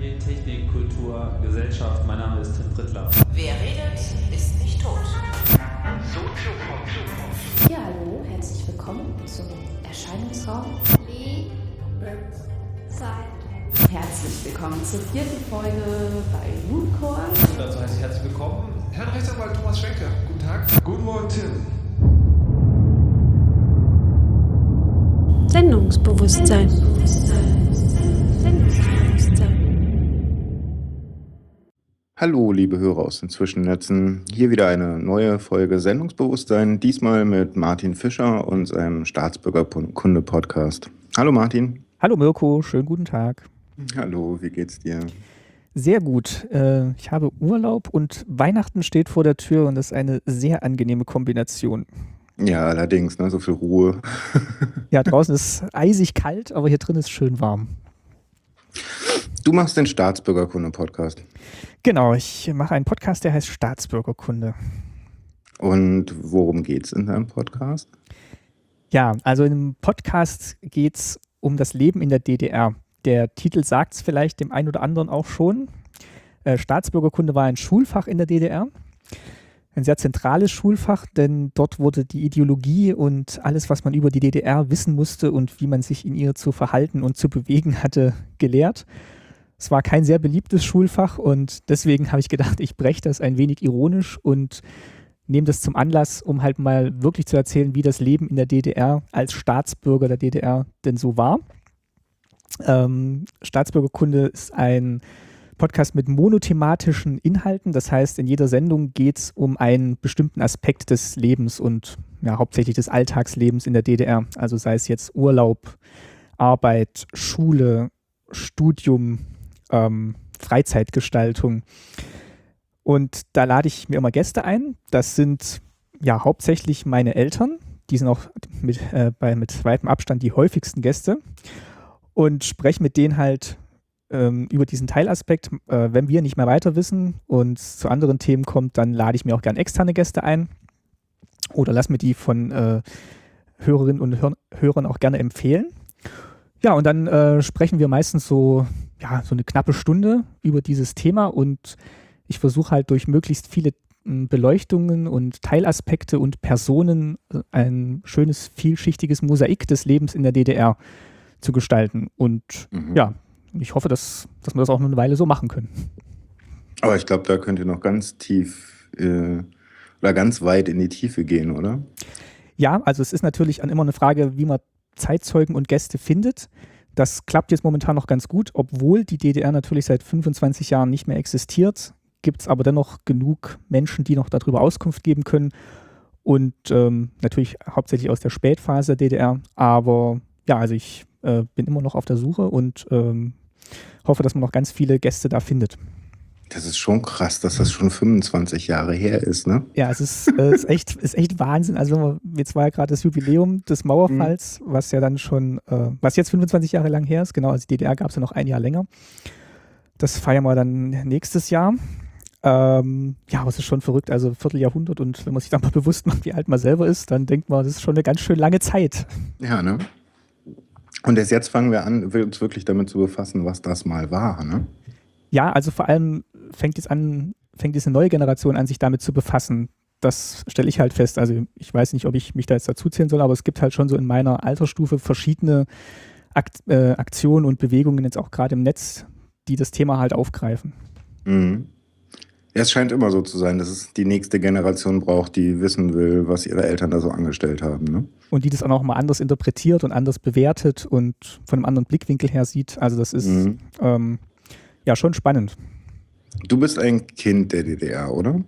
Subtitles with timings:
[0.00, 2.04] Technik, Kultur, Gesellschaft.
[2.06, 3.08] Mein Name ist Tim Prittler.
[3.32, 3.98] Wer redet,
[4.34, 4.98] ist nicht tot.
[7.70, 9.46] Ja, hallo, herzlich willkommen zum
[9.86, 10.64] Erscheinungsraum.
[12.88, 13.88] Zeit.
[13.90, 15.82] Herzlich willkommen zur vierten Folge
[16.32, 17.24] bei Mooncore.
[17.58, 18.68] Dazu heiße ich herzlich willkommen.
[18.92, 20.66] Herrn Rechtsanwalt Thomas Schenker, guten Tag.
[20.84, 21.66] Guten Morgen, Tim.
[25.48, 26.68] Sendungsbewusstsein.
[26.68, 29.63] Sendungsbewusstsein.
[32.16, 34.22] Hallo, liebe Hörer aus den Zwischennetzen.
[34.32, 40.90] Hier wieder eine neue Folge Sendungsbewusstsein, diesmal mit Martin Fischer und seinem Staatsbürgerkunde-Podcast.
[41.16, 41.82] Hallo Martin.
[42.00, 43.42] Hallo Mirko, schönen guten Tag.
[43.96, 45.00] Hallo, wie geht's dir?
[45.74, 46.46] Sehr gut.
[46.52, 50.62] Äh, Ich habe Urlaub und Weihnachten steht vor der Tür und das ist eine sehr
[50.62, 51.84] angenehme Kombination.
[52.38, 54.00] Ja, allerdings, ne, so viel Ruhe.
[54.92, 57.66] Ja, draußen ist eisig kalt, aber hier drin ist schön warm.
[59.42, 61.24] Du machst den Staatsbürgerkunde-Podcast.
[61.86, 64.54] Genau, ich mache einen Podcast, der heißt Staatsbürgerkunde.
[65.58, 67.90] Und worum geht's in deinem Podcast?
[68.90, 72.74] Ja, also im Podcast geht es um das Leben in der DDR.
[73.04, 75.68] Der Titel sagt es vielleicht dem einen oder anderen auch schon.
[76.44, 78.66] Äh, Staatsbürgerkunde war ein Schulfach in der DDR.
[79.74, 84.20] Ein sehr zentrales Schulfach, denn dort wurde die Ideologie und alles, was man über die
[84.20, 88.14] DDR wissen musste und wie man sich in ihr zu verhalten und zu bewegen hatte,
[88.38, 88.86] gelehrt.
[89.64, 93.38] Es war kein sehr beliebtes Schulfach und deswegen habe ich gedacht, ich breche das ein
[93.38, 94.60] wenig ironisch und
[95.26, 98.44] nehme das zum Anlass, um halt mal wirklich zu erzählen, wie das Leben in der
[98.44, 101.38] DDR als Staatsbürger der DDR denn so war.
[102.66, 105.00] Ähm, Staatsbürgerkunde ist ein
[105.56, 107.72] Podcast mit monothematischen Inhalten.
[107.72, 112.36] Das heißt, in jeder Sendung geht es um einen bestimmten Aspekt des Lebens und ja,
[112.36, 114.26] hauptsächlich des Alltagslebens in der DDR.
[114.36, 115.78] Also sei es jetzt Urlaub,
[116.36, 117.88] Arbeit, Schule,
[118.30, 119.20] Studium,
[119.74, 121.62] ähm, Freizeitgestaltung.
[122.82, 124.76] Und da lade ich mir immer Gäste ein.
[124.90, 125.60] Das sind
[126.00, 127.58] ja hauptsächlich meine Eltern.
[127.90, 128.20] Die sind auch
[128.60, 131.18] mit, äh, bei, mit weitem Abstand die häufigsten Gäste.
[132.12, 133.56] Und spreche mit denen halt
[134.10, 135.50] ähm, über diesen Teilaspekt.
[135.66, 139.24] Äh, wenn wir nicht mehr weiter wissen und zu anderen Themen kommt, dann lade ich
[139.24, 140.48] mir auch gern externe Gäste ein.
[141.52, 142.82] Oder lass mir die von äh,
[143.58, 145.68] Hörerinnen und Hör Hörern auch gerne empfehlen.
[146.62, 148.66] Ja, und dann äh, sprechen wir meistens so,
[149.00, 151.76] ja, so eine knappe Stunde über dieses Thema und
[152.26, 153.72] ich versuche halt durch möglichst viele
[154.06, 160.32] m, Beleuchtungen und Teilaspekte und Personen äh, ein schönes, vielschichtiges Mosaik des Lebens in der
[160.32, 160.76] DDR
[161.40, 162.08] zu gestalten.
[162.16, 162.96] Und Mhm.
[162.96, 163.14] ja,
[163.58, 165.68] ich hoffe, dass, dass wir das auch noch eine Weile so machen können.
[166.80, 169.42] Aber ich glaube, da könnt ihr noch ganz tief äh,
[170.00, 171.82] oder ganz weit in die Tiefe gehen, oder?
[172.56, 174.58] Ja, also es ist natürlich immer eine Frage, wie man
[174.96, 176.48] Zeitzeugen und Gäste findet.
[176.94, 181.08] Das klappt jetzt momentan noch ganz gut, obwohl die DDR natürlich seit 25 Jahren nicht
[181.08, 185.52] mehr existiert, gibt es aber dennoch genug Menschen, die noch darüber Auskunft geben können.
[186.22, 189.40] Und ähm, natürlich hauptsächlich aus der Spätphase der DDR.
[189.56, 193.34] Aber ja, also ich äh, bin immer noch auf der Suche und ähm,
[194.06, 195.76] hoffe, dass man noch ganz viele Gäste da findet.
[196.54, 199.66] Das ist schon krass, dass das schon 25 Jahre her ist, ne?
[199.74, 201.76] Ja, es ist, äh, ist, echt, ist echt Wahnsinn.
[201.76, 205.58] Also wenn wir, jetzt war ja gerade das Jubiläum des Mauerfalls, was ja dann schon,
[205.66, 208.20] äh, was jetzt 25 Jahre lang her ist, genau, also die DDR gab es ja
[208.20, 208.86] noch ein Jahr länger.
[209.98, 211.74] Das feiern wir dann nächstes Jahr.
[212.44, 215.70] Ähm, ja, aber es ist schon verrückt, also Vierteljahrhundert und wenn man sich dann mal
[215.72, 218.20] bewusst macht, wie alt man selber ist, dann denkt man, das ist schon eine ganz
[218.20, 219.06] schön lange Zeit.
[219.40, 219.78] Ja, ne?
[221.02, 224.44] Und erst jetzt fangen wir an, uns wirklich damit zu befassen, was das mal war,
[224.44, 224.66] ne?
[225.34, 226.22] Ja, also vor allem
[226.52, 229.68] fängt jetzt an, fängt jetzt eine neue Generation an, sich damit zu befassen.
[230.00, 231.18] Das stelle ich halt fest.
[231.18, 233.60] Also ich weiß nicht, ob ich mich da jetzt dazu zählen soll, aber es gibt
[233.60, 235.64] halt schon so in meiner Altersstufe verschiedene
[236.34, 239.06] Akt, äh, Aktionen und Bewegungen jetzt auch gerade im Netz,
[239.48, 240.72] die das Thema halt aufgreifen.
[241.24, 241.66] Mhm.
[242.52, 246.28] Es scheint immer so zu sein, dass es die nächste Generation braucht, die wissen will,
[246.28, 248.04] was ihre Eltern da so angestellt haben, ne?
[248.30, 251.86] Und die das auch noch mal anders interpretiert und anders bewertet und von einem anderen
[251.86, 252.78] Blickwinkel her sieht.
[252.80, 253.58] Also das ist Mhm.
[253.80, 254.18] ähm,
[254.84, 255.56] ja schon spannend.
[256.48, 258.40] Du bist ein Kind der DDR, oder?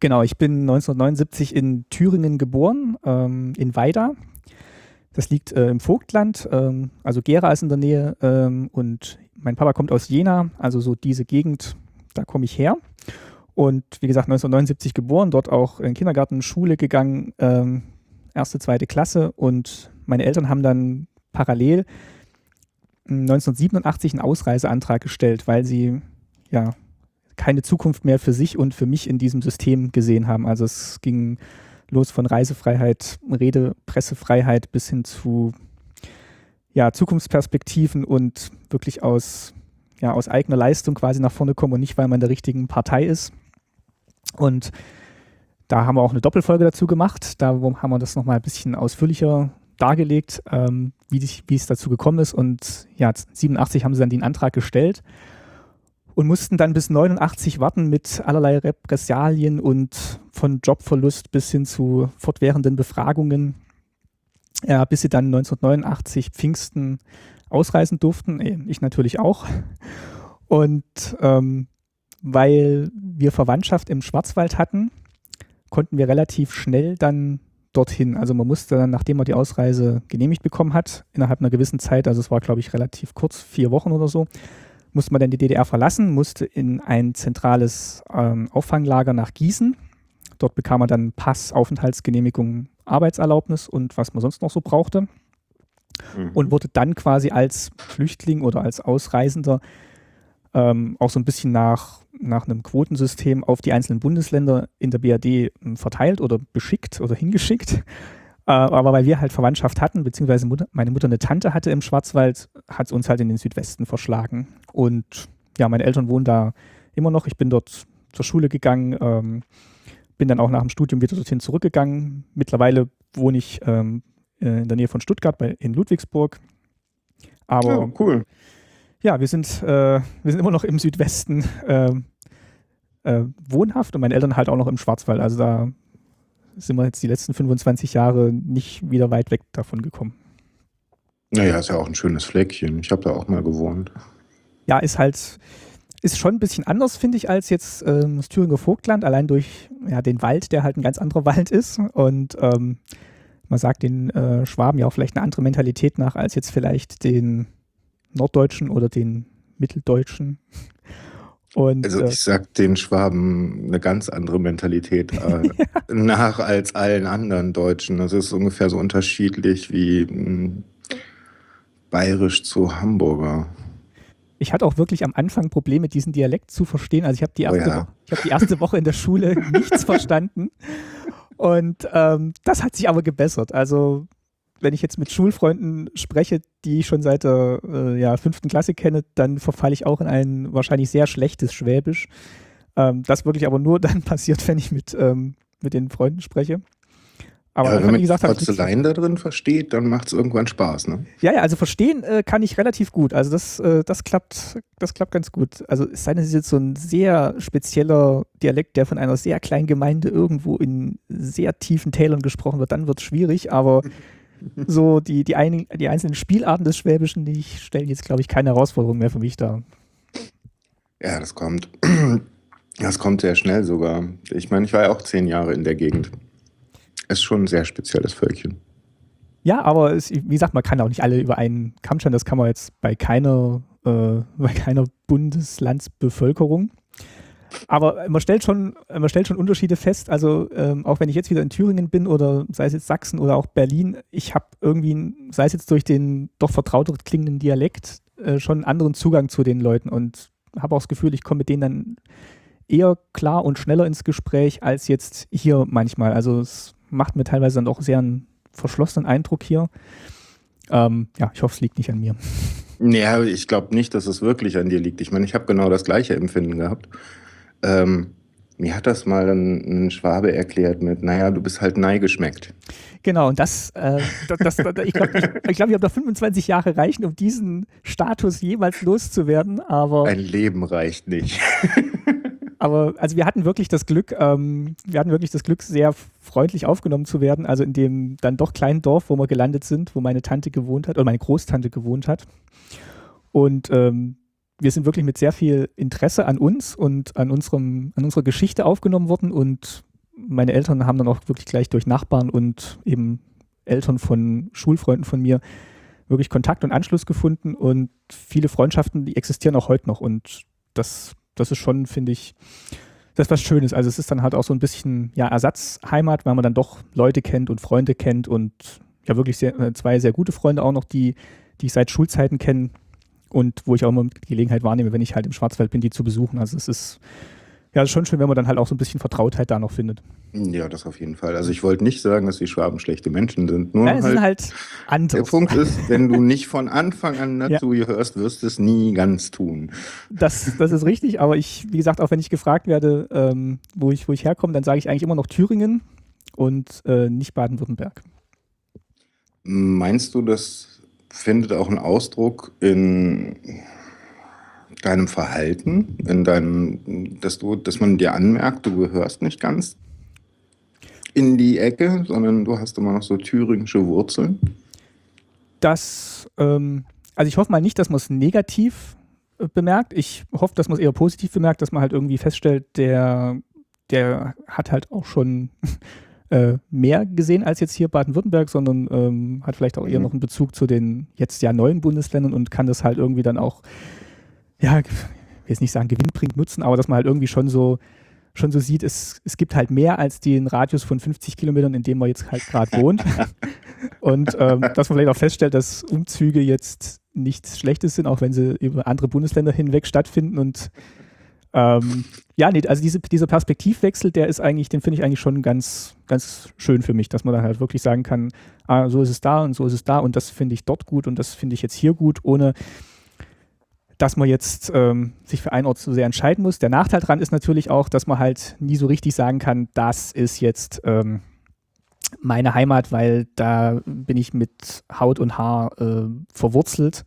[0.00, 4.12] Genau, ich bin 1979 in Thüringen geboren, ähm, in Weida.
[5.12, 9.56] Das liegt äh, im Vogtland, ähm, also Gera ist in der Nähe ähm, und mein
[9.56, 11.76] Papa kommt aus Jena, also so diese Gegend,
[12.14, 12.76] da komme ich her.
[13.54, 17.82] Und wie gesagt, 1979 geboren, dort auch in Kindergarten, Schule gegangen, ähm,
[18.34, 21.84] erste, zweite Klasse und meine Eltern haben dann parallel
[23.08, 26.00] 1987 einen Ausreiseantrag gestellt, weil sie
[26.50, 26.74] ja
[27.36, 30.46] keine Zukunft mehr für sich und für mich in diesem System gesehen haben.
[30.46, 31.38] Also es ging
[31.90, 35.52] los von Reisefreiheit, Rede, Pressefreiheit bis hin zu
[36.72, 39.52] ja, Zukunftsperspektiven und wirklich aus
[40.02, 43.04] ja, aus eigener Leistung quasi nach vorne kommen und nicht, weil man der richtigen Partei
[43.04, 43.32] ist.
[44.36, 44.72] Und
[45.68, 47.40] da haben wir auch eine Doppelfolge dazu gemacht.
[47.40, 51.90] Da haben wir das nochmal ein bisschen ausführlicher dargelegt, ähm, wie, die, wie es dazu
[51.90, 52.34] gekommen ist.
[52.34, 55.02] Und ja, 87 haben sie dann den Antrag gestellt
[56.14, 62.10] und mussten dann bis 89 warten mit allerlei Repressalien und von Jobverlust bis hin zu
[62.18, 63.54] fortwährenden Befragungen,
[64.64, 66.98] ja, bis sie dann 1989 Pfingsten
[67.48, 68.40] ausreisen durften.
[68.40, 69.46] Äh, ich natürlich auch.
[70.48, 71.68] Und ähm,
[72.22, 74.90] weil wir Verwandtschaft im Schwarzwald hatten,
[75.70, 77.40] konnten wir relativ schnell dann
[77.72, 78.16] dorthin.
[78.16, 82.06] Also man musste dann, nachdem man die Ausreise genehmigt bekommen hat, innerhalb einer gewissen Zeit,
[82.06, 84.26] also es war glaube ich relativ kurz, vier Wochen oder so,
[84.92, 89.76] musste man dann die DDR verlassen, musste in ein zentrales ähm, Auffanglager nach Gießen.
[90.38, 95.02] Dort bekam man dann Pass, Aufenthaltsgenehmigung, Arbeitserlaubnis und was man sonst noch so brauchte.
[96.16, 96.30] Mhm.
[96.34, 99.60] Und wurde dann quasi als Flüchtling oder als Ausreisender
[100.54, 104.98] ähm, auch so ein bisschen nach, nach einem Quotensystem auf die einzelnen Bundesländer in der
[104.98, 107.82] BRD ähm, verteilt oder beschickt oder hingeschickt.
[108.46, 111.80] Äh, aber weil wir halt Verwandtschaft hatten, beziehungsweise Mutter, meine Mutter eine Tante hatte im
[111.80, 114.48] Schwarzwald, hat es uns halt in den Südwesten verschlagen.
[114.72, 115.28] Und
[115.58, 116.52] ja, meine Eltern wohnen da
[116.94, 117.26] immer noch.
[117.26, 119.42] Ich bin dort zur Schule gegangen, ähm,
[120.18, 122.24] bin dann auch nach dem Studium wieder dorthin zurückgegangen.
[122.34, 124.02] Mittlerweile wohne ich ähm,
[124.40, 126.38] äh, in der Nähe von Stuttgart bei, in Ludwigsburg.
[127.46, 128.24] Aber ja, cool.
[129.02, 129.66] Ja, wir sind, äh,
[130.00, 131.90] wir sind immer noch im Südwesten äh,
[133.02, 135.20] äh, wohnhaft und meine Eltern halt auch noch im Schwarzwald.
[135.20, 135.68] Also da
[136.56, 140.14] sind wir jetzt die letzten 25 Jahre nicht wieder weit weg davon gekommen.
[141.30, 142.78] Naja, ist ja auch ein schönes Fleckchen.
[142.78, 143.90] Ich habe da auch mal gewohnt.
[144.66, 145.38] Ja, ist halt,
[146.02, 149.70] ist schon ein bisschen anders, finde ich, als jetzt ähm, das Thüringer Vogtland, allein durch
[149.88, 151.80] ja, den Wald, der halt ein ganz anderer Wald ist.
[151.94, 152.78] Und ähm,
[153.48, 157.02] man sagt den äh, Schwaben ja auch vielleicht eine andere Mentalität nach, als jetzt vielleicht
[157.02, 157.46] den
[158.14, 159.26] Norddeutschen oder den
[159.58, 160.38] Mitteldeutschen.
[161.54, 165.50] Und, also äh, ich sag den Schwaben eine ganz andere Mentalität äh,
[165.92, 167.98] nach als allen anderen Deutschen.
[167.98, 170.64] Das ist ungefähr so unterschiedlich wie mh, hm,
[171.90, 173.48] bayerisch zu Hamburger.
[174.38, 177.04] Ich hatte auch wirklich am Anfang Probleme, diesen Dialekt zu verstehen.
[177.04, 177.88] Also ich habe die, erste oh ja.
[178.10, 180.50] hab die erste Woche in der Schule nichts verstanden.
[181.36, 183.54] Und ähm, das hat sich aber gebessert.
[183.54, 184.08] Also
[184.62, 188.74] wenn ich jetzt mit Schulfreunden spreche, die ich schon seit der äh, ja, fünften Klasse
[188.74, 192.08] kenne, dann verfalle ich auch in ein wahrscheinlich sehr schlechtes Schwäbisch.
[192.76, 196.60] Ähm, das wirklich aber nur dann passiert, wenn ich mit, ähm, mit den Freunden spreche.
[197.54, 201.04] Aber ja, wenn man die Porzelein da drin versteht, dann macht es irgendwann Spaß, ne?
[201.20, 203.12] Ja, ja, also verstehen äh, kann ich relativ gut.
[203.12, 205.62] Also das, äh, das klappt, das klappt ganz gut.
[205.68, 209.18] Also es sei denn, es ist jetzt so ein sehr spezieller Dialekt, der von einer
[209.18, 213.82] sehr kleinen Gemeinde irgendwo in sehr tiefen Tälern gesprochen wird, dann wird es schwierig, aber
[214.66, 218.50] so die, die, ein, die einzelnen Spielarten des Schwäbischen, die stellen jetzt, glaube ich, keine
[218.50, 219.62] Herausforderung mehr für mich dar.
[221.00, 221.68] Ja, das kommt.
[222.78, 224.02] Das kommt sehr schnell sogar.
[224.30, 226.10] Ich meine, ich war ja auch zehn Jahre in der Gegend.
[227.06, 228.62] Ist schon ein sehr spezielles Völkchen.
[229.42, 232.12] Ja, aber es, wie gesagt, man kann auch nicht alle über einen Kamm scheren.
[232.12, 236.70] Das kann man jetzt bei keiner, äh, bei keiner Bundeslandsbevölkerung.
[237.68, 240.10] Aber man stellt schon, man stellt schon Unterschiede fest.
[240.10, 243.18] Also ähm, auch wenn ich jetzt wieder in Thüringen bin oder sei es jetzt Sachsen
[243.18, 248.02] oder auch Berlin, ich habe irgendwie, sei es jetzt durch den doch vertrauter klingenden Dialekt,
[248.22, 251.38] äh, schon einen anderen Zugang zu den Leuten und habe auch das Gefühl, ich komme
[251.38, 251.96] mit denen dann
[252.68, 256.12] eher klar und schneller ins Gespräch als jetzt hier manchmal.
[256.12, 259.68] Also es macht mir teilweise dann auch sehr einen verschlossenen Eindruck hier.
[260.70, 262.14] Ähm, ja, ich hoffe, es liegt nicht an mir.
[262.78, 265.00] Ja, ich glaube nicht, dass es wirklich an dir liegt.
[265.00, 266.88] Ich meine, ich habe genau das gleiche Empfinden gehabt.
[267.62, 268.14] Ähm,
[268.58, 272.54] mir hat das mal ein, ein, Schwabe erklärt mit, naja, du bist halt neigeschmeckt.
[273.02, 276.46] Genau, und das, äh, das, das ich glaube, ich, ich, glaub, ich habe da 25
[276.46, 280.06] Jahre reichen, um diesen Status jemals loszuwerden, aber...
[280.06, 281.40] Ein Leben reicht nicht.
[282.60, 286.64] aber also wir hatten wirklich das Glück, ähm, wir hatten wirklich das Glück, sehr freundlich
[286.64, 290.00] aufgenommen zu werden, also in dem dann doch kleinen Dorf, wo wir gelandet sind, wo
[290.00, 292.22] meine Tante gewohnt hat, oder meine Großtante gewohnt hat.
[293.32, 294.16] Und ähm,
[294.60, 298.64] wir sind wirklich mit sehr viel Interesse an uns und an, unserem, an unserer Geschichte
[298.64, 299.84] aufgenommen worden und
[300.16, 303.20] meine Eltern haben dann auch wirklich gleich durch Nachbarn und eben
[303.64, 305.40] Eltern von Schulfreunden von mir
[306.08, 310.42] wirklich Kontakt und Anschluss gefunden und viele Freundschaften, die existieren auch heute noch und
[310.74, 312.34] das, das ist schon, finde ich,
[313.14, 313.72] das ist was Schönes.
[313.72, 316.78] Also es ist dann halt auch so ein bisschen ja, Ersatzheimat, weil man dann doch
[316.94, 318.52] Leute kennt und Freunde kennt und
[319.06, 321.14] ja wirklich sehr, äh, zwei sehr gute Freunde auch noch, die,
[321.60, 322.70] die ich seit Schulzeiten kenne
[323.32, 325.90] und wo ich auch immer die Gelegenheit wahrnehme, wenn ich halt im Schwarzwald bin, die
[325.90, 326.38] zu besuchen.
[326.38, 327.00] Also es ist
[327.74, 330.02] ja, schon schön, wenn man dann halt auch so ein bisschen Vertrautheit da noch findet.
[330.34, 331.36] Ja, das auf jeden Fall.
[331.36, 333.74] Also ich wollte nicht sagen, dass die Schwaben schlechte Menschen sind.
[333.74, 334.54] Nur es halt, sind halt
[334.86, 335.12] anders.
[335.12, 337.86] Der Punkt ist, wenn du nicht von Anfang an dazu ja.
[337.86, 339.72] hörst, wirst du es nie ganz tun.
[340.10, 343.90] Das, das ist richtig, aber ich, wie gesagt, auch wenn ich gefragt werde, ähm, wo,
[343.90, 345.80] ich, wo ich herkomme, dann sage ich eigentlich immer noch Thüringen
[346.36, 348.02] und äh, nicht Baden-Württemberg.
[349.44, 350.81] Meinst du, das
[351.12, 353.36] findet auch einen Ausdruck in
[354.80, 359.76] deinem Verhalten, in deinem, dass du, dass man dir anmerkt, du gehörst nicht ganz
[361.14, 364.40] in die Ecke, sondern du hast immer noch so thüringische Wurzeln?
[365.60, 368.96] Das, ähm, also ich hoffe mal nicht, dass man es negativ
[369.38, 369.92] äh, bemerkt.
[369.92, 373.36] Ich hoffe, dass man es eher positiv bemerkt, dass man halt irgendwie feststellt, der,
[373.90, 375.50] der hat halt auch schon
[376.32, 380.04] äh, mehr gesehen als jetzt hier Baden-Württemberg, sondern ähm, hat vielleicht auch eher mhm.
[380.04, 383.38] noch einen Bezug zu den jetzt ja neuen Bundesländern und kann das halt irgendwie dann
[383.38, 383.62] auch
[384.62, 384.92] ja, ich will
[385.48, 387.78] jetzt nicht sagen gewinnbringend nutzen, aber dass man halt irgendwie schon so,
[388.32, 391.82] schon so sieht, es, es gibt halt mehr als den Radius von 50 Kilometern, in
[391.82, 393.04] dem man jetzt halt gerade wohnt.
[394.00, 398.32] Und ähm, dass man vielleicht auch feststellt, dass Umzüge jetzt nichts Schlechtes sind, auch wenn
[398.32, 400.38] sie über andere Bundesländer hinweg stattfinden.
[400.38, 400.70] Und
[401.54, 402.04] ähm,
[402.36, 405.94] ja, nee, also diese, dieser Perspektivwechsel, der ist eigentlich, den finde ich eigentlich schon ganz,
[406.06, 408.30] ganz schön für mich, dass man dann halt wirklich sagen kann,
[408.66, 410.86] ah, so ist es da und so ist es da und das finde ich dort
[410.86, 412.54] gut und das finde ich jetzt hier gut, ohne
[413.98, 416.58] dass man jetzt ähm, sich für einen Ort so sehr entscheiden muss.
[416.58, 420.10] Der Nachteil daran ist natürlich auch, dass man halt nie so richtig sagen kann, das
[420.10, 421.20] ist jetzt ähm,
[422.20, 427.04] meine Heimat, weil da bin ich mit Haut und Haar äh, verwurzelt,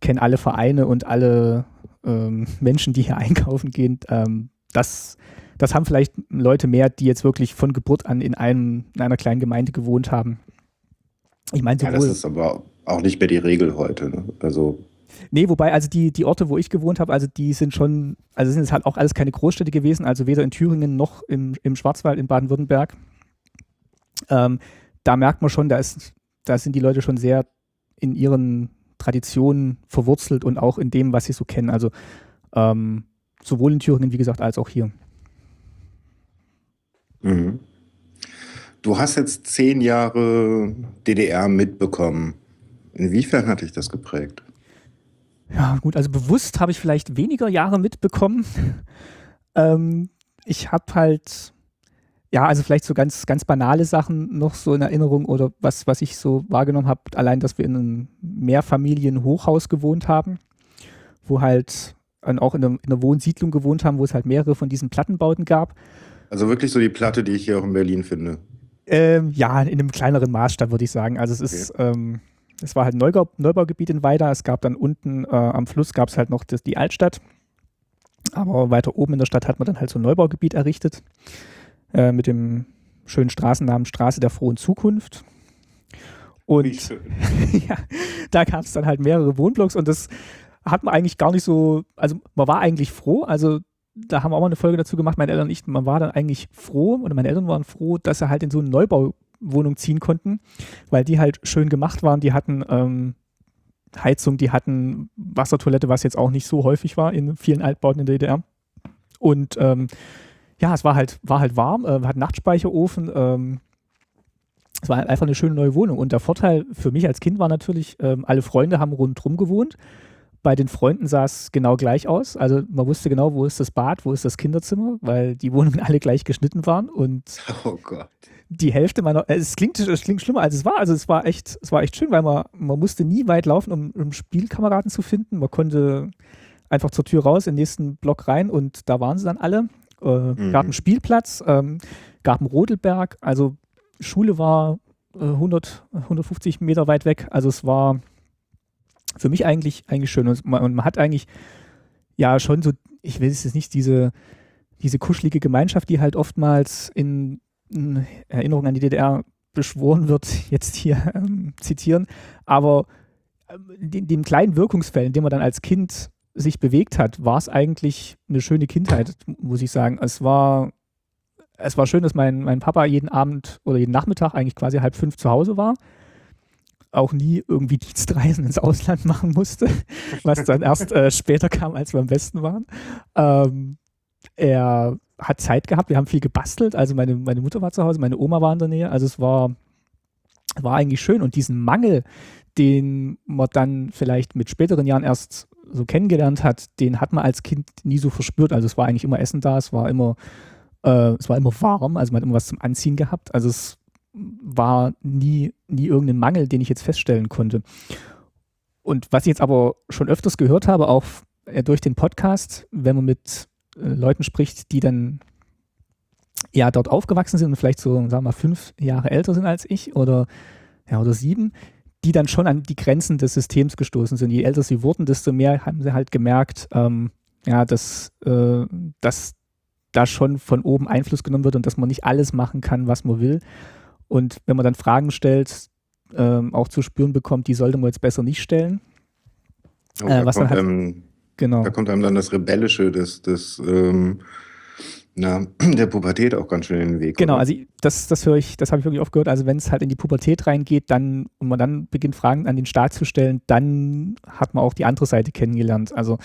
[0.00, 1.64] kenne alle Vereine und alle
[2.04, 4.00] ähm, Menschen, die hier einkaufen gehen.
[4.08, 5.16] Ähm, das,
[5.58, 9.16] das haben vielleicht Leute mehr, die jetzt wirklich von Geburt an in, einem, in einer
[9.16, 10.40] kleinen Gemeinde gewohnt haben.
[11.52, 14.08] Ich meine, ja, das ist aber auch nicht mehr die Regel heute.
[14.08, 14.24] Ne?
[14.40, 14.84] Also
[15.30, 18.52] Nee, wobei, also die, die Orte, wo ich gewohnt habe, also die sind schon, also
[18.52, 21.76] sind es halt auch alles keine Großstädte gewesen, also weder in Thüringen noch im, im
[21.76, 22.96] Schwarzwald in Baden-Württemberg.
[24.28, 24.58] Ähm,
[25.04, 26.12] da merkt man schon, da, ist,
[26.44, 27.46] da sind die Leute schon sehr
[27.98, 31.70] in ihren Traditionen verwurzelt und auch in dem, was sie so kennen.
[31.70, 31.90] Also
[32.54, 33.04] ähm,
[33.42, 34.90] sowohl in Thüringen, wie gesagt, als auch hier.
[37.22, 37.60] Mhm.
[38.82, 40.74] Du hast jetzt zehn Jahre
[41.06, 42.34] DDR mitbekommen.
[42.94, 44.42] Inwiefern hat dich das geprägt?
[45.52, 48.44] Ja, gut, also bewusst habe ich vielleicht weniger Jahre mitbekommen.
[49.54, 50.08] ähm,
[50.44, 51.52] ich habe halt,
[52.32, 56.00] ja, also vielleicht so ganz, ganz banale Sachen noch so in Erinnerung oder was, was
[56.00, 60.38] ich so wahrgenommen habe, allein, dass wir in einem Mehrfamilien-Hochhaus gewohnt haben,
[61.24, 64.68] wo halt auch in einer, in einer Wohnsiedlung gewohnt haben, wo es halt mehrere von
[64.68, 65.74] diesen Plattenbauten gab.
[66.28, 68.38] Also wirklich so die Platte, die ich hier auch in Berlin finde.
[68.86, 71.18] Ähm, ja, in einem kleineren Maßstab würde ich sagen.
[71.18, 71.62] Also es okay.
[71.62, 72.20] ist, ähm,
[72.62, 74.30] es war halt ein Neubau, Neubaugebiet in Weida.
[74.30, 77.20] Es gab dann unten äh, am Fluss gab es halt noch das, die Altstadt.
[78.32, 81.02] Aber weiter oben in der Stadt hat man dann halt so ein Neubaugebiet errichtet
[81.92, 82.66] äh, mit dem
[83.06, 85.24] schönen Straßennamen Straße der frohen Zukunft.
[86.46, 86.66] Und
[87.68, 87.76] ja,
[88.30, 90.08] da gab es dann halt mehrere Wohnblocks und das
[90.64, 93.60] hat man eigentlich gar nicht so, also man war eigentlich froh, also
[93.94, 96.00] da haben wir auch mal eine Folge dazu gemacht, meine Eltern und ich, man war
[96.00, 99.14] dann eigentlich froh oder meine Eltern waren froh, dass sie halt in so einen Neubau
[99.40, 100.40] Wohnung ziehen konnten,
[100.90, 102.20] weil die halt schön gemacht waren.
[102.20, 103.14] Die hatten ähm,
[103.98, 108.06] Heizung, die hatten Wassertoilette, was jetzt auch nicht so häufig war in vielen Altbauten in
[108.06, 108.42] der DDR.
[109.18, 109.88] Und ähm,
[110.60, 113.10] ja, es war halt, war halt warm, äh, hat Nachtspeicherofen.
[113.14, 113.60] Ähm,
[114.82, 115.98] es war einfach eine schöne neue Wohnung.
[115.98, 119.76] Und der Vorteil für mich als Kind war natürlich, ähm, alle Freunde haben rundherum gewohnt.
[120.42, 122.36] Bei den Freunden sah es genau gleich aus.
[122.36, 125.80] Also man wusste genau, wo ist das Bad, wo ist das Kinderzimmer, weil die Wohnungen
[125.84, 126.88] alle gleich geschnitten waren.
[126.88, 128.08] Und oh Gott
[128.50, 130.76] die Hälfte meiner, äh, es klingt, es klingt schlimmer als es war.
[130.76, 133.72] Also es war echt, es war echt schön, weil man, man musste nie weit laufen,
[133.72, 135.38] um, um Spielkameraden zu finden.
[135.38, 136.10] Man konnte
[136.68, 139.68] einfach zur Tür raus, in den nächsten Block rein und da waren sie dann alle.
[140.02, 140.52] Äh, mhm.
[140.52, 141.78] Gab einen Spielplatz, ähm,
[142.22, 143.56] gab einen Rodelberg, also
[144.00, 144.78] Schule war
[145.14, 147.26] äh, 100, 150 Meter weit weg.
[147.30, 148.00] Also es war
[149.16, 150.28] für mich eigentlich, eigentlich schön.
[150.28, 151.26] Und man, und man hat eigentlich
[152.16, 154.12] ja schon so, ich will es jetzt nicht, diese,
[154.82, 157.40] diese kuschelige Gemeinschaft, die halt oftmals in
[158.28, 162.06] Erinnerung an die DDR beschworen wird, jetzt hier ähm, zitieren.
[162.46, 162.86] Aber
[163.80, 167.38] in ähm, dem kleinen Wirkungsfeld, in dem man dann als Kind sich bewegt hat, war
[167.38, 169.98] es eigentlich eine schöne Kindheit, muss ich sagen.
[170.00, 170.72] Es war,
[171.58, 174.94] es war schön, dass mein, mein Papa jeden Abend oder jeden Nachmittag eigentlich quasi halb
[174.94, 175.74] fünf zu Hause war.
[176.92, 179.68] Auch nie irgendwie Dienstreisen ins Ausland machen musste,
[180.22, 182.66] was dann erst äh, später kam, als wir am besten waren.
[183.14, 183.76] Ähm,
[184.36, 186.74] er hat Zeit gehabt, wir haben viel gebastelt.
[186.74, 188.90] Also meine, meine Mutter war zu Hause, meine Oma war in der Nähe.
[188.90, 189.54] Also es war,
[190.60, 191.22] war eigentlich schön.
[191.22, 192.04] Und diesen Mangel,
[192.58, 197.42] den man dann vielleicht mit späteren Jahren erst so kennengelernt hat, den hat man als
[197.42, 198.52] Kind nie so verspürt.
[198.52, 200.16] Also es war eigentlich immer Essen da, es war immer,
[200.82, 203.34] äh, es war immer warm, also man hat immer was zum Anziehen gehabt.
[203.34, 203.78] Also es
[204.12, 207.62] war nie, nie irgendein Mangel, den ich jetzt feststellen konnte.
[208.82, 211.04] Und was ich jetzt aber schon öfters gehört habe, auch
[211.46, 215.20] äh, durch den Podcast, wenn man mit äh, Leuten spricht, die dann
[216.52, 219.64] ja dort aufgewachsen sind und vielleicht so, sagen wir mal, fünf Jahre älter sind als
[219.68, 220.26] ich oder,
[220.88, 221.52] ja, oder sieben,
[222.04, 224.30] die dann schon an die Grenzen des Systems gestoßen sind.
[224.30, 227.10] Je älter sie wurden, desto mehr haben sie halt gemerkt, ähm,
[227.46, 228.64] ja, dass, äh,
[229.00, 229.34] dass
[229.92, 233.04] da schon von oben Einfluss genommen wird und dass man nicht alles machen kann, was
[233.04, 233.40] man will.
[234.08, 235.68] Und wenn man dann Fragen stellt,
[236.14, 238.80] ähm, auch zu spüren bekommt, die sollte man jetzt besser nicht stellen.
[240.02, 241.02] Oh, äh, was dann halt, einem,
[241.36, 241.62] genau.
[241.62, 244.20] Da kommt einem dann das Rebellische, das, das ähm,
[245.14, 247.16] na, der Pubertät auch ganz schön in den Weg.
[247.16, 247.40] Genau, oder?
[247.40, 249.28] also das, das höre ich, das habe ich wirklich oft gehört.
[249.28, 252.56] Also wenn es halt in die Pubertät reingeht, dann und man dann beginnt, Fragen an
[252.56, 255.94] den Staat zu stellen, dann hat man auch die andere Seite kennengelernt.
[255.94, 256.18] Also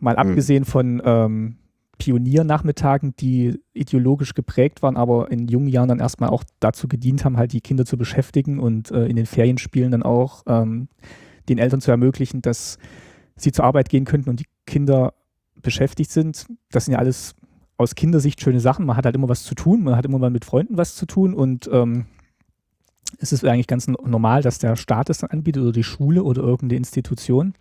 [0.00, 0.28] mal hm.
[0.28, 1.56] abgesehen von ähm,
[1.98, 7.36] Pioniernachmittagen, die ideologisch geprägt waren, aber in jungen Jahren dann erstmal auch dazu gedient haben,
[7.36, 10.88] halt die Kinder zu beschäftigen und äh, in den Ferienspielen dann auch ähm,
[11.48, 12.78] den Eltern zu ermöglichen, dass
[13.36, 15.12] sie zur Arbeit gehen könnten und die Kinder
[15.56, 16.46] beschäftigt sind.
[16.70, 17.34] Das sind ja alles
[17.80, 18.84] aus Kindersicht schöne Sachen.
[18.84, 21.06] Man hat halt immer was zu tun, man hat immer mal mit Freunden was zu
[21.06, 22.04] tun und ähm,
[23.18, 26.42] es ist eigentlich ganz normal, dass der Staat es dann anbietet oder die Schule oder
[26.42, 27.54] irgendeine Institution.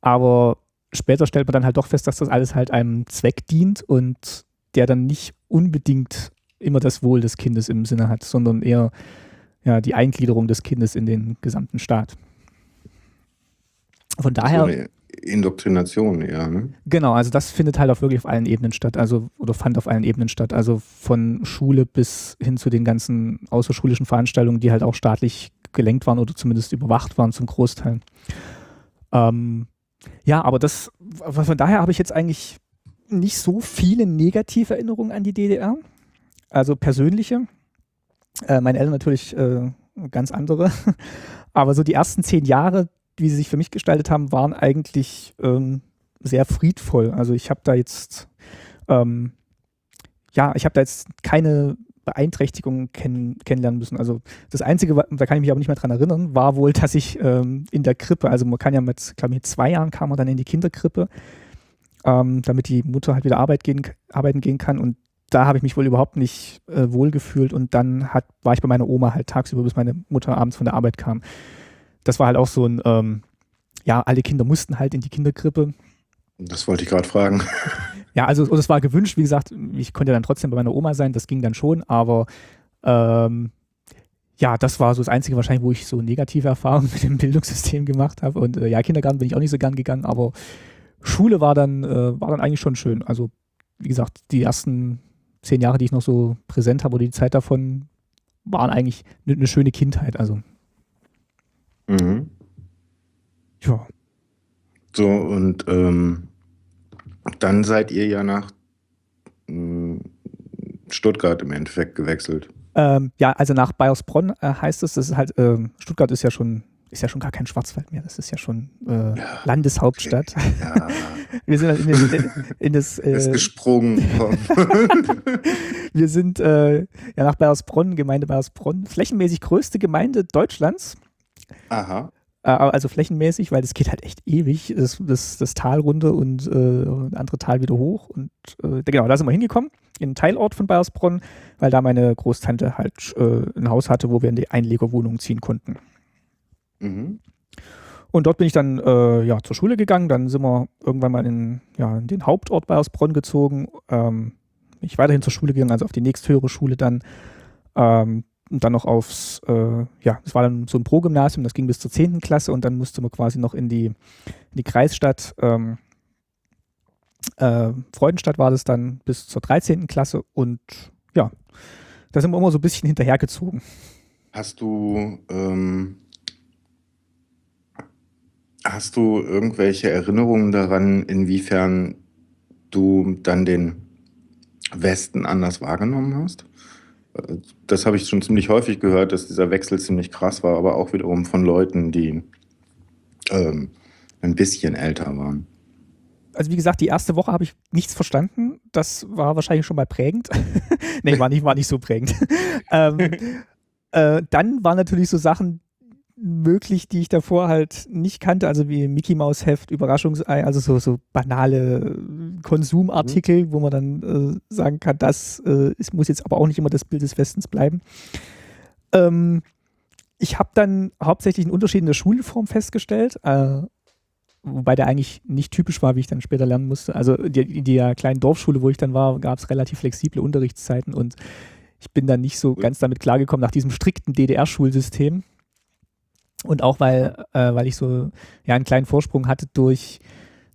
[0.00, 0.56] Aber
[0.92, 4.46] später stellt man dann halt doch fest, dass das alles halt einem Zweck dient und
[4.74, 8.90] der dann nicht unbedingt immer das Wohl des Kindes im Sinne hat, sondern eher
[9.62, 12.16] ja, die Eingliederung des Kindes in den gesamten Staat.
[14.18, 14.60] Von daher.
[14.60, 14.88] So eine
[15.22, 16.48] Indoktrination, ja.
[16.48, 16.70] Ne?
[16.86, 19.88] Genau, also das findet halt auch wirklich auf allen Ebenen statt, also oder fand auf
[19.88, 20.52] allen Ebenen statt.
[20.52, 26.06] Also von Schule bis hin zu den ganzen außerschulischen Veranstaltungen, die halt auch staatlich gelenkt
[26.06, 28.00] waren oder zumindest überwacht waren zum Großteil.
[29.12, 29.66] Ähm,
[30.24, 30.90] ja, aber das,
[31.30, 32.58] von daher habe ich jetzt eigentlich
[33.08, 35.76] nicht so viele negative Erinnerungen an die DDR.
[36.50, 37.46] Also persönliche.
[38.46, 39.70] Äh, meine Eltern natürlich äh,
[40.10, 40.70] ganz andere.
[41.52, 42.88] aber so die ersten zehn Jahre,
[43.20, 45.82] wie sie sich für mich gestaltet haben, waren eigentlich ähm,
[46.20, 47.10] sehr friedvoll.
[47.10, 48.28] Also ich habe da jetzt,
[48.88, 49.32] ähm,
[50.32, 53.98] ja, ich habe da jetzt keine Beeinträchtigungen kenn kennenlernen müssen.
[53.98, 56.94] Also das Einzige, da kann ich mich aber nicht mehr dran erinnern, war wohl, dass
[56.94, 60.08] ich ähm, in der Krippe, also man kann ja mit, glaube mit zwei Jahren kam
[60.08, 61.08] man dann in die Kinderkrippe,
[62.04, 64.96] ähm, damit die Mutter halt wieder Arbeit gehen, arbeiten gehen kann und
[65.30, 68.68] da habe ich mich wohl überhaupt nicht äh, wohlgefühlt und dann hat, war ich bei
[68.68, 71.20] meiner Oma halt tagsüber, bis meine Mutter abends von der Arbeit kam.
[72.08, 73.22] Das war halt auch so ein, ähm,
[73.84, 75.74] ja, alle Kinder mussten halt in die Kinderkrippe.
[76.38, 77.42] Das wollte ich gerade fragen.
[78.14, 81.12] Ja, also es war gewünscht, wie gesagt, ich konnte dann trotzdem bei meiner Oma sein,
[81.12, 82.26] das ging dann schon, aber
[82.82, 83.52] ähm,
[84.38, 87.84] ja, das war so das Einzige wahrscheinlich, wo ich so negative Erfahrungen mit dem Bildungssystem
[87.84, 88.40] gemacht habe.
[88.40, 90.32] Und äh, ja, Kindergarten bin ich auch nicht so gern gegangen, aber
[91.00, 93.04] Schule war dann, äh, war dann eigentlich schon schön.
[93.04, 93.30] Also,
[93.78, 94.98] wie gesagt, die ersten
[95.42, 97.84] zehn Jahre, die ich noch so präsent habe oder die Zeit davon,
[98.44, 100.18] waren eigentlich eine ne schöne Kindheit.
[100.18, 100.40] Also.
[101.88, 102.30] Mhm.
[103.62, 103.86] Ja.
[104.94, 106.28] So, und ähm,
[107.38, 108.50] dann seid ihr ja nach
[109.48, 110.00] hm,
[110.90, 112.48] Stuttgart im Endeffekt gewechselt.
[112.74, 116.30] Ähm, ja, also nach Bayersbronn äh, heißt es, das ist halt, äh, Stuttgart ist ja
[116.30, 120.34] schon ist ja schon gar kein Schwarzwald mehr, das ist ja schon äh, ja, Landeshauptstadt.
[120.36, 120.52] Okay.
[120.60, 120.88] Ja.
[121.44, 122.98] Wir sind halt in, den, in das.
[122.98, 123.98] Äh, ist gesprungen.
[125.92, 130.96] wir sind äh, ja nach Bayersbronn, Gemeinde Bayersbronn, flächenmäßig größte Gemeinde Deutschlands.
[131.68, 132.10] Aha.
[132.42, 136.46] Äh, also flächenmäßig, weil das geht halt echt ewig, das, das, das Tal runter und
[136.46, 138.08] äh, andere Tal wieder hoch.
[138.08, 138.30] Und
[138.62, 141.20] äh, genau, da sind wir hingekommen, in einen Teilort von Bayersbronn,
[141.58, 145.40] weil da meine Großtante halt äh, ein Haus hatte, wo wir in die Einlegerwohnung ziehen
[145.40, 145.76] konnten.
[146.78, 147.20] Mhm.
[148.10, 150.08] Und dort bin ich dann äh, ja, zur Schule gegangen.
[150.08, 153.68] Dann sind wir irgendwann mal in, ja, in den Hauptort Bayersbronn gezogen.
[153.90, 154.32] Ähm,
[154.80, 157.00] ich weiterhin zur Schule gegangen, also auf die nächsthöhere Schule dann.
[157.76, 161.66] Ähm, und dann noch aufs, äh, ja, es war dann so ein Pro-Gymnasium, das ging
[161.66, 162.20] bis zur 10.
[162.20, 163.94] Klasse und dann musste man quasi noch in die, in
[164.54, 165.78] die Kreisstadt, ähm,
[167.36, 169.86] äh, Freudenstadt war das dann bis zur 13.
[169.86, 170.60] Klasse und
[171.14, 171.30] ja,
[172.12, 173.60] da sind wir immer so ein bisschen hinterhergezogen.
[174.32, 175.96] Hast du, ähm,
[178.64, 181.96] hast du irgendwelche Erinnerungen daran, inwiefern
[182.70, 183.88] du dann den
[184.74, 186.44] Westen anders wahrgenommen hast?
[187.66, 190.92] Das habe ich schon ziemlich häufig gehört, dass dieser Wechsel ziemlich krass war, aber auch
[190.92, 192.22] wiederum von Leuten, die
[193.30, 193.70] ähm,
[194.20, 195.46] ein bisschen älter waren.
[196.34, 198.60] Also wie gesagt, die erste Woche habe ich nichts verstanden.
[198.70, 200.28] Das war wahrscheinlich schon mal prägend.
[201.02, 202.14] nee, war nicht, war nicht so prägend.
[202.70, 202.98] ähm,
[203.90, 205.60] äh, dann waren natürlich so Sachen,
[206.20, 210.78] möglich, die ich davor halt nicht kannte, also wie Mickey Maus Heft, Überraschungsei, also so,
[210.78, 211.96] so banale
[212.42, 213.52] Konsumartikel, mhm.
[213.52, 216.70] wo man dann äh, sagen kann, das äh, ist, muss jetzt aber auch nicht immer
[216.70, 217.80] das Bild des Westens bleiben.
[218.92, 219.42] Ähm,
[220.18, 223.62] ich habe dann hauptsächlich einen Unterschied in der Schulform festgestellt, äh,
[224.42, 226.94] wobei der eigentlich nicht typisch war, wie ich dann später lernen musste.
[226.94, 231.14] Also in der kleinen Dorfschule, wo ich dann war, gab es relativ flexible Unterrichtszeiten und
[231.80, 235.22] ich bin dann nicht so ganz damit klargekommen nach diesem strikten DDR-Schulsystem.
[236.44, 238.10] Und auch weil, äh, weil ich so
[238.44, 239.98] ja, einen kleinen Vorsprung hatte durch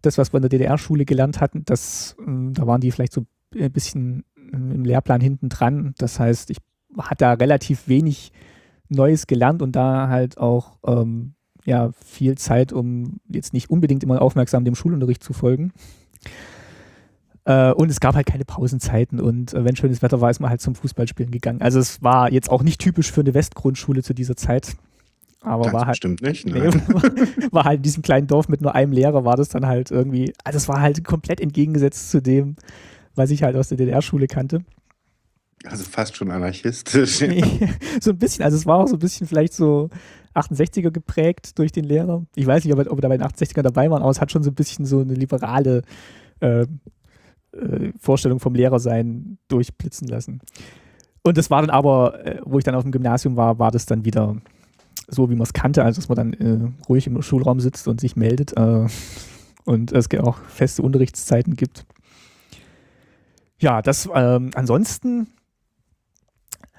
[0.02, 3.26] das, was wir in der DDR-Schule gelernt hatten, das, äh, da waren die vielleicht so
[3.56, 5.94] ein bisschen im Lehrplan hinten dran.
[5.98, 6.58] Das heißt, ich
[6.98, 8.32] hatte da relativ wenig
[8.90, 11.34] Neues gelernt und da halt auch ähm,
[11.66, 15.72] ja, viel Zeit, um jetzt nicht unbedingt immer aufmerksam dem Schulunterricht zu folgen.
[17.46, 20.50] Äh, und es gab halt keine Pausenzeiten und äh, wenn schönes Wetter war, ist man
[20.50, 21.62] halt zum Fußballspielen gegangen.
[21.62, 24.76] Also es war jetzt auch nicht typisch für eine Westgrundschule zu dieser Zeit.
[25.44, 25.98] Aber das war halt.
[25.98, 26.70] Stimmt nicht, ne?
[26.70, 29.92] Nee, war halt in diesem kleinen Dorf mit nur einem Lehrer, war das dann halt
[29.92, 32.56] irgendwie, also es war halt komplett entgegengesetzt zu dem,
[33.16, 34.64] was ich halt aus der DDR-Schule kannte.
[35.66, 37.20] Also fast schon anarchistisch.
[38.02, 39.90] so ein bisschen, also es war auch so ein bisschen vielleicht so
[40.36, 42.26] 68er geprägt durch den Lehrer.
[42.36, 44.44] Ich weiß nicht, ob ob da bei den 68er dabei war, aber es hat schon
[44.44, 45.84] so ein bisschen so eine liberale
[46.40, 46.68] äh, äh,
[48.00, 50.42] Vorstellung vom Lehrersein durchblitzen lassen.
[51.22, 53.86] Und das war dann aber, äh, wo ich dann auf dem Gymnasium war, war das
[53.86, 54.36] dann wieder
[55.08, 58.02] so, wie man es kannte, also dass man dann äh, ruhig im Schulraum sitzt und
[58.02, 58.88] sich meldet äh,
[59.66, 61.86] und es auch feste Unterrichtszeiten gibt.
[63.60, 65.28] Ja, das ähm, ansonsten,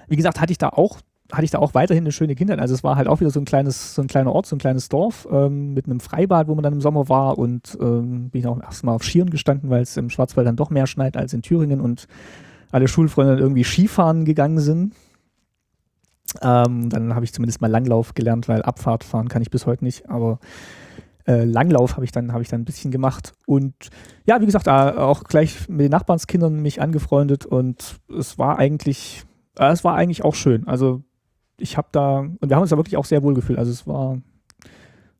[0.07, 0.99] wie gesagt, hatte ich da auch
[1.31, 2.59] hatte ich da auch weiterhin eine schöne Kindheit.
[2.59, 4.59] Also es war halt auch wieder so ein kleines, so ein kleiner Ort, so ein
[4.59, 8.41] kleines Dorf ähm, mit einem Freibad, wo man dann im Sommer war und ähm, bin
[8.41, 11.33] ich auch erstmal auf Skiern gestanden, weil es im Schwarzwald dann doch mehr schneit als
[11.33, 12.07] in Thüringen und
[12.71, 14.93] alle Schulfreunde irgendwie Skifahren gegangen sind.
[16.41, 19.83] Ähm, dann habe ich zumindest mal Langlauf gelernt, weil Abfahrt fahren kann ich bis heute
[19.83, 20.39] nicht, aber
[21.27, 23.33] äh, Langlauf habe ich, dann, hab ich dann ein bisschen gemacht.
[23.45, 23.73] Und
[24.25, 29.23] ja, wie gesagt, auch gleich mit den Nachbarskindern mich angefreundet und es war eigentlich,
[29.57, 30.67] äh, es war eigentlich auch schön.
[30.67, 31.03] Also
[31.57, 33.57] ich habe da, und wir haben uns da wirklich auch sehr wohl gefühlt.
[33.57, 34.17] Also es war,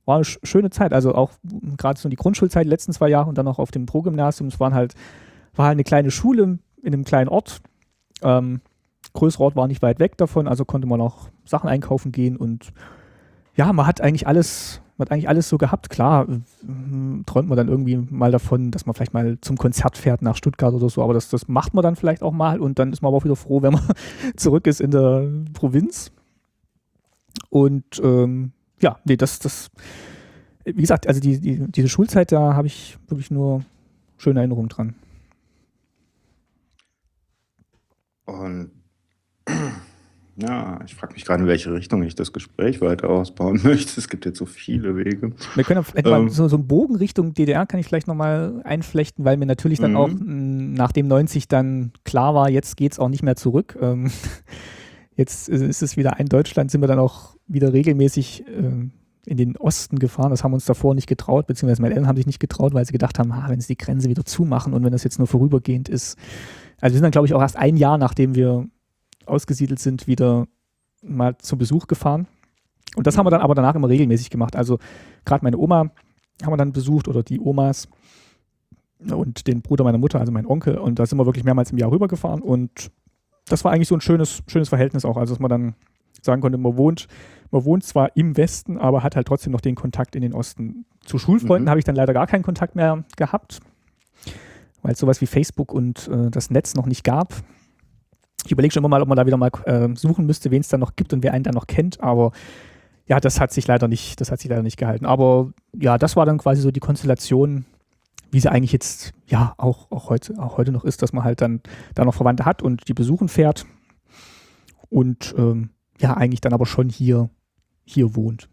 [0.05, 0.93] war eine schöne Zeit.
[0.93, 1.31] Also auch
[1.77, 4.49] gerade so die Grundschulzeit, die letzten zwei Jahre und dann auch auf dem Pro-Gymnasium.
[4.49, 4.93] Es waren halt,
[5.55, 7.61] war halt eine kleine Schule in einem kleinen Ort.
[8.21, 8.61] Ähm,
[9.15, 12.71] größere Ort war nicht weit weg davon, also konnte man auch Sachen einkaufen gehen und
[13.55, 15.89] ja, man hat eigentlich alles, man hat eigentlich alles so gehabt.
[15.89, 20.21] Klar, äh, träumt man dann irgendwie mal davon, dass man vielleicht mal zum Konzert fährt
[20.21, 22.91] nach Stuttgart oder so, aber das, das macht man dann vielleicht auch mal und dann
[22.91, 23.83] ist man aber auch wieder froh, wenn man
[24.35, 26.11] zurück ist in der Provinz.
[27.49, 28.51] Und ähm,
[28.81, 29.69] ja, nee, das, das,
[30.65, 33.63] wie gesagt, also die, die, diese Schulzeit, da habe ich wirklich nur
[34.17, 34.95] schöne Erinnerungen dran.
[38.25, 38.71] Und
[40.37, 43.99] ja, ich frage mich gerade, in welche Richtung ich das Gespräch weiter ausbauen möchte.
[43.99, 45.33] Es gibt jetzt so viele Wege.
[45.55, 49.25] Wir können vielleicht ähm, so, so einen Bogen Richtung DDR kann ich vielleicht nochmal einflechten,
[49.25, 50.73] weil mir natürlich dann auch mhm.
[50.73, 53.77] nachdem 90 dann klar war, jetzt geht es auch nicht mehr zurück.
[53.81, 54.11] Ähm,
[55.15, 58.89] Jetzt ist es wieder ein Deutschland, sind wir dann auch wieder regelmäßig äh,
[59.25, 60.29] in den Osten gefahren.
[60.29, 62.91] Das haben uns davor nicht getraut, beziehungsweise meine Eltern haben sich nicht getraut, weil sie
[62.91, 65.87] gedacht haben, ah, wenn sie die Grenze wieder zumachen und wenn das jetzt nur vorübergehend
[65.87, 66.17] ist.
[66.81, 68.67] Also wir sind dann, glaube ich, auch erst ein Jahr, nachdem wir
[69.27, 70.47] ausgesiedelt sind, wieder
[71.01, 72.27] mal zum Besuch gefahren.
[72.95, 74.55] Und das haben wir dann aber danach immer regelmäßig gemacht.
[74.55, 74.79] Also
[75.25, 75.91] gerade meine Oma
[76.43, 77.87] haben wir dann besucht oder die Omas
[78.99, 80.77] und den Bruder meiner Mutter, also mein Onkel.
[80.77, 82.91] Und da sind wir wirklich mehrmals im Jahr rübergefahren und
[83.47, 85.17] das war eigentlich so ein schönes, schönes Verhältnis auch.
[85.17, 85.75] Also, dass man dann
[86.21, 87.07] sagen konnte, man wohnt,
[87.51, 90.85] man wohnt zwar im Westen, aber hat halt trotzdem noch den Kontakt in den Osten.
[91.05, 91.69] Zu Schulfreunden mhm.
[91.69, 93.59] habe ich dann leider gar keinen Kontakt mehr gehabt,
[94.81, 97.33] weil es sowas wie Facebook und äh, das Netz noch nicht gab.
[98.45, 100.67] Ich überlege schon immer mal, ob man da wieder mal äh, suchen müsste, wen es
[100.67, 102.31] da noch gibt und wer einen da noch kennt, aber
[103.07, 105.05] ja, das hat sich leider nicht, das hat sich leider nicht gehalten.
[105.05, 107.65] Aber ja, das war dann quasi so die Konstellation,
[108.31, 111.41] wie sie eigentlich jetzt ja auch, auch, heute, auch heute noch ist, dass man halt
[111.41, 111.61] dann
[111.93, 113.65] da noch Verwandte hat und die besuchen fährt
[114.89, 117.29] und ähm, ja, eigentlich dann aber schon hier,
[117.85, 118.49] hier wohnt.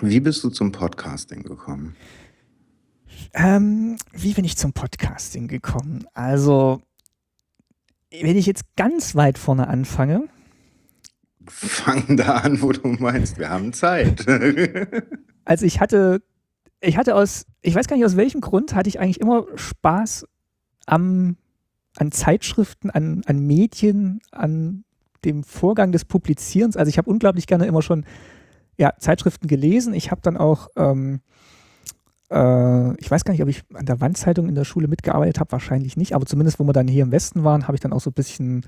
[0.00, 1.96] Wie bist du zum Podcasting gekommen?
[3.34, 6.06] Ähm, wie bin ich zum Podcasting gekommen?
[6.14, 6.80] Also,
[8.10, 10.28] wenn ich jetzt ganz weit vorne anfange,
[11.50, 14.26] fang da an, wo du meinst, wir haben Zeit.
[15.44, 16.22] also ich hatte,
[16.80, 20.26] ich hatte aus, ich weiß gar nicht aus welchem Grund, hatte ich eigentlich immer Spaß
[20.86, 21.36] am,
[21.96, 24.84] an Zeitschriften, an, an Medien, an
[25.24, 26.76] dem Vorgang des Publizierens.
[26.76, 28.04] Also ich habe unglaublich gerne immer schon
[28.76, 29.94] ja, Zeitschriften gelesen.
[29.94, 31.20] Ich habe dann auch, ähm,
[32.30, 35.52] äh, ich weiß gar nicht, ob ich an der Wandzeitung in der Schule mitgearbeitet habe,
[35.52, 38.00] wahrscheinlich nicht, aber zumindest, wo wir dann hier im Westen waren, habe ich dann auch
[38.00, 38.64] so ein bisschen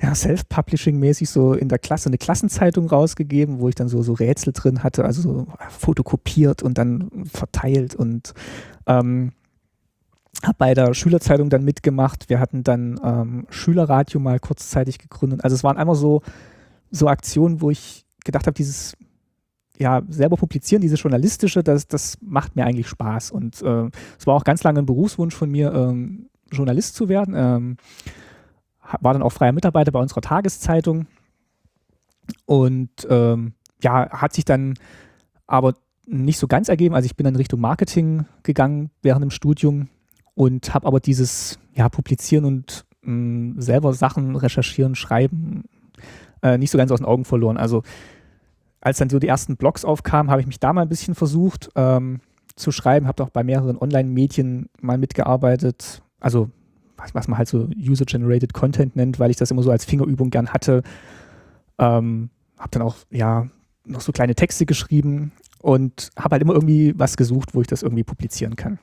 [0.00, 4.52] ja, Self-Publishing-mäßig so in der Klasse eine Klassenzeitung rausgegeben, wo ich dann so, so Rätsel
[4.52, 8.34] drin hatte, also so fotokopiert und dann verteilt und
[8.86, 9.32] ähm,
[10.42, 12.28] habe bei der Schülerzeitung dann mitgemacht.
[12.28, 15.44] Wir hatten dann ähm, Schülerradio mal kurzzeitig gegründet.
[15.44, 16.22] Also es waren einmal so,
[16.90, 18.96] so Aktionen, wo ich gedacht habe, dieses
[19.78, 23.30] ja, selber publizieren, dieses journalistische, das, das macht mir eigentlich Spaß.
[23.30, 27.34] Und äh, es war auch ganz lange ein Berufswunsch von mir, ähm, Journalist zu werden.
[27.36, 27.76] Ähm,
[29.00, 31.06] war dann auch freier Mitarbeiter bei unserer Tageszeitung
[32.44, 34.74] und ähm, ja, hat sich dann
[35.46, 35.74] aber
[36.06, 36.94] nicht so ganz ergeben.
[36.94, 39.88] Also ich bin dann Richtung Marketing gegangen während dem Studium
[40.34, 45.64] und habe aber dieses ja, Publizieren und mh, mm, selber Sachen recherchieren, schreiben
[46.42, 47.56] äh, nicht so ganz aus den Augen verloren.
[47.56, 47.82] Also
[48.82, 51.70] als dann so die ersten Blogs aufkamen, habe ich mich da mal ein bisschen versucht
[51.76, 52.20] ähm,
[52.56, 56.02] zu schreiben, habe auch bei mehreren Online-Medien mal mitgearbeitet.
[56.20, 56.50] Also
[56.96, 60.30] was, was man halt so User-Generated Content nennt, weil ich das immer so als Fingerübung
[60.30, 60.82] gern hatte.
[61.78, 63.48] Ähm, habe dann auch, ja,
[63.84, 67.82] noch so kleine Texte geschrieben und habe halt immer irgendwie was gesucht, wo ich das
[67.82, 68.78] irgendwie publizieren kann.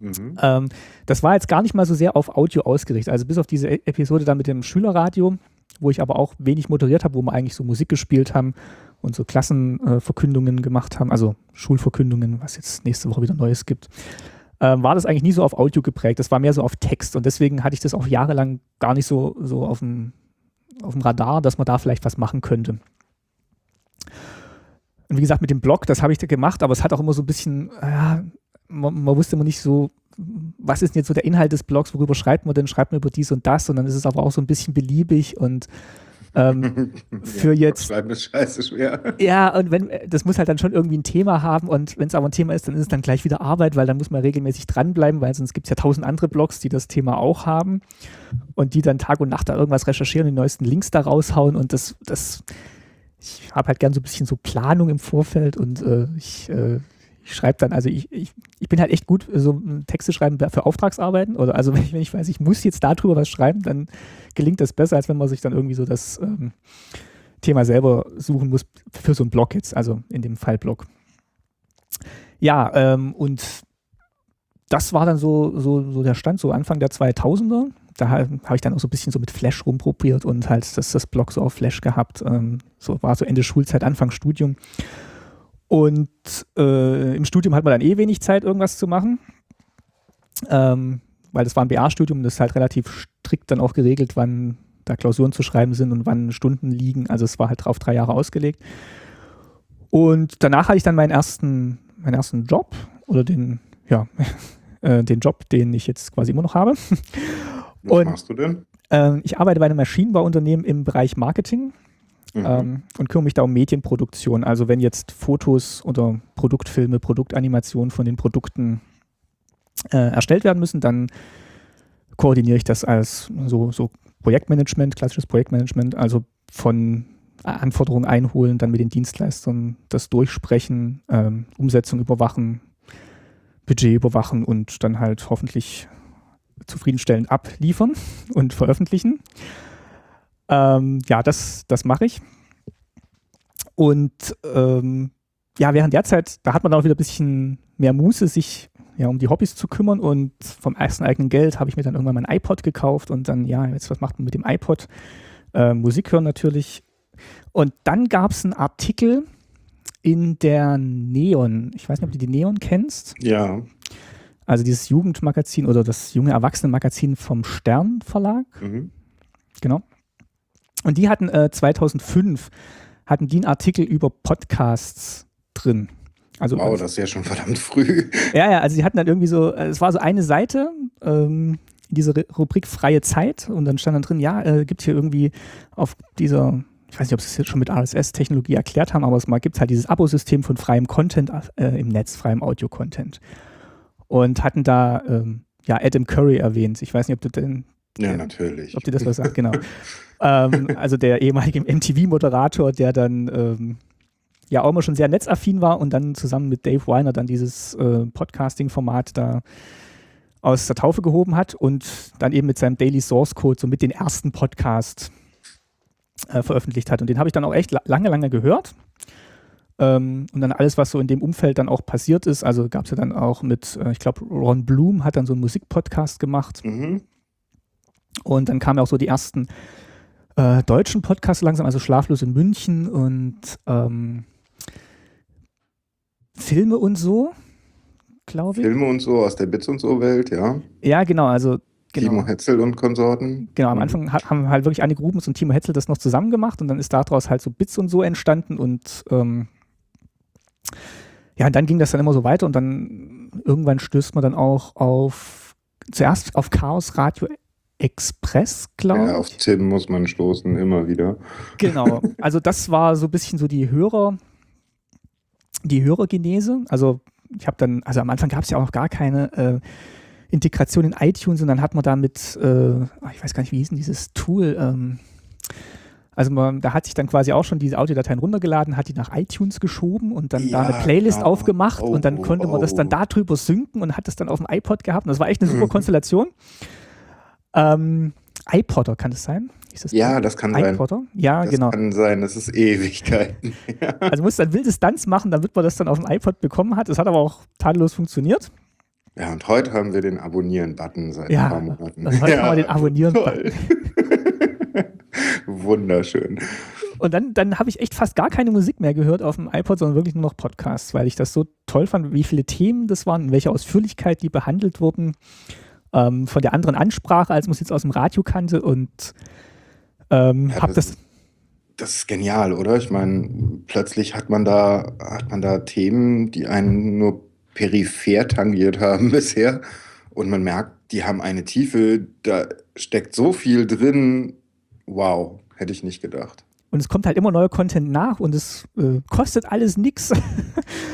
[0.00, 0.38] Mhm.
[0.40, 0.68] Ähm,
[1.06, 3.10] das war jetzt gar nicht mal so sehr auf Audio ausgerichtet.
[3.10, 5.36] Also bis auf diese e Episode da mit dem Schülerradio,
[5.80, 8.54] wo ich aber auch wenig moderiert habe, wo wir eigentlich so Musik gespielt haben
[9.00, 13.88] und so Klassenverkündungen äh, gemacht haben, also Schulverkündungen, was jetzt nächste Woche wieder Neues gibt
[14.60, 16.18] ähm, war das eigentlich nie so auf Audio geprägt.
[16.18, 19.06] Das war mehr so auf Text und deswegen hatte ich das auch jahrelang gar nicht
[19.06, 20.12] so, so auf, dem,
[20.82, 22.78] auf dem Radar, dass man da vielleicht was machen könnte.
[25.08, 27.00] Und wie gesagt, mit dem Blog, das habe ich da gemacht, aber es hat auch
[27.00, 28.24] immer so ein bisschen, ja,
[28.68, 29.90] man, man, wusste immer nicht so,
[30.58, 32.66] was ist denn jetzt so der Inhalt des Blogs, worüber schreibt man denn?
[32.66, 34.74] Schreibt man über dies und das und dann ist es aber auch so ein bisschen
[34.74, 35.68] beliebig und
[36.34, 37.86] ähm, für ja, jetzt.
[37.86, 39.14] Schreiben ist scheiße schwer.
[39.18, 42.14] Ja, und wenn, das muss halt dann schon irgendwie ein Thema haben und wenn es
[42.14, 44.22] aber ein Thema ist, dann ist es dann gleich wieder Arbeit, weil dann muss man
[44.22, 47.80] regelmäßig dranbleiben, weil sonst gibt es ja tausend andere Blogs, die das Thema auch haben
[48.54, 51.72] und die dann Tag und Nacht da irgendwas recherchieren, die neuesten Links da raushauen und
[51.72, 52.44] das, das,
[53.20, 56.80] ich habe halt gern so ein bisschen so Planung im Vorfeld und äh, ich äh,
[57.28, 60.64] ich schreibe dann, also ich, ich, ich bin halt echt gut, so Texte schreiben für
[60.64, 63.88] Auftragsarbeiten oder also wenn ich, wenn ich weiß, ich muss jetzt darüber was schreiben, dann
[64.34, 66.52] gelingt das besser, als wenn man sich dann irgendwie so das ähm,
[67.42, 70.86] Thema selber suchen muss für so einen Blog jetzt, also in dem Fall Blog.
[72.40, 73.44] Ja, ähm, und
[74.70, 77.70] das war dann so, so, so der Stand, so Anfang der 2000er.
[77.96, 80.92] Da habe ich dann auch so ein bisschen so mit Flash rumprobiert und halt das,
[80.92, 82.22] das Blog so auf Flash gehabt.
[82.24, 84.56] Ähm, so war so Ende Schulzeit, Anfang Studium.
[85.68, 86.10] Und
[86.56, 89.18] äh, im Studium hat man dann eh wenig Zeit, irgendwas zu machen.
[90.48, 91.00] Ähm,
[91.32, 94.96] weil das war ein BA-Studium, das ist halt relativ strikt dann auch geregelt, wann da
[94.96, 97.08] Klausuren zu schreiben sind und wann Stunden liegen.
[97.10, 98.62] Also es war halt drauf drei Jahre ausgelegt.
[99.90, 102.74] Und danach hatte ich dann meinen ersten, meinen ersten Job
[103.06, 104.06] oder den, ja,
[104.80, 106.72] äh, den Job, den ich jetzt quasi immer noch habe.
[107.82, 108.66] Was und, machst du denn?
[108.90, 111.72] Äh, ich arbeite bei einem Maschinenbauunternehmen im Bereich Marketing
[112.34, 112.46] mhm.
[112.46, 114.44] ähm, und kümmere mich da um Medienproduktion.
[114.44, 118.80] Also wenn jetzt Fotos oder Produktfilme, Produktanimationen von den Produkten
[119.90, 121.08] äh, erstellt werden müssen, dann
[122.16, 123.90] koordiniere ich das als so, so
[124.22, 127.06] Projektmanagement, klassisches Projektmanagement, also von
[127.44, 132.60] Anforderungen einholen, dann mit den Dienstleistern das durchsprechen, ähm, Umsetzung überwachen,
[133.66, 135.88] Budget überwachen und dann halt hoffentlich
[136.66, 137.92] zufriedenstellend abliefern
[138.34, 139.20] und veröffentlichen.
[140.48, 142.20] Ähm, ja, das, das mache ich.
[143.74, 145.10] Und ähm,
[145.58, 149.06] ja, während der Zeit, da hat man auch wieder ein bisschen mehr Muße, sich ja,
[149.06, 150.00] um die Hobbys zu kümmern.
[150.00, 153.44] Und vom ersten eigenen Geld habe ich mir dann irgendwann mein iPod gekauft und dann,
[153.44, 154.88] ja, jetzt was macht man mit dem iPod?
[155.54, 156.82] Äh, Musik hören natürlich.
[157.52, 159.24] Und dann gab es einen Artikel
[160.02, 161.70] in der Neon.
[161.74, 163.14] Ich weiß nicht, ob du die Neon kennst.
[163.20, 163.62] Ja.
[164.46, 168.46] Also dieses Jugendmagazin oder das junge Erwachsenenmagazin vom Stern Verlag.
[168.60, 168.90] Mhm.
[169.60, 169.82] Genau.
[170.84, 172.50] Und die hatten äh, 2005
[173.06, 175.88] hatten die einen Artikel über Podcasts drin.
[176.38, 178.10] Also, wow, das ist ja schon verdammt früh.
[178.32, 180.70] Ja, ja, also sie hatten dann irgendwie so, äh, es war so eine Seite,
[181.02, 181.58] ähm,
[181.90, 185.32] diese Rubrik freie Zeit und dann stand dann drin, ja, äh, gibt hier irgendwie
[185.74, 189.16] auf dieser, ich weiß nicht, ob sie es jetzt schon mit RSS-Technologie erklärt haben, aber
[189.16, 193.20] es gibt es halt dieses Abosystem von freiem Content äh, im Netz, freiem Audio-Content.
[194.06, 196.80] Und hatten da ähm, ja Adam Curry erwähnt.
[196.82, 197.64] Ich weiß nicht, ob du den
[197.96, 198.76] ja, natürlich.
[198.76, 199.52] Ob dir das was sagt, genau.
[200.20, 203.76] ähm, also der ehemalige MTV-Moderator, der dann ähm,
[204.50, 207.74] ja auch immer schon sehr netzaffin war und dann zusammen mit Dave Weiner dann dieses
[207.74, 209.40] äh, Podcasting-Format da
[210.40, 213.82] aus der Taufe gehoben hat und dann eben mit seinem Daily Source Code so mit
[213.82, 215.10] den ersten Podcast
[216.28, 217.00] äh, veröffentlicht hat.
[217.00, 218.74] Und den habe ich dann auch echt lange, lange gehört.
[219.80, 222.84] Ähm, und dann alles, was so in dem Umfeld dann auch passiert ist, also gab
[222.84, 226.18] es ja dann auch mit, äh, ich glaube, Ron Bloom hat dann so einen Musikpodcast
[226.18, 226.64] gemacht.
[226.64, 227.02] Mhm.
[228.24, 229.48] Und dann kamen auch so die ersten
[230.36, 234.24] äh, deutschen Podcasts langsam, also Schlaflos in München und ähm,
[236.36, 237.32] Filme und so,
[238.26, 238.66] glaube ich.
[238.66, 240.60] Filme und so aus der Bits und so Welt, ja.
[240.80, 241.58] Ja, genau, also
[241.92, 242.10] genau.
[242.10, 243.48] Timo Hetzel und Konsorten.
[243.54, 243.82] Genau, am mhm.
[243.82, 246.78] Anfang haben halt wirklich Anne Grubens und Timo Hetzel das noch zusammen gemacht und dann
[246.78, 249.48] ist daraus halt so Bits und so entstanden und ähm,
[251.36, 254.34] ja, und dann ging das dann immer so weiter und dann irgendwann stößt man dann
[254.34, 255.56] auch auf
[255.90, 257.28] zuerst auf Chaos Radio
[257.78, 259.10] Express, glaube ich.
[259.10, 261.16] Ja, auf Tim muss man stoßen, immer wieder.
[261.58, 264.18] Genau, also das war so ein bisschen so die Hörer,
[265.62, 266.64] die Hörergenese.
[266.68, 267.00] Also
[267.38, 269.60] ich habe dann, also am Anfang gab es ja auch noch gar keine äh,
[270.30, 273.58] Integration in iTunes und dann hat man da mit, äh, ich weiß gar nicht, wie
[273.58, 274.98] hieß denn dieses Tool, ähm,
[276.18, 279.16] also man, da hat sich dann quasi auch schon diese Audiodateien runtergeladen, hat die nach
[279.16, 281.30] iTunes geschoben und dann ja, da eine Playlist genau.
[281.30, 282.60] aufgemacht oh, und dann oh, konnte man oh.
[282.60, 285.28] das dann darüber synken und hat das dann auf dem iPod gehabt und das war
[285.28, 285.68] echt eine super.
[285.68, 286.26] Konstellation.
[287.54, 288.12] Ähm,
[288.50, 289.50] iPodder kann es sein?
[289.82, 290.96] Das ja, das kann iPodder?
[290.96, 291.08] sein.
[291.14, 291.66] Ja, das genau.
[291.66, 293.52] Das kann sein, das ist Ewigkeiten.
[294.00, 296.88] Also musste ein wildes Tanz machen, damit man das dann auf dem iPod bekommen hat.
[296.88, 298.50] Es hat aber auch tadellos funktioniert.
[299.16, 302.06] Ja, und heute haben wir den Abonnieren-Button seit ja, ein paar Monaten.
[302.06, 303.52] Also heute ja, haben wir den Abonnieren-Button.
[305.46, 306.38] Wunderschön.
[306.98, 309.78] Und dann, dann habe ich echt fast gar keine Musik mehr gehört auf dem iPod,
[309.78, 313.06] sondern wirklich nur noch Podcasts, weil ich das so toll fand, wie viele Themen das
[313.06, 315.12] waren, in welcher Ausführlichkeit die behandelt wurden,
[315.92, 319.14] ähm, von der anderen Ansprache, als man es jetzt aus dem Radio kannte und
[320.10, 320.96] ähm, ja, habe das,
[321.78, 322.76] das ist genial, oder?
[322.76, 327.22] Ich meine, plötzlich hat man da, hat man da Themen, die einen nur
[327.54, 329.60] peripher tangiert haben bisher.
[330.10, 332.46] Und man merkt, die haben eine Tiefe, da
[332.76, 334.34] steckt so viel drin.
[334.86, 336.44] Wow, hätte ich nicht gedacht.
[336.70, 340.12] Und es kommt halt immer neuer Content nach und es äh, kostet alles nichts.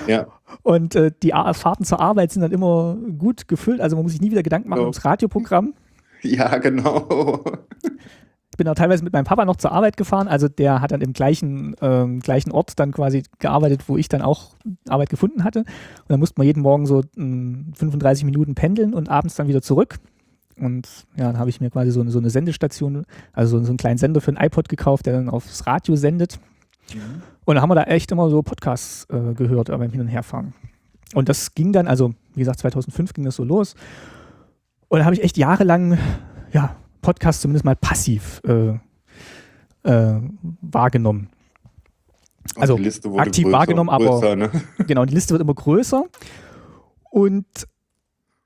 [0.06, 0.26] Ja.
[0.62, 3.80] Und äh, die A Fahrten zur Arbeit sind dann immer gut gefüllt.
[3.80, 4.84] Also man muss sich nie wieder Gedanken machen so.
[4.84, 5.74] ums Radioprogramm.
[6.26, 7.44] Ja, genau.
[8.54, 10.28] Ich bin auch teilweise mit meinem Papa noch zur Arbeit gefahren.
[10.28, 14.22] Also der hat dann im gleichen, ähm, gleichen Ort dann quasi gearbeitet, wo ich dann
[14.22, 14.52] auch
[14.88, 15.58] Arbeit gefunden hatte.
[15.58, 15.66] Und
[16.08, 19.96] dann musste man jeden Morgen so ähm, 35 Minuten pendeln und abends dann wieder zurück.
[20.56, 20.86] Und
[21.16, 23.76] ja, dann habe ich mir quasi so eine, so eine Sendestation, also so, so einen
[23.76, 26.38] kleinen Sender für ein iPod gekauft, der dann aufs Radio sendet.
[26.94, 27.22] Mhm.
[27.44, 30.54] Und dann haben wir da echt immer so Podcasts äh, gehört beim Hin- und Herfahren.
[31.14, 33.74] Und das ging dann, also wie gesagt, 2005 ging das so los.
[34.88, 35.98] Und da habe ich echt jahrelang,
[36.52, 38.78] ja, Podcast zumindest mal passiv äh,
[39.88, 40.20] äh,
[40.62, 41.28] wahrgenommen.
[42.56, 44.50] Also aktiv größer, wahrgenommen, aber größer, ne?
[44.86, 46.04] genau, die Liste wird immer größer.
[47.10, 47.46] Und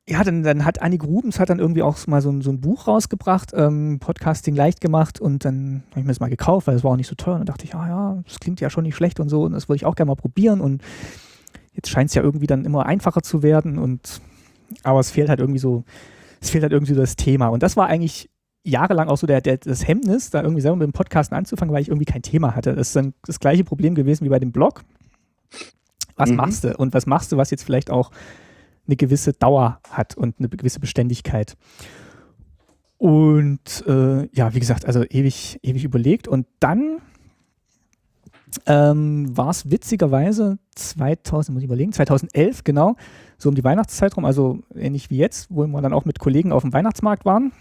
[0.09, 2.61] ja, dann, dann hat Annie Grubens hat dann irgendwie auch mal so ein, so ein
[2.61, 6.77] Buch rausgebracht, ähm, Podcasting leicht gemacht und dann habe ich mir das mal gekauft, weil
[6.77, 7.35] es war auch nicht so teuer.
[7.35, 9.53] Und dann dachte ich, ah ja, das klingt ja schon nicht schlecht und so und
[9.53, 10.83] das würde ich auch gerne mal probieren und
[11.75, 14.23] jetzt scheint es ja irgendwie dann immer einfacher zu werden und
[14.83, 15.85] aber es fehlt halt irgendwie so,
[16.41, 17.49] es fehlt halt irgendwie so das Thema.
[17.49, 18.31] Und das war eigentlich
[18.65, 21.83] jahrelang auch so der, der, das Hemmnis, da irgendwie selber mit dem Podcasten anzufangen, weil
[21.83, 22.75] ich irgendwie kein Thema hatte.
[22.75, 24.85] Das ist dann das gleiche Problem gewesen wie bei dem Blog.
[26.17, 26.37] Was mhm.
[26.37, 26.77] machst du?
[26.77, 28.11] Und was machst du, was jetzt vielleicht auch
[28.89, 31.57] eine gewisse Dauer hat und eine gewisse Beständigkeit?
[32.97, 36.27] Und äh, ja, wie gesagt, also ewig, ewig überlegt.
[36.27, 36.99] Und dann
[38.67, 42.97] ähm, war es witzigerweise 2000, muss ich überlegen, 2011, genau,
[43.37, 46.51] so um die Weihnachtszeit rum, also ähnlich wie jetzt, wo wir dann auch mit Kollegen
[46.51, 47.53] auf dem Weihnachtsmarkt waren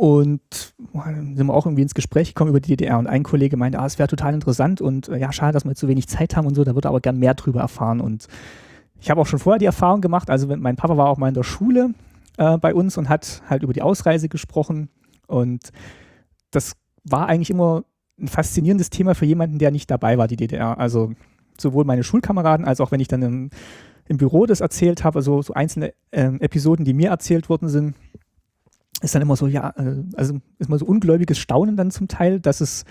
[0.00, 3.58] und dann sind wir auch irgendwie ins Gespräch gekommen über die DDR und ein Kollege
[3.58, 6.36] meinte, ah, es wäre total interessant und äh, ja, schade, dass wir so wenig Zeit
[6.36, 8.00] haben und so, da würde aber gern mehr drüber erfahren.
[8.00, 8.26] Und
[9.00, 11.34] ich habe auch schon vorher die Erfahrung gemacht, also mein Papa war auch mal in
[11.34, 11.94] der Schule
[12.36, 14.88] äh, bei uns und hat halt über die Ausreise gesprochen
[15.26, 15.70] und
[16.50, 17.84] das war eigentlich immer
[18.18, 20.78] ein faszinierendes Thema für jemanden, der nicht dabei war, die DDR.
[20.78, 21.12] Also
[21.58, 23.50] sowohl meine Schulkameraden als auch wenn ich dann im,
[24.06, 27.94] im Büro das erzählt habe, also so einzelne äh, Episoden, die mir erzählt worden sind,
[29.02, 32.40] ist dann immer so, ja, äh, also ist mal so ungläubiges Staunen dann zum Teil,
[32.40, 32.84] dass es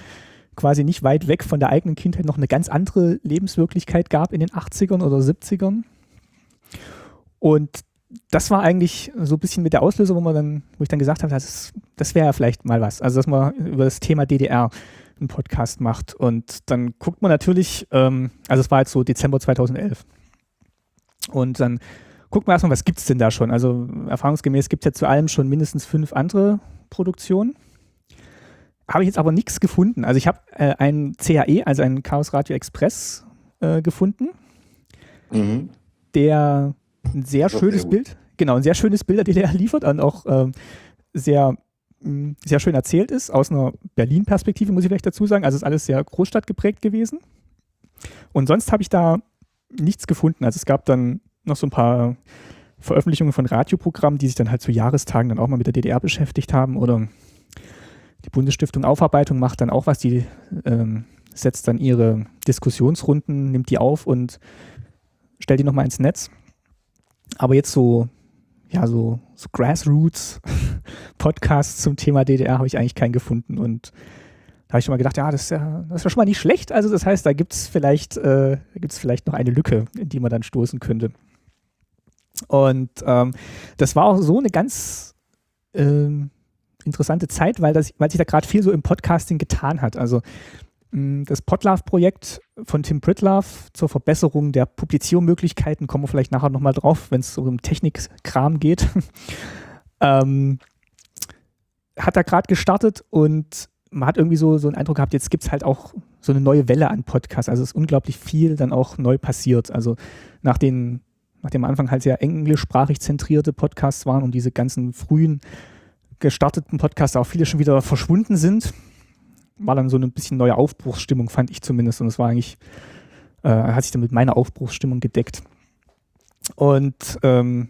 [0.55, 4.39] quasi nicht weit weg von der eigenen Kindheit noch eine ganz andere Lebenswirklichkeit gab in
[4.39, 5.83] den 80ern oder 70ern.
[7.39, 7.81] Und
[8.31, 10.99] das war eigentlich so ein bisschen mit der Auslöser, wo man dann, wo ich dann
[10.99, 13.01] gesagt habe, das, das wäre ja vielleicht mal was.
[13.01, 14.69] Also dass man über das Thema DDR
[15.19, 16.13] einen Podcast macht.
[16.13, 20.05] Und dann guckt man natürlich, ähm, also es war jetzt so Dezember 2011.
[21.31, 21.79] Und dann
[22.29, 23.51] gucken wir erstmal, was gibt es denn da schon?
[23.51, 27.55] Also erfahrungsgemäß gibt es ja zu allem schon mindestens fünf andere Produktionen.
[28.87, 30.03] Habe ich jetzt aber nichts gefunden.
[30.03, 33.23] Also ich habe äh, einen CAE, also einen Chaos Radio Express
[33.59, 34.29] äh, gefunden,
[35.31, 35.69] mhm.
[36.19, 36.75] Der
[37.13, 40.25] ein sehr schönes sehr Bild, genau, ein sehr schönes Bild der DDR liefert und auch
[40.25, 40.51] äh,
[41.13, 41.55] sehr,
[42.01, 45.45] mh, mm, sehr schön erzählt ist, aus einer Berlin-Perspektive, muss ich vielleicht dazu sagen.
[45.45, 47.19] Also ist alles sehr Großstadt geprägt gewesen.
[48.33, 49.19] Und sonst habe ich da
[49.71, 50.45] nichts gefunden.
[50.45, 52.17] Also es gab dann noch so ein paar
[52.79, 55.99] Veröffentlichungen von Radioprogrammen, die sich dann halt zu Jahrestagen dann auch mal mit der DDR
[55.99, 57.07] beschäftigt haben oder
[58.25, 60.25] die Bundesstiftung Aufarbeitung macht dann auch was, die
[60.65, 64.39] ähm, setzt dann ihre Diskussionsrunden, nimmt die auf und
[65.39, 66.29] stellt die nochmal ins Netz.
[67.37, 68.07] Aber jetzt so,
[68.69, 73.57] ja, so, so Grassroots-Podcasts zum Thema DDR habe ich eigentlich keinen gefunden.
[73.57, 73.93] Und
[74.67, 76.25] da habe ich schon mal gedacht, ja, das ist ja, das ist ja schon mal
[76.25, 76.71] nicht schlecht.
[76.71, 78.57] Also das heißt, da gibt es vielleicht, äh,
[78.89, 81.11] vielleicht noch eine Lücke, in die man dann stoßen könnte.
[82.47, 83.33] Und ähm,
[83.77, 85.13] das war auch so eine ganz
[85.73, 86.31] ähm,
[86.85, 89.97] interessante Zeit, weil, das, weil sich da gerade viel so im Podcasting getan hat.
[89.97, 90.21] Also
[90.91, 97.11] das Podlove-Projekt von Tim Pritlove zur Verbesserung der Publiziermöglichkeiten, kommen wir vielleicht nachher nochmal drauf,
[97.11, 98.87] wenn es um Technikkram geht,
[100.01, 100.57] ähm,
[101.97, 105.43] hat er gerade gestartet und man hat irgendwie so, so einen Eindruck gehabt, jetzt gibt
[105.43, 107.49] es halt auch so eine neue Welle an Podcasts.
[107.49, 109.71] Also es ist unglaublich viel dann auch neu passiert.
[109.71, 109.95] Also
[110.41, 111.01] nach den,
[111.41, 115.41] nachdem am Anfang halt sehr englischsprachig zentrierte Podcasts waren und diese ganzen frühen
[116.19, 118.73] gestarteten Podcasts auch viele schon wieder verschwunden sind,
[119.59, 122.01] war dann so eine bisschen neue Aufbruchsstimmung, fand ich zumindest.
[122.01, 122.57] Und es war eigentlich,
[123.43, 125.43] äh, hat sich dann mit meiner Aufbruchsstimmung gedeckt.
[126.55, 127.69] Und ähm,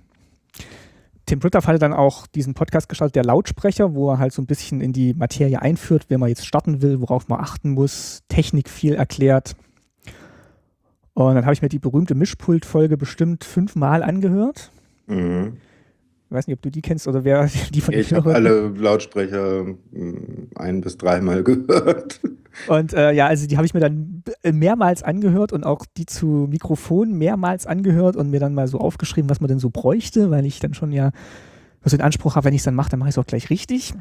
[1.26, 4.48] Tim Britthoff hatte dann auch diesen Podcast gestartet, der Lautsprecher, wo er halt so ein
[4.48, 8.70] bisschen in die Materie einführt, wenn man jetzt starten will, worauf man achten muss, Technik
[8.70, 9.56] viel erklärt.
[11.14, 14.72] Und dann habe ich mir die berühmte Mischpult-Folge bestimmt fünfmal angehört.
[15.06, 15.58] Mhm.
[16.30, 19.66] Ich weiß nicht, ob du die kennst oder wer die von Ich habe alle Lautsprecher
[19.66, 22.20] hm, ein- bis dreimal gehört.
[22.68, 26.48] Und äh, ja, also die habe ich mir dann mehrmals angehört und auch die zu
[26.50, 30.46] Mikrofon mehrmals angehört und mir dann mal so aufgeschrieben, was man denn so bräuchte, weil
[30.46, 31.12] ich dann schon ja
[31.84, 33.50] so den Anspruch habe, wenn ich es dann mache, dann mache ich es auch gleich
[33.50, 33.94] richtig.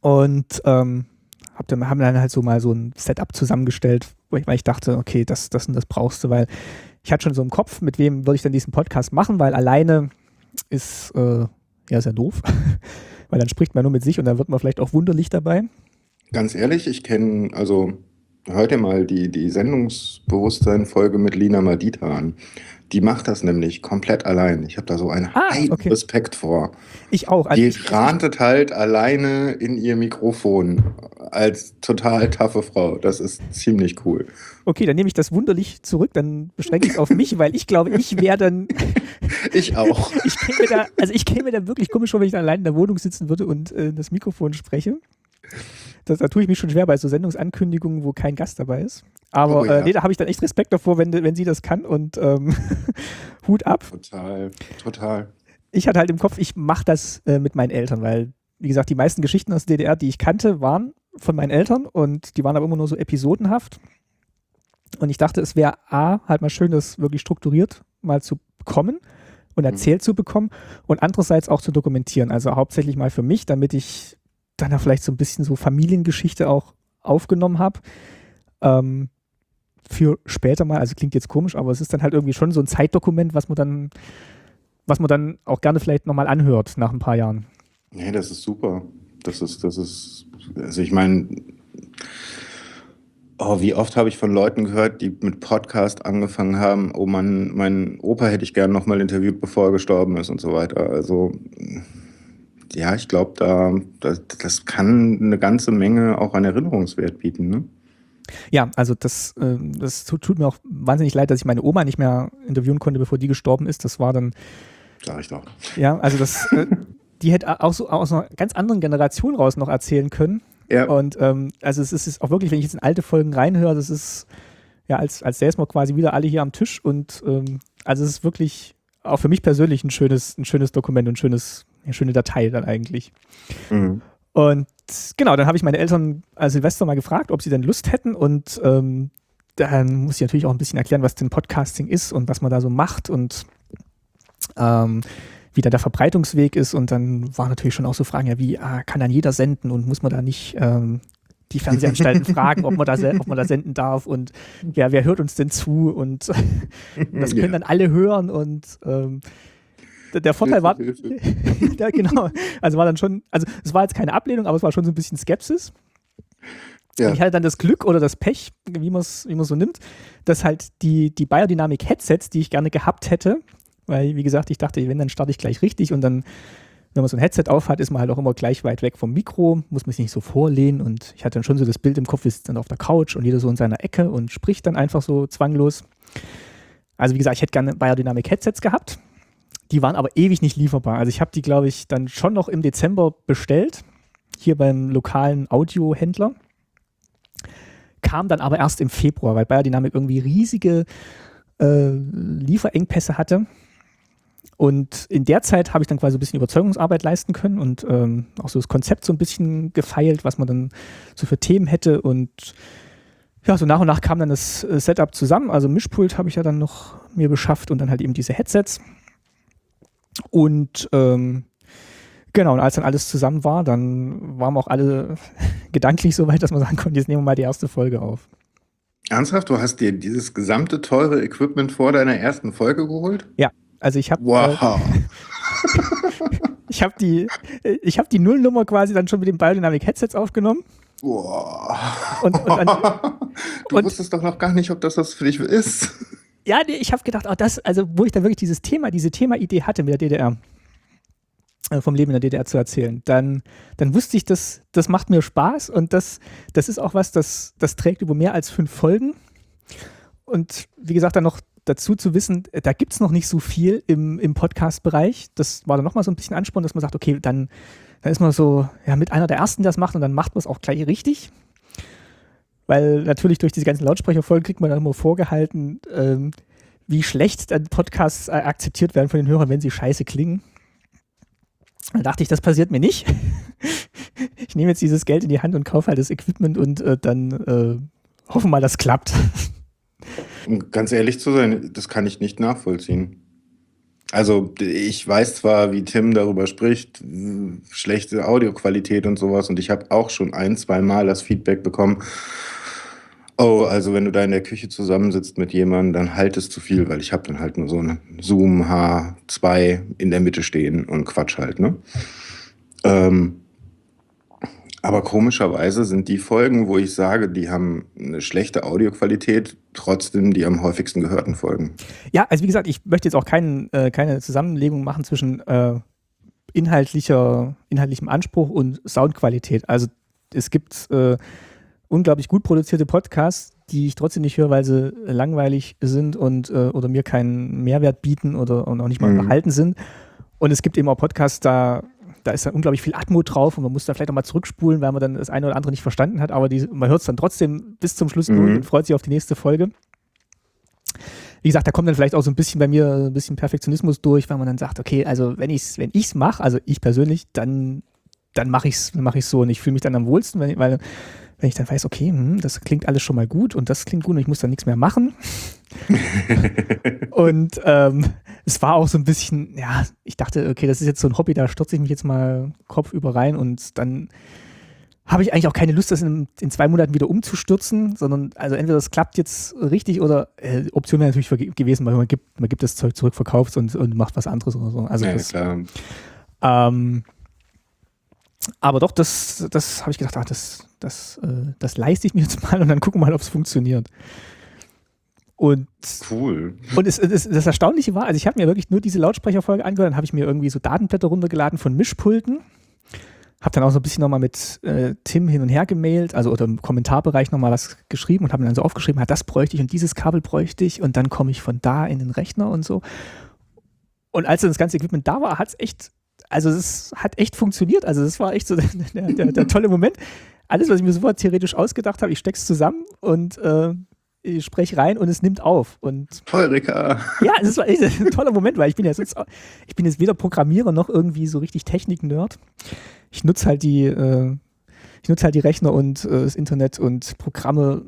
[0.00, 1.04] Und ähm,
[1.54, 5.24] hab dann, haben dann halt so mal so ein Setup zusammengestellt, weil ich dachte, okay,
[5.24, 6.46] das, das und das brauchst du, weil
[7.02, 9.54] ich hatte schon so im Kopf, mit wem würde ich dann diesen Podcast machen, weil
[9.54, 10.08] alleine
[10.70, 11.46] ist äh,
[11.90, 12.42] ja sehr doof,
[13.30, 15.62] weil dann spricht man nur mit sich und dann wird man vielleicht auch wunderlich dabei.
[16.32, 17.92] Ganz ehrlich, ich kenne, also
[18.52, 22.34] heute mal die, die Sendungsbewusstsein-Folge mit Lina Madita an.
[22.92, 24.64] Die macht das nämlich komplett allein.
[24.64, 25.88] Ich habe da so einen ah, okay.
[25.88, 26.72] Respekt vor.
[27.10, 27.46] Ich auch.
[27.46, 30.94] Also die ich, rantet halt alleine in ihr Mikrofon
[31.34, 32.96] als total taffe Frau.
[32.98, 34.26] Das ist ziemlich cool.
[34.64, 36.10] Okay, dann nehme ich das wunderlich zurück.
[36.14, 38.68] Dann beschränke ich es auf mich, weil ich glaube, ich wäre dann.
[39.52, 40.12] ich auch.
[40.24, 42.64] ich käme da, also ich käme da wirklich komisch vor, wenn ich da allein in
[42.64, 44.98] der Wohnung sitzen würde und äh, das Mikrofon spreche.
[46.04, 49.04] Das, da tue ich mich schon schwer bei so Sendungsankündigungen, wo kein Gast dabei ist.
[49.30, 49.78] Aber oh, ja.
[49.78, 52.18] äh, nee, da habe ich dann echt Respekt davor, wenn, wenn sie das kann und
[52.18, 52.54] ähm,
[53.48, 53.84] Hut ab.
[53.90, 54.50] Total,
[54.82, 55.28] total.
[55.72, 58.90] Ich hatte halt im Kopf, ich mache das äh, mit meinen Eltern, weil, wie gesagt,
[58.90, 62.44] die meisten Geschichten aus der DDR, die ich kannte, waren von meinen Eltern und die
[62.44, 63.78] waren aber immer nur so episodenhaft.
[64.98, 69.00] Und ich dachte, es wäre A, halt mal schön, das wirklich strukturiert mal zu bekommen
[69.54, 69.70] und mhm.
[69.70, 70.04] erzählt mhm.
[70.04, 70.50] zu bekommen
[70.86, 72.30] und andererseits auch zu dokumentieren.
[72.30, 74.16] Also hauptsächlich mal für mich, damit ich
[74.56, 77.80] dann da vielleicht so ein bisschen so Familiengeschichte auch aufgenommen habe.
[78.60, 79.08] Ähm,
[79.88, 82.60] für später mal, also klingt jetzt komisch, aber es ist dann halt irgendwie schon so
[82.60, 83.90] ein Zeitdokument, was man dann,
[84.86, 87.46] was man dann auch gerne vielleicht nochmal anhört nach ein paar Jahren.
[87.90, 88.82] Nee, das ist super.
[89.24, 91.28] Das ist, das ist, also ich meine,
[93.38, 97.50] oh, wie oft habe ich von Leuten gehört, die mit Podcast angefangen haben, oh Mann,
[97.54, 100.90] mein Opa hätte ich gern nochmal interviewt, bevor er gestorben ist und so weiter.
[100.90, 101.32] Also
[102.74, 107.48] ja, ich glaube, da, das, das kann eine ganze Menge auch an Erinnerungswert bieten.
[107.48, 107.64] Ne?
[108.50, 111.98] Ja, also das, äh, das tut mir auch wahnsinnig leid, dass ich meine Oma nicht
[111.98, 113.84] mehr interviewen konnte, bevor die gestorben ist.
[113.84, 114.34] Das war dann.
[115.04, 115.44] Sag ich doch.
[115.76, 116.66] Ja, also das, äh,
[117.24, 120.42] die hätte auch so aus einer ganz anderen Generation raus noch erzählen können.
[120.68, 120.84] Ja.
[120.84, 123.88] Und ähm, also es ist auch wirklich, wenn ich jetzt in alte Folgen reinhöre, das
[123.88, 124.26] ist
[124.88, 128.10] ja als, als säßen wir quasi wieder alle hier am Tisch und ähm, also es
[128.10, 131.94] ist wirklich auch für mich persönlich ein schönes, ein schönes Dokument und ein schönes eine
[131.94, 133.12] schöne Datei dann eigentlich.
[133.70, 134.02] Mhm.
[134.32, 134.66] Und
[135.16, 138.14] genau, dann habe ich meine Eltern als Silvester mal gefragt, ob sie denn Lust hätten
[138.14, 139.10] und ähm,
[139.56, 142.50] dann muss ich natürlich auch ein bisschen erklären, was denn Podcasting ist und was man
[142.50, 143.46] da so macht und
[144.56, 145.02] ähm,
[145.54, 146.74] wie da der Verbreitungsweg ist.
[146.74, 149.70] Und dann waren natürlich schon auch so Fragen, ja, wie ah, kann dann jeder senden
[149.70, 151.00] und muss man da nicht ähm,
[151.52, 154.32] die Fernsehanstalten fragen, ob man, da, ob man da senden darf und
[154.72, 156.28] ja, wer hört uns denn zu und
[157.12, 157.58] das können ja.
[157.58, 159.20] dann alle hören und ähm,
[160.12, 160.76] der Vorteil war,
[161.78, 162.30] ja, genau,
[162.60, 164.92] also war dann schon, also es war jetzt keine Ablehnung, aber es war schon so
[164.92, 165.72] ein bisschen Skepsis.
[166.98, 167.12] Ja.
[167.12, 169.80] Ich hatte dann das Glück oder das Pech, wie man es wie so nimmt,
[170.24, 173.40] dass halt die, die Biodynamic-Headsets, die ich gerne gehabt hätte,
[173.86, 176.24] weil, wie gesagt, ich dachte, wenn, dann starte ich gleich richtig und dann,
[176.94, 179.12] wenn man so ein Headset aufhat, ist man halt auch immer gleich weit weg vom
[179.12, 181.98] Mikro, muss man sich nicht so vorlehnen und ich hatte dann schon so das Bild
[181.98, 184.30] im Kopf, wir sitzen dann auf der Couch und jeder so in seiner Ecke und
[184.30, 185.84] spricht dann einfach so zwanglos.
[186.96, 188.98] Also wie gesagt, ich hätte gerne Biodynamic-Headsets gehabt,
[189.70, 190.98] die waren aber ewig nicht lieferbar.
[190.98, 193.82] Also ich habe die, glaube ich, dann schon noch im Dezember bestellt.
[194.38, 196.34] hier beim lokalen Audiohändler.
[198.02, 200.84] Kam dann aber erst im Februar, weil Bayer Dynamic irgendwie riesige
[201.58, 203.46] äh, Lieferengpässe hatte.
[204.56, 208.26] Und in der Zeit habe ich dann quasi ein bisschen Überzeugungsarbeit leisten können und ähm,
[208.42, 210.70] auch so das Konzept so ein bisschen gefeilt, was man dann
[211.14, 212.00] so für Themen hätte.
[212.00, 212.54] Und
[213.44, 215.50] ja, so nach und nach kam dann das äh, Setup zusammen.
[215.50, 218.80] Also Mischpult habe ich ja dann noch mir beschafft und dann halt eben diese Headsets.
[220.30, 221.44] Und ähm,
[222.32, 225.16] genau, und als dann alles zusammen war, dann waren wir auch alle
[225.72, 228.28] gedanklich so weit, dass man sagen konnte, jetzt nehmen wir mal die erste Folge auf.
[229.10, 233.26] Ernsthaft, du hast dir dieses gesamte teure Equipment vor deiner ersten Folge geholt?
[233.36, 233.50] Ja,
[233.84, 234.80] also ich habe wow.
[234.86, 235.00] Äh,
[236.68, 237.28] ich habe die
[237.82, 240.64] ich habe die Nullnummer quasi dann schon mit den Biodynamic Headsets aufgenommen.
[241.02, 242.22] Wow.
[242.22, 242.66] Und, und dann,
[243.68, 245.90] du und, wusstest doch noch gar nicht, ob das was für dich ist.
[246.46, 249.10] Ja, nee, ich habe gedacht, oh, das, also wo ich dann wirklich dieses Thema, diese
[249.10, 250.36] Thema-Idee hatte mit der DDR,
[251.70, 253.42] äh, vom Leben in der DDR zu erzählen, dann,
[253.76, 256.20] dann wusste ich, das, das macht mir Spaß und das,
[256.54, 259.14] das ist auch was, das, das trägt über mehr als fünf Folgen.
[260.24, 263.82] Und wie gesagt, dann noch dazu zu wissen, da gibt es noch nicht so viel
[263.86, 265.28] im, im Podcast-Bereich.
[265.34, 267.48] Das war dann nochmal so ein bisschen Ansporn, dass man sagt, okay, dann,
[268.02, 270.34] dann ist man so ja, mit einer der Ersten, der das macht und dann macht
[270.34, 271.30] man es auch gleich richtig.
[272.66, 276.30] Weil natürlich durch diese ganzen Lautsprecherfolgen kriegt man dann immer vorgehalten, ähm,
[276.86, 280.42] wie schlecht dann Podcasts äh, akzeptiert werden von den Hörern, wenn sie scheiße klingen.
[281.92, 283.06] Da dachte ich, das passiert mir nicht.
[284.36, 286.96] ich nehme jetzt dieses Geld in die Hand und kaufe halt das Equipment und äh,
[286.98, 289.12] dann äh, hoffen mal, das klappt.
[290.46, 293.20] Um ganz ehrlich zu sein, das kann ich nicht nachvollziehen.
[294.12, 297.02] Also ich weiß zwar, wie Tim darüber spricht,
[297.70, 302.02] schlechte Audioqualität und sowas, und ich habe auch schon ein, zwei Mal das Feedback bekommen,
[303.36, 306.60] oh, also wenn du da in der Küche zusammensitzt mit jemandem, dann halt es zu
[306.60, 310.84] viel, weil ich habe dann halt nur so einen Zoom H2 in der Mitte stehen
[310.84, 311.76] und Quatsch halt, ne?
[312.84, 313.40] Ähm,
[314.84, 320.44] aber komischerweise sind die Folgen, wo ich sage, die haben eine schlechte Audioqualität, trotzdem die
[320.44, 321.72] am häufigsten gehörten Folgen.
[322.12, 325.80] Ja, also wie gesagt, ich möchte jetzt auch kein, äh, keine Zusammenlegung machen zwischen äh,
[326.52, 329.66] inhaltlicher, inhaltlichem Anspruch und Soundqualität.
[329.70, 329.86] Also
[330.34, 331.16] es gibt äh,
[331.88, 336.68] unglaublich gut produzierte Podcasts, die ich trotzdem nicht höre, weil sie langweilig sind und äh,
[336.68, 339.20] oder mir keinen Mehrwert bieten oder und auch nicht mal mhm.
[339.20, 339.78] unterhalten sind.
[340.38, 341.84] Und es gibt eben auch Podcasts, da
[342.24, 344.80] da ist dann unglaublich viel Atmo drauf und man muss da vielleicht auch mal zurückspulen,
[344.80, 347.06] weil man dann das eine oder andere nicht verstanden hat, aber die, man hört es
[347.06, 348.56] dann trotzdem bis zum Schluss mhm.
[348.56, 349.68] und freut sich auf die nächste Folge.
[351.42, 354.00] Wie gesagt, da kommt dann vielleicht auch so ein bisschen bei mir ein bisschen Perfektionismus
[354.00, 356.80] durch, weil man dann sagt, okay, also wenn ich es wenn ich's mache, also ich
[356.80, 357.82] persönlich, dann,
[358.32, 360.58] dann mache ich es mach ich's so und ich fühle mich dann am wohlsten, weil,
[360.58, 360.78] weil
[361.38, 364.04] wenn ich dann weiß, okay, hm, das klingt alles schon mal gut und das klingt
[364.04, 365.14] gut und ich muss dann nichts mehr machen.
[367.10, 368.06] und ähm,
[368.44, 371.18] es war auch so ein bisschen, ja, ich dachte, okay, das ist jetzt so ein
[371.18, 374.08] Hobby, da stürze ich mich jetzt mal kopfüber rein und dann
[375.06, 378.54] habe ich eigentlich auch keine Lust, das in, in, zwei Monaten wieder umzustürzen, sondern also
[378.54, 382.48] entweder das klappt jetzt richtig oder äh, Option wäre natürlich gewesen, weil man gibt, man
[382.48, 384.80] gibt das Zeug zurück, verkauft und, und macht was anderes oder so.
[384.86, 385.58] Also ja, das, klar.
[386.40, 387.04] Ähm,
[388.60, 392.22] aber doch, das, das habe ich gedacht, ach, das, das, äh, das leiste ich mir
[392.22, 393.88] jetzt mal und dann gucken wir mal, ob es funktioniert.
[395.36, 395.66] Und,
[396.10, 396.54] cool.
[396.76, 399.90] Und es, es, das Erstaunliche war, also ich habe mir wirklich nur diese Lautsprecherfolge angehört,
[399.90, 402.40] dann habe ich mir irgendwie so Datenblätter runtergeladen von Mischpulten.
[403.40, 406.30] Habe dann auch so ein bisschen nochmal mit äh, Tim hin und her gemailt, also
[406.30, 409.60] oder im Kommentarbereich nochmal was geschrieben und habe dann so aufgeschrieben, ja, das bräuchte ich
[409.60, 412.64] und dieses Kabel bräuchte ich und dann komme ich von da in den Rechner und
[412.64, 412.80] so.
[414.12, 415.90] Und als dann das ganze Equipment da war, hat es echt,
[416.28, 417.84] also es hat echt funktioniert.
[417.84, 418.56] Also das war echt so
[418.94, 419.96] der, der, der tolle Moment.
[420.48, 423.74] Alles, was ich mir sofort theoretisch ausgedacht habe, ich stecke es zusammen und äh,
[424.24, 425.76] ich spreche rein und es nimmt auf.
[425.80, 427.00] Und Heureka.
[427.20, 429.14] Ja, das war echt ein toller Moment, weil ich bin ja sonst,
[429.66, 432.38] ich bin jetzt weder Programmierer noch irgendwie so richtig Technik-Nerd.
[433.10, 434.36] Ich nutze halt die, äh,
[435.02, 437.82] ich nutze halt die Rechner und äh, das Internet und Programme,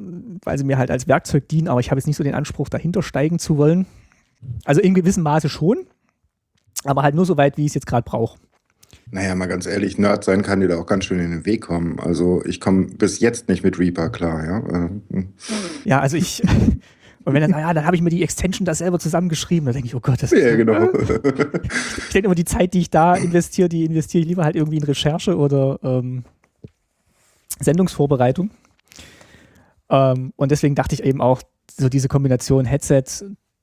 [0.44, 2.68] weil sie mir halt als Werkzeug dienen, aber ich habe jetzt nicht so den Anspruch,
[2.68, 3.86] dahinter steigen zu wollen.
[4.64, 5.86] Also in gewissem Maße schon,
[6.88, 8.38] aber halt nur so weit, wie ich es jetzt gerade brauche.
[9.10, 11.62] Naja, mal ganz ehrlich, Nerd sein kann dir da auch ganz schön in den Weg
[11.62, 12.00] kommen.
[12.00, 14.86] Also ich komme bis jetzt nicht mit Reaper klar, ja.
[14.86, 15.24] Äh.
[15.84, 16.42] Ja, also ich.
[17.24, 19.88] Und wenn dann, ja, dann habe ich mir die Extension da selber zusammengeschrieben, dann denke
[19.88, 20.44] ich, oh Gott, das ist.
[20.44, 20.92] Ja, genau.
[20.92, 24.76] ich denke immer, die Zeit, die ich da investiere, die investiere ich lieber halt irgendwie
[24.76, 26.22] in Recherche oder ähm,
[27.58, 28.50] Sendungsvorbereitung.
[29.90, 33.04] Ähm, und deswegen dachte ich eben auch, so diese Kombination Headset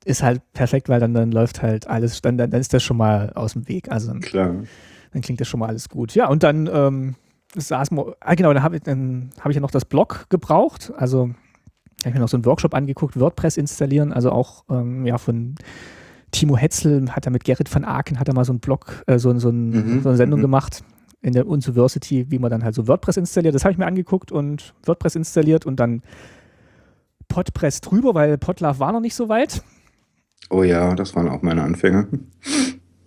[0.05, 3.31] ist halt perfekt, weil dann, dann läuft halt alles, dann, dann ist das schon mal
[3.33, 3.91] aus dem Weg.
[3.91, 4.55] Also Klar
[5.13, 6.15] dann klingt das schon mal alles gut.
[6.15, 7.15] Ja, und dann ähm,
[7.55, 7.89] saß
[8.19, 10.91] ah, genau, dann habe ich, hab ich ja noch das Blog gebraucht.
[10.97, 11.29] Also
[12.01, 15.55] habe ich mir noch so einen Workshop angeguckt, WordPress installieren, also auch ähm, ja von
[16.31, 19.19] Timo Hetzel hat er mit Gerrit van Aken hat er mal so einen Blog, äh,
[19.19, 20.01] so, so, ein, mhm.
[20.01, 20.43] so eine Sendung mhm.
[20.43, 20.83] gemacht.
[21.21, 23.55] in der University, wie man dann halt so WordPress installiert.
[23.55, 26.01] Das habe ich mir angeguckt und WordPress installiert und dann
[27.29, 29.63] Podpress drüber, weil Podlove war noch nicht so weit.
[30.49, 32.07] Oh ja, das waren auch meine Anfänge.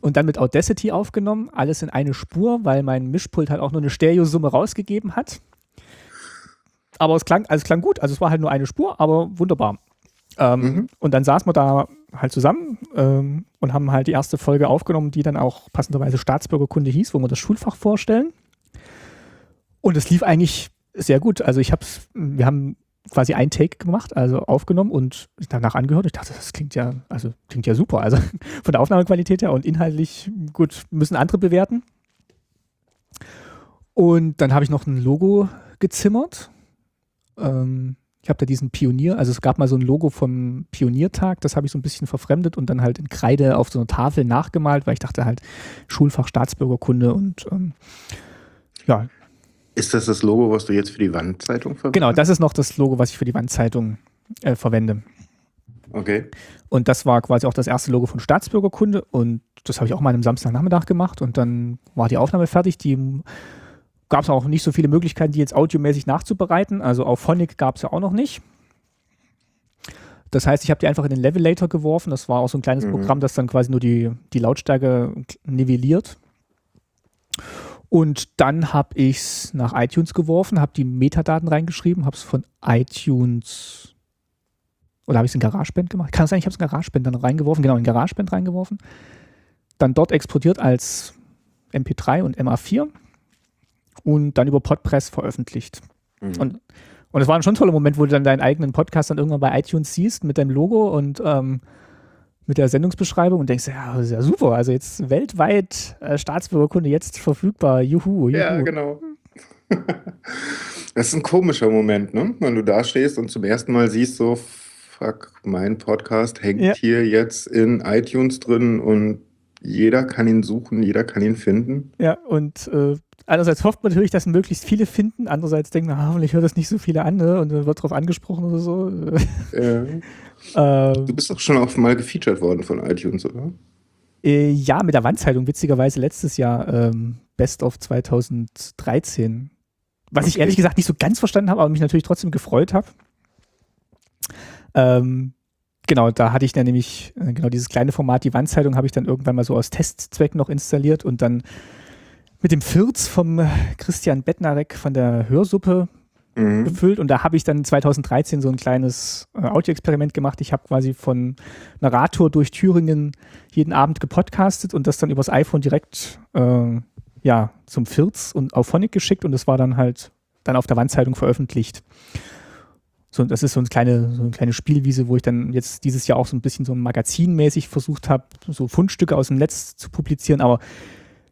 [0.01, 3.80] Und dann mit Audacity aufgenommen, alles in eine Spur, weil mein Mischpult halt auch nur
[3.80, 5.41] eine Stereosumme rausgegeben hat.
[6.99, 9.28] Aber es klang, also es klang gut, also es war halt nur eine Spur, aber
[9.39, 9.78] wunderbar.
[10.39, 10.87] Ähm, mhm.
[10.99, 15.11] Und dann saßen wir da halt zusammen ähm, und haben halt die erste Folge aufgenommen,
[15.11, 18.32] die dann auch passenderweise Staatsbürgerkunde hieß, wo wir das Schulfach vorstellen.
[19.80, 21.43] Und es lief eigentlich sehr gut.
[21.43, 21.84] Also ich habe
[22.14, 22.76] wir haben
[23.11, 26.07] quasi ein Take gemacht, also aufgenommen und danach angehört.
[26.07, 28.00] Ich dachte, das klingt ja, also klingt ja super.
[28.00, 28.16] Also
[28.62, 31.82] von der Aufnahmequalität her und inhaltlich gut, müssen andere bewerten.
[33.94, 35.48] Und dann habe ich noch ein Logo
[35.78, 36.50] gezimmert.
[37.38, 41.40] Ähm, ich habe da diesen Pionier, also es gab mal so ein Logo vom Pioniertag,
[41.42, 43.86] das habe ich so ein bisschen verfremdet und dann halt in Kreide auf so einer
[43.86, 45.42] Tafel nachgemalt, weil ich dachte halt
[45.86, 47.72] Schulfach Staatsbürgerkunde und ähm,
[48.86, 49.09] ja.
[49.77, 51.93] Ist das das Logo, was du jetzt für die Wandzeitung verwendest?
[51.93, 53.99] Genau, das ist noch das Logo, was ich für die Wandzeitung
[54.43, 55.03] äh, verwende.
[55.93, 56.31] Okay.
[56.70, 60.01] Und das war quasi auch das erste Logo von Staatsbürgerkunde und das habe ich auch
[60.01, 62.79] mal am Samstagnachmittag gemacht und dann war die Aufnahme fertig.
[62.79, 63.20] Die
[64.09, 66.81] gab es auch nicht so viele Möglichkeiten, die jetzt audiomäßig nachzubereiten.
[66.81, 68.41] Also auf Phonic gab es ja auch noch nicht.
[70.31, 72.11] Das heißt, ich habe die einfach in den Levelator geworfen.
[72.11, 72.93] Das war auch so ein kleines mhm.
[72.93, 75.12] Programm, das dann quasi nur die, die Lautstärke
[75.45, 76.18] nivelliert.
[77.89, 82.45] Und dann habe ich es nach iTunes geworfen, habe die Metadaten reingeschrieben, habe es von
[82.64, 83.95] iTunes
[85.07, 86.12] oder habe ich es in GarageBand gemacht?
[86.12, 88.78] Kann es sein, ich habe es in GarageBand dann reingeworfen, genau, in GarageBand reingeworfen.
[89.78, 91.14] Dann dort exportiert als
[91.72, 92.89] MP3 und MA4
[94.03, 95.80] und dann über Podpress veröffentlicht.
[96.20, 96.41] Mhm.
[96.41, 96.61] Und,
[97.12, 99.41] und es war schon ein toller Moment, wo du dann deinen eigenen Podcast dann irgendwann
[99.41, 101.61] bei iTunes siehst mit deinem Logo und ähm,
[102.47, 104.53] mit der Sendungsbeschreibung und denkst, ja, ist ja super.
[104.53, 107.82] Also jetzt weltweit äh, Staatsbürgerkunde jetzt verfügbar.
[107.82, 108.38] Juhu, juhu.
[108.38, 109.01] Ja, genau.
[110.94, 112.34] das ist ein komischer Moment, ne?
[112.38, 116.74] Wenn du da stehst und zum ersten Mal siehst, so, fuck, mein Podcast hängt ja.
[116.74, 119.20] hier jetzt in iTunes drin und
[119.61, 121.92] jeder kann ihn suchen, jeder kann ihn finden.
[121.99, 122.94] Ja, und äh,
[123.26, 126.57] einerseits hofft man natürlich, dass möglichst viele finden, andererseits denkt man, ah, hoffentlich hört das
[126.57, 127.40] nicht so viele an ne?
[127.40, 128.90] und dann wird darauf angesprochen oder so.
[129.53, 129.84] Ja.
[130.55, 133.53] ähm, du bist doch schon auch mal gefeatured worden von iTunes, oder?
[134.22, 139.51] Äh, ja, mit der Wandzeitung, witzigerweise letztes Jahr, ähm, Best of 2013.
[140.11, 140.28] Was okay.
[140.28, 142.86] ich ehrlich gesagt nicht so ganz verstanden habe, aber mich natürlich trotzdem gefreut habe.
[144.74, 145.32] Ähm,
[145.86, 148.92] genau, da hatte ich dann nämlich, äh, genau dieses kleine Format, die Wandzeitung, habe ich
[148.92, 151.42] dann irgendwann mal so aus Testzweck noch installiert und dann
[152.42, 153.40] mit dem Firz vom
[153.78, 155.88] Christian Bettnarek von der Hörsuppe
[156.37, 156.64] mhm.
[156.64, 156.99] befüllt.
[156.99, 160.41] Und da habe ich dann 2013 so ein kleines äh, Audioexperiment gemacht.
[160.41, 161.37] Ich habe quasi von
[161.80, 163.12] einer Radtour durch Thüringen
[163.53, 166.80] jeden Abend gepodcastet und das dann übers iPhone direkt äh,
[167.22, 170.12] ja, zum Firz und auf Phonic geschickt und das war dann halt
[170.45, 171.82] dann auf der Wandzeitung veröffentlicht.
[173.11, 176.07] So, das ist so eine kleine, so eine kleine Spielwiese, wo ich dann jetzt dieses
[176.07, 179.91] Jahr auch so ein bisschen so magazinmäßig versucht habe, so Fundstücke aus dem Netz zu
[179.91, 180.59] publizieren, aber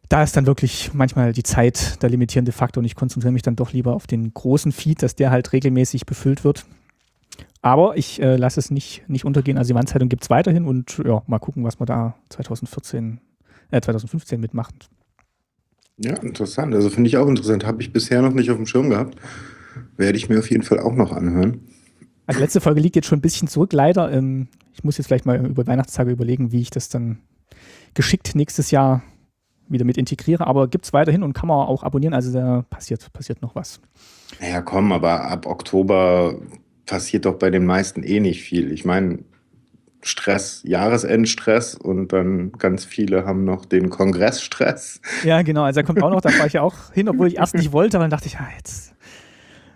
[0.09, 3.55] da ist dann wirklich manchmal die Zeit der limitierende Faktor und ich konzentriere mich dann
[3.55, 6.65] doch lieber auf den großen Feed, dass der halt regelmäßig befüllt wird.
[7.61, 9.57] Aber ich äh, lasse es nicht, nicht untergehen.
[9.57, 13.19] Also die Wandzeitung gibt es weiterhin und ja, mal gucken, was wir da 2014,
[13.71, 14.75] äh, 2015 mitmachen.
[15.97, 16.75] Ja, interessant.
[16.75, 17.65] Also finde ich auch interessant.
[17.65, 19.15] Habe ich bisher noch nicht auf dem Schirm gehabt.
[19.97, 21.61] Werde ich mir auf jeden Fall auch noch anhören.
[22.27, 24.11] Also letzte Folge liegt jetzt schon ein bisschen zurück, leider.
[24.11, 27.19] Ähm, ich muss jetzt vielleicht mal über Weihnachtstage überlegen, wie ich das dann
[27.93, 29.01] geschickt nächstes Jahr
[29.67, 33.11] wieder mit integriere, aber gibt es weiterhin und kann man auch abonnieren, also da passiert,
[33.13, 33.79] passiert noch was.
[34.41, 36.35] Ja, komm, aber ab Oktober
[36.85, 38.71] passiert doch bei den meisten eh nicht viel.
[38.71, 39.19] Ich meine,
[40.01, 45.01] Stress, Jahresendstress und dann ganz viele haben noch den Kongressstress.
[45.23, 47.37] Ja, genau, also da kommt auch noch, da war ich ja auch hin, obwohl ich
[47.37, 48.93] erst nicht wollte, aber dann dachte ich, ja, jetzt.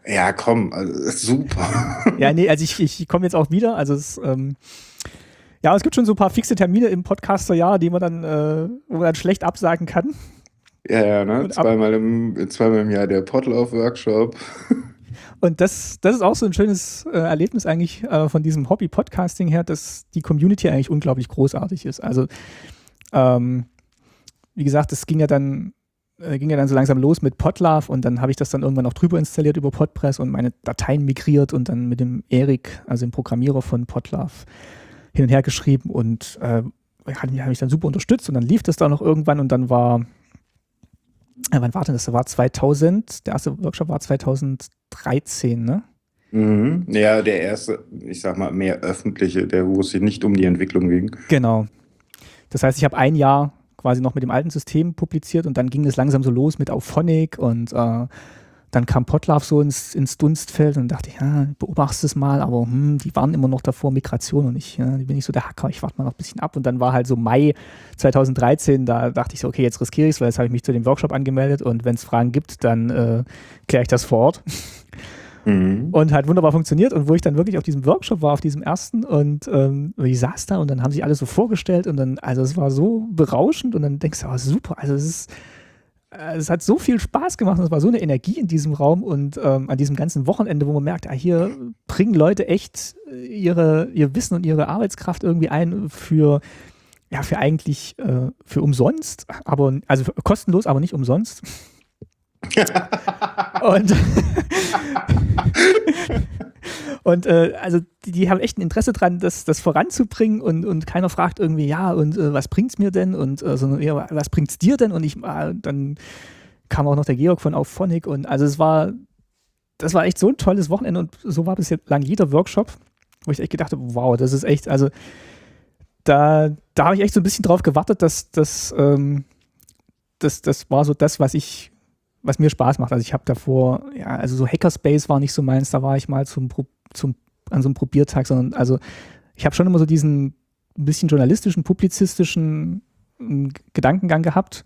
[0.06, 2.04] Ja, komm, also, super.
[2.20, 4.56] Ja, nee, also ich, ich komme jetzt auch wieder, also es, ähm,
[5.64, 8.70] ja, es gibt schon so ein paar fixe Termine im Podcaster-Jahr, die man dann, äh,
[8.88, 10.14] wo man dann schlecht absagen kann.
[10.88, 11.50] Ja, ja, ne?
[11.50, 14.36] Zweimal im, zweimal im Jahr der Podlove-Workshop.
[15.42, 19.48] Und das, das ist auch so ein schönes äh, Erlebnis eigentlich äh, von diesem Hobby-Podcasting
[19.48, 22.02] her, dass die Community eigentlich unglaublich großartig ist.
[22.02, 22.28] Also,
[23.14, 23.66] ähm,
[24.56, 25.74] wie gesagt, es ging ja dann
[26.20, 28.64] äh, ging ja dann so langsam los mit Podlove und dann habe ich das dann
[28.64, 32.84] irgendwann auch drüber installiert über Podpress und meine Dateien migriert und dann mit dem Erik,
[32.88, 34.46] also dem Programmierer von Podlove,
[35.14, 36.64] hin und her geschrieben und äh,
[37.14, 39.52] hat mich, hat mich dann super unterstützt und dann lief das da noch irgendwann und
[39.52, 40.02] dann war,
[41.52, 42.06] äh, wann war denn das?
[42.06, 45.84] Das war 2000, der erste Workshop war 2013, ne?
[46.32, 46.86] Mhm.
[46.90, 50.46] Ja, der erste, ich sag mal, mehr öffentliche, der, wo es sich nicht um die
[50.46, 51.16] Entwicklung ging.
[51.28, 51.66] Genau.
[52.50, 55.70] Das heißt, ich habe ein Jahr quasi noch mit dem alten System publiziert und dann
[55.70, 58.08] ging es langsam so los mit Auphonic und äh,
[58.72, 63.00] dann kam Potlove so ins, ins Dunstfeld und dachte, ja, beobachtest es mal, aber hm,
[63.00, 65.82] die waren immer noch davor Migration und ich ja, bin nicht so der Hacker, ich
[65.82, 66.56] warte mal noch ein bisschen ab.
[66.56, 67.54] Und dann war halt so Mai
[67.98, 70.64] 2013, da dachte ich so, okay, jetzt riskiere ich es, weil jetzt habe ich mich
[70.64, 73.24] zu dem Workshop angemeldet und wenn es Fragen gibt, dann äh,
[73.68, 74.44] kläre ich das vor Ort.
[75.46, 75.90] Mhm.
[75.92, 76.94] Und hat wunderbar funktioniert.
[76.94, 80.20] Und wo ich dann wirklich auf diesem Workshop war, auf diesem ersten, und ähm, ich
[80.20, 83.08] saß da und dann haben sich alle so vorgestellt und dann, also es war so
[83.12, 85.34] berauschend und dann denkst du, oh, super, also es ist
[86.12, 89.04] es hat so viel Spaß gemacht und es war so eine Energie in diesem Raum
[89.04, 91.56] und ähm, an diesem ganzen Wochenende, wo man merkt, ah, hier
[91.88, 96.42] bringen Leute echt äh, ihre, ihr Wissen und ihre Arbeitskraft irgendwie ein für,
[97.12, 101.44] ja, für eigentlich äh, für umsonst, aber also kostenlos, aber nicht umsonst.
[103.62, 103.96] Und
[107.04, 110.86] Und äh, also die, die, haben echt ein Interesse dran, das, das voranzubringen und, und
[110.86, 113.16] keiner fragt irgendwie, ja, und äh, was bringt's mir denn?
[113.16, 114.92] Und äh, sondern eher, was bringt's dir denn?
[114.92, 115.96] Und ich, äh, dann
[116.68, 118.94] kam auch noch der Georg von Auphonic und also es war,
[119.78, 122.72] das war echt so ein tolles Wochenende und so war bis jetzt lang jeder Workshop,
[123.26, 124.90] wo ich echt gedacht habe, wow, das ist echt, also
[126.04, 129.24] da, da habe ich echt so ein bisschen drauf gewartet, dass das, ähm,
[130.20, 131.72] das, das war so das, was ich,
[132.22, 132.92] was mir Spaß macht.
[132.92, 136.08] Also ich habe davor, ja, also so Hackerspace war nicht so meins, da war ich
[136.08, 136.50] mal zum
[136.94, 137.16] zum,
[137.50, 138.80] an so einem Probiertag, sondern also
[139.36, 140.34] ich habe schon immer so diesen
[140.78, 142.82] ein bisschen journalistischen, publizistischen
[143.18, 144.64] hm, Gedankengang gehabt.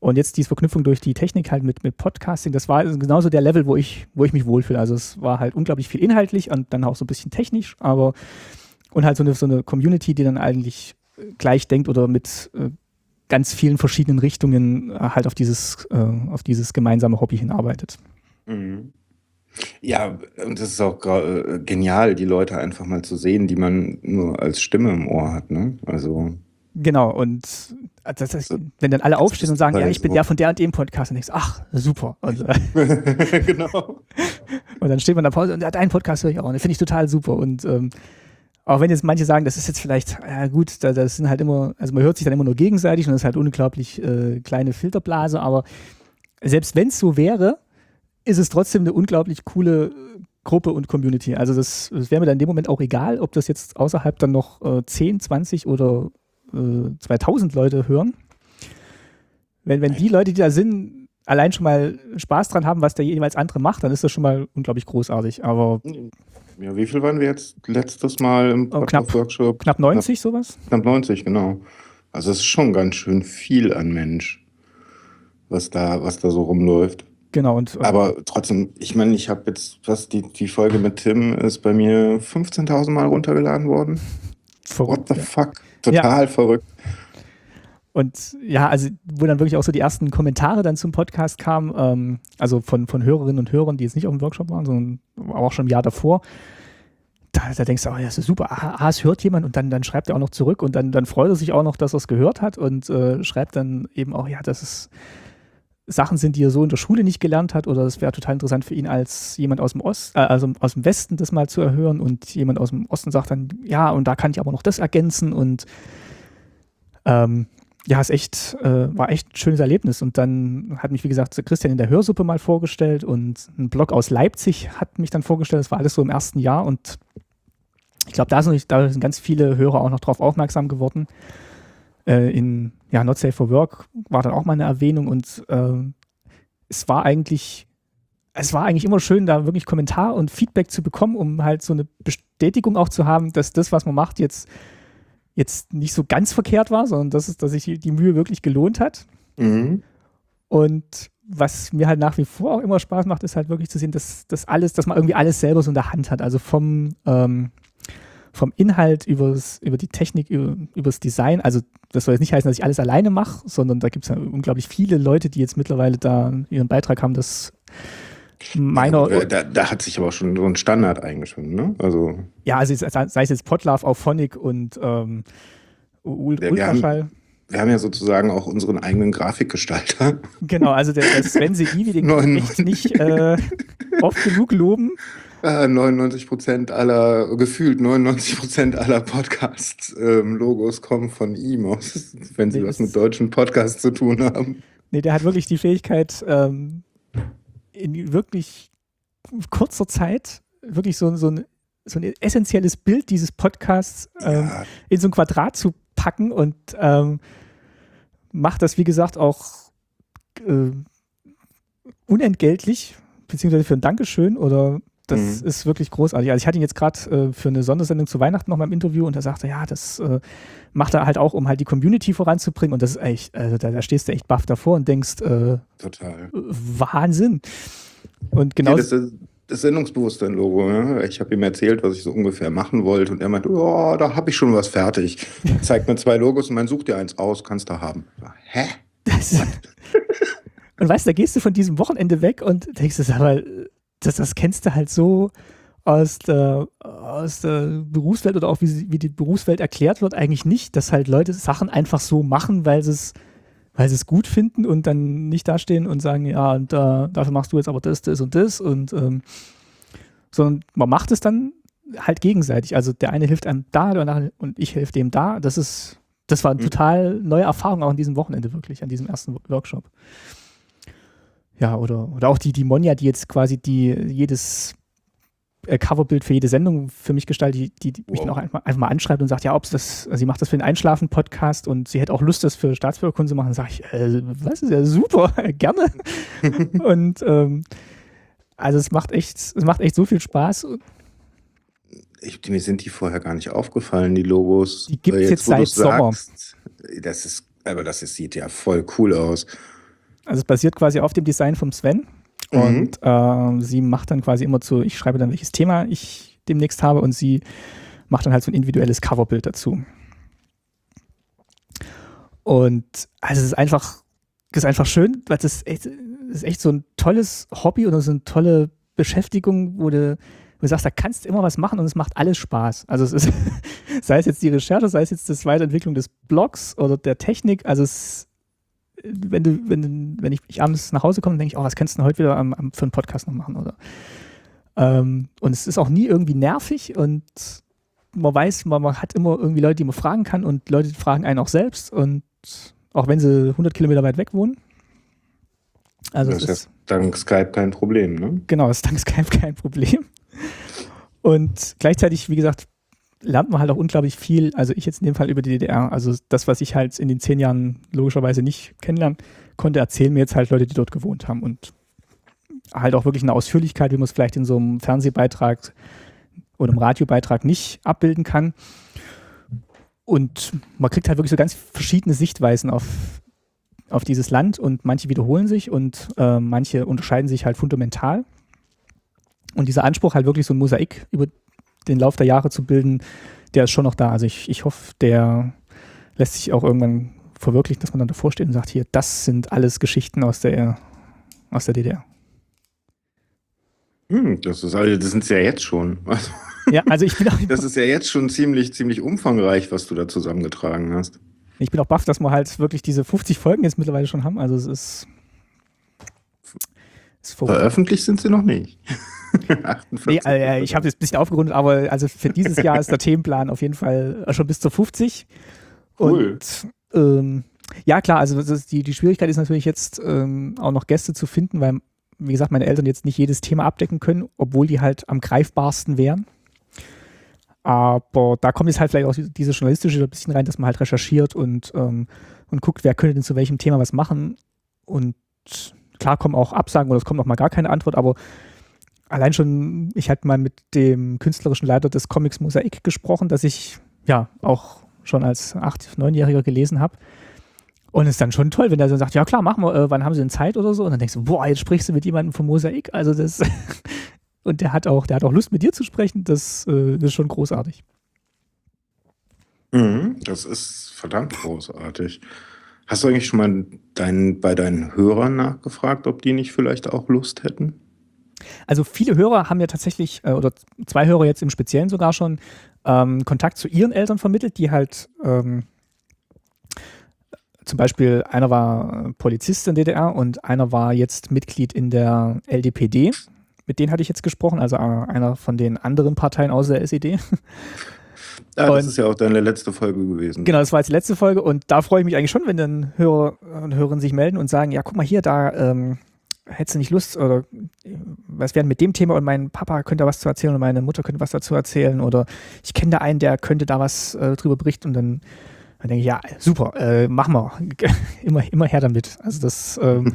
[0.00, 3.40] Und jetzt diese Verknüpfung durch die Technik halt mit, mit Podcasting, das war genauso der
[3.40, 4.78] Level, wo ich, wo ich mich wohlfühle.
[4.78, 8.12] Also es war halt unglaublich viel inhaltlich und dann auch so ein bisschen technisch, aber
[8.92, 10.94] und halt so eine, so eine Community, die dann eigentlich
[11.38, 12.68] gleich denkt oder mit äh,
[13.28, 15.96] ganz vielen verschiedenen Richtungen äh, halt auf dieses, äh,
[16.30, 17.98] auf dieses gemeinsame Hobby hinarbeitet.
[18.46, 18.92] Mhm.
[19.80, 23.98] Ja, und es ist auch äh, genial, die Leute einfach mal zu sehen, die man
[24.02, 25.78] nur als Stimme im Ohr hat, ne?
[25.86, 26.34] Also.
[26.74, 27.44] Genau, und
[28.02, 30.48] äh, das heißt, wenn dann alle aufstehen und sagen, ja, ich bin der von der
[30.48, 32.16] und dem Podcast, und denkst, ach, super.
[32.20, 32.44] Und,
[33.46, 34.00] genau.
[34.80, 36.60] Und dann steht man da Pause und ja, deinen Podcast höre ich auch, und den
[36.60, 37.36] finde ich total super.
[37.36, 37.88] Und ähm,
[38.64, 41.40] auch wenn jetzt manche sagen, das ist jetzt vielleicht, ja gut, da, das sind halt
[41.40, 44.40] immer, also man hört sich dann immer nur gegenseitig und das ist halt unglaublich äh,
[44.40, 45.64] kleine Filterblase, aber
[46.42, 47.58] selbst wenn es so wäre,
[48.24, 49.92] ist es trotzdem eine unglaublich coole
[50.44, 51.34] Gruppe und Community.
[51.34, 54.18] Also das, das wäre mir dann in dem Moment auch egal, ob das jetzt außerhalb
[54.18, 56.10] dann noch äh, 10, 20 oder
[56.52, 58.14] äh, 2000 Leute hören.
[59.64, 63.04] Wenn, wenn die Leute, die da sind, allein schon mal Spaß dran haben, was der
[63.04, 65.44] jeweils andere macht, dann ist das schon mal unglaublich großartig.
[65.44, 65.80] Aber
[66.60, 69.60] ja, wie viel waren wir jetzt letztes Mal im oh, knapp, Workshop?
[69.60, 70.58] Knapp 90 knapp, sowas?
[70.68, 71.60] Knapp 90, genau.
[72.12, 74.44] Also es ist schon ganz schön viel an Mensch,
[75.48, 77.04] was da, was da so rumläuft.
[77.32, 77.56] Genau.
[77.58, 81.34] Und, äh, Aber trotzdem, ich meine, ich habe jetzt, was die, die Folge mit Tim
[81.34, 84.00] ist bei mir 15.000 Mal runtergeladen worden.
[84.64, 85.22] Verrückt, What the ja.
[85.22, 85.52] fuck?
[85.82, 86.26] Total ja.
[86.28, 86.68] verrückt.
[87.94, 91.72] Und ja, also wo dann wirklich auch so die ersten Kommentare dann zum Podcast kamen,
[91.76, 94.98] ähm, also von, von Hörerinnen und Hörern, die jetzt nicht auf dem Workshop waren, sondern
[95.32, 96.20] auch schon im Jahr davor,
[97.30, 99.70] da, da denkst du, oh, das ist super, ah, ah, es hört jemand und dann,
[99.70, 101.94] dann schreibt er auch noch zurück und dann, dann freut er sich auch noch, dass
[101.94, 104.90] er es gehört hat und äh, schreibt dann eben auch, ja, das ist
[105.86, 108.32] Sachen sind, die er so in der Schule nicht gelernt hat, oder es wäre total
[108.32, 111.48] interessant für ihn als jemand aus dem Ost, äh, also aus dem Westen das mal
[111.48, 114.50] zu erhören und jemand aus dem Osten sagt dann, ja, und da kann ich aber
[114.50, 115.66] noch das ergänzen und
[117.04, 117.46] ähm,
[117.86, 120.00] ja, es echt, äh, war echt ein schönes Erlebnis.
[120.00, 123.92] Und dann hat mich, wie gesagt, Christian in der Hörsuppe mal vorgestellt und ein Blog
[123.92, 125.60] aus Leipzig hat mich dann vorgestellt.
[125.60, 126.98] Das war alles so im ersten Jahr und
[128.06, 131.06] ich glaube, da sind, da sind ganz viele Hörer auch noch drauf aufmerksam geworden.
[132.06, 135.72] Äh, in ja, Not Safe for Work war dann auch mal eine Erwähnung und äh,
[136.68, 137.66] es war eigentlich,
[138.34, 141.72] es war eigentlich immer schön, da wirklich Kommentar und Feedback zu bekommen, um halt so
[141.72, 144.48] eine Bestätigung auch zu haben, dass das, was man macht, jetzt,
[145.34, 148.80] jetzt nicht so ganz verkehrt war, sondern dass, es, dass sich die Mühe wirklich gelohnt
[148.80, 149.06] hat.
[149.36, 149.82] Mhm.
[150.48, 153.78] Und was mir halt nach wie vor auch immer Spaß macht, ist halt wirklich zu
[153.78, 156.22] sehen, dass das alles, dass man irgendwie alles selber so in der Hand hat.
[156.22, 157.50] Also vom ähm,
[158.34, 161.40] vom Inhalt übers, über die Technik, über, übers Design.
[161.40, 161.60] Also
[161.92, 164.16] das soll jetzt nicht heißen, dass ich alles alleine mache, sondern da gibt es ja
[164.16, 167.52] unglaublich viele Leute, die jetzt mittlerweile da ihren Beitrag haben, dass
[168.54, 169.10] meiner.
[169.10, 171.74] Ja, da, da, hat sich aber schon so ein Standard eingeschwungen, ne?
[171.78, 172.18] Also.
[172.44, 175.24] Ja, also sei es jetzt Potlove auf Phonic und ähm,
[176.02, 177.08] Ultraschall.
[177.48, 180.18] Wir haben, ja sozusagen auch unseren eigenen Grafikgestalter.
[180.40, 183.36] Genau, also der, der Sven Sedivi, den kann ich nicht äh,
[184.00, 184.92] oft genug loben.
[185.44, 192.60] 99 Prozent aller, gefühlt 99 Prozent aller Podcast-Logos ähm, kommen von ihm aus, wenn sie
[192.60, 194.62] nee, was mit deutschen Podcasts zu tun haben.
[194.90, 196.82] Nee, der hat wirklich die Fähigkeit, ähm,
[197.74, 198.70] in wirklich
[199.50, 201.44] kurzer Zeit wirklich so, so, ein,
[201.84, 204.64] so ein essentielles Bild dieses Podcasts ähm, ja.
[204.88, 207.20] in so ein Quadrat zu packen und ähm,
[208.32, 209.70] macht das, wie gesagt, auch
[210.46, 210.70] äh,
[212.06, 212.96] unentgeltlich,
[213.28, 215.46] beziehungsweise für ein Dankeschön oder das mhm.
[215.46, 216.30] ist wirklich großartig.
[216.30, 218.72] Also ich hatte ihn jetzt gerade äh, für eine Sondersendung zu Weihnachten noch mal im
[218.72, 220.20] Interview und er sagte, ja, das äh,
[220.72, 223.70] macht er halt auch, um halt die Community voranzubringen und das ist echt, also da,
[223.70, 227.42] da stehst du echt baff davor und denkst, äh, total Wahnsinn.
[228.30, 228.72] Und genau.
[228.72, 229.12] Ja, das, ist
[229.46, 230.70] das Sendungsbewusstsein-Logo.
[230.70, 231.06] Ne?
[231.06, 234.14] Ich habe ihm erzählt, was ich so ungefähr machen wollte und er meinte, oh, da
[234.14, 235.26] habe ich schon was fertig.
[235.62, 238.06] Zeigt mir zwei Logos und man sucht dir eins aus, kannst du haben.
[238.44, 238.66] Hä?
[239.04, 239.34] Das,
[240.80, 243.42] und weißt du, da gehst du von diesem Wochenende weg und denkst, das aber,
[244.06, 245.30] das, das kennst du halt so
[245.84, 250.76] aus der, aus der Berufswelt oder auch wie, wie die Berufswelt erklärt wird, eigentlich nicht,
[250.76, 253.12] dass halt Leute Sachen einfach so machen, weil sie es
[253.76, 257.32] weil sie es gut finden und dann nicht dastehen und sagen, ja, und, äh, dafür
[257.32, 259.22] machst du jetzt aber das, das und das und ähm,
[260.30, 261.52] sondern man macht es dann
[261.98, 262.76] halt gegenseitig.
[262.76, 263.92] Also der eine hilft einem da
[264.38, 265.40] und ich helfe dem da.
[265.40, 266.70] Das ist, das war eine mhm.
[266.70, 269.90] total neue Erfahrung auch an diesem Wochenende wirklich, an diesem ersten Workshop.
[271.58, 274.74] Ja, oder, oder auch die, die Monja, die jetzt quasi die jedes
[275.66, 278.10] äh, Coverbild für jede Sendung für mich gestaltet, die, die wow.
[278.10, 280.40] mich dann auch einfach, einfach, mal anschreibt und sagt, ja, ob das, also sie macht
[280.40, 283.52] das für den Einschlafen-Podcast und sie hätte auch Lust, das für Staatsbürgerkunde zu machen.
[283.54, 285.92] Sage ich, äh, was ist ja super, gerne.
[286.84, 287.64] und ähm,
[288.56, 290.66] also es macht echt, es macht echt so viel Spaß.
[292.20, 294.86] Ich, mir sind die vorher gar nicht aufgefallen, die Logos.
[294.86, 296.12] Die gibt es jetzt, jetzt seit Sommer.
[296.12, 296.56] Sagst,
[297.00, 299.46] das ist, aber das ist, sieht ja voll cool aus.
[300.24, 302.06] Also es basiert quasi auf dem Design vom Sven.
[302.52, 302.60] Mhm.
[302.60, 306.82] Und äh, sie macht dann quasi immer zu, ich schreibe dann, welches Thema ich demnächst
[306.82, 307.40] habe und sie
[308.08, 309.82] macht dann halt so ein individuelles Coverbild dazu.
[312.42, 314.02] Und also es ist einfach,
[314.52, 315.88] es ist einfach schön, weil es ist echt,
[316.30, 320.16] ist echt so ein tolles Hobby oder so eine tolle Beschäftigung, wo du,
[320.58, 322.84] wo du sagst, da kannst du immer was machen und es macht alles Spaß.
[322.86, 323.32] Also es ist,
[324.02, 327.64] sei es jetzt die Recherche, sei es jetzt die Weiterentwicklung des Blogs oder der Technik,
[327.66, 328.28] also es
[329.04, 331.94] wenn du, wenn, wenn ich, ich abends nach Hause komme, denke ich, oh, was kannst
[331.94, 333.74] du denn heute wieder am, am, für einen Podcast noch machen, oder?
[334.76, 337.22] Ähm, und es ist auch nie irgendwie nervig und
[338.16, 341.24] man weiß, man, man, hat immer irgendwie Leute, die man fragen kann und Leute fragen
[341.24, 342.22] einen auch selbst und
[342.92, 344.56] auch wenn sie 100 Kilometer weit weg wohnen.
[346.12, 348.40] Also das ist, ist dank Skype kein Problem, ne?
[348.46, 350.04] Genau, das ist dank Skype kein Problem.
[351.22, 352.68] Und gleichzeitig, wie gesagt,
[353.24, 355.92] lernt man halt auch unglaublich viel, also ich jetzt in dem Fall über die DDR,
[355.92, 359.18] also das, was ich halt in den zehn Jahren logischerweise nicht kennenlernen
[359.56, 361.72] konnte, erzählen mir jetzt halt Leute, die dort gewohnt haben und
[362.72, 365.72] halt auch wirklich eine Ausführlichkeit, wie man es vielleicht in so einem Fernsehbeitrag
[366.58, 368.54] oder einem Radiobeitrag nicht abbilden kann.
[370.04, 372.84] Und man kriegt halt wirklich so ganz verschiedene Sichtweisen auf,
[373.90, 378.24] auf dieses Land und manche wiederholen sich und äh, manche unterscheiden sich halt fundamental.
[379.54, 381.26] Und dieser Anspruch halt wirklich so ein Mosaik über
[381.88, 383.02] den Lauf der Jahre zu bilden,
[383.54, 384.10] der ist schon noch da.
[384.10, 385.52] Also ich, ich hoffe, der
[386.16, 389.52] lässt sich auch irgendwann verwirklichen, dass man dann davor steht und sagt, hier, das sind
[389.52, 390.78] alles Geschichten aus der,
[391.50, 392.04] aus der DDR.
[394.10, 395.98] Hm, das ist also, das sind es ja jetzt schon.
[396.70, 397.38] ja, also ich bin auch.
[397.48, 401.20] Das ist ja jetzt schon ziemlich, ziemlich umfangreich, was du da zusammengetragen hast.
[401.58, 404.38] Ich bin auch baff, dass wir halt wirklich diese 50 Folgen jetzt mittlerweile schon haben.
[404.38, 405.06] Also es ist.
[407.32, 408.78] Veröffentlicht sind sie noch nicht.
[409.62, 410.06] 48.
[410.06, 412.98] Nee, äh, ich habe das ein bisschen aufgerundet, aber also für dieses Jahr ist der
[412.98, 415.26] Themenplan auf jeden Fall schon bis zu 50.
[415.98, 416.32] Cool.
[416.32, 417.44] Und ähm,
[417.84, 421.60] ja, klar, also die, die Schwierigkeit ist natürlich jetzt ähm, auch noch Gäste zu finden,
[421.60, 421.78] weil,
[422.18, 425.98] wie gesagt, meine Eltern jetzt nicht jedes Thema abdecken können, obwohl die halt am greifbarsten
[425.98, 426.26] wären.
[427.62, 430.80] Aber da kommt jetzt halt vielleicht auch diese journalistische ein bisschen rein, dass man halt
[430.80, 432.08] recherchiert und, ähm,
[432.50, 434.36] und guckt, wer könnte denn zu welchem Thema was machen.
[434.84, 435.14] Und
[436.04, 438.14] klar kommen auch Absagen oder es kommt auch mal gar keine Antwort, aber
[439.08, 443.78] allein schon, ich hatte mal mit dem künstlerischen Leiter des Comics Mosaik gesprochen, das ich
[444.06, 446.98] ja auch schon als acht-, neunjähriger gelesen habe.
[447.90, 449.90] Und es ist dann schon toll, wenn er dann sagt, ja klar, machen wir, äh,
[449.90, 450.84] wann haben Sie denn Zeit oder so?
[450.84, 452.92] Und dann denkst du, boah, jetzt sprichst du mit jemandem vom Mosaik.
[452.92, 453.40] Also das
[454.42, 456.24] und der hat auch, der hat auch Lust mit dir zu sprechen.
[456.24, 457.82] Das, äh, ist schon großartig.
[459.72, 462.20] Mhm, das ist verdammt großartig.
[462.86, 467.08] Hast du eigentlich schon mal dein, bei deinen Hörern nachgefragt, ob die nicht vielleicht auch
[467.08, 467.80] Lust hätten?
[468.66, 470.52] Also viele Hörer haben ja tatsächlich, äh, oder
[470.86, 472.38] zwei Hörer jetzt im Speziellen sogar schon,
[472.84, 475.64] ähm, Kontakt zu ihren Eltern vermittelt, die halt ähm,
[477.64, 483.12] zum Beispiel einer war Polizist in DDR und einer war jetzt Mitglied in der LDPD.
[483.66, 486.82] Mit denen hatte ich jetzt gesprochen, also äh, einer von den anderen Parteien außer der
[486.82, 487.18] SED.
[488.56, 490.44] Ah, das ist ja auch deine letzte Folge gewesen.
[490.44, 492.56] Genau, das war jetzt die letzte Folge und da freue ich mich eigentlich schon, wenn
[492.56, 495.98] dann Hörer und Hörerinnen sich melden und sagen, ja, guck mal hier, da ähm,
[496.46, 497.44] hättest du nicht Lust oder
[498.28, 500.82] was wäre mit dem Thema und mein Papa könnte da was zu erzählen und meine
[500.82, 502.26] Mutter könnte was dazu erzählen oder
[502.62, 505.20] ich kenne da einen, der könnte da was äh, drüber berichten und dann
[505.84, 507.52] Dann denke ich, ja, super, äh, machen wir.
[508.22, 509.18] immer, immer her damit.
[509.20, 509.78] Also das.
[509.82, 510.14] Ähm,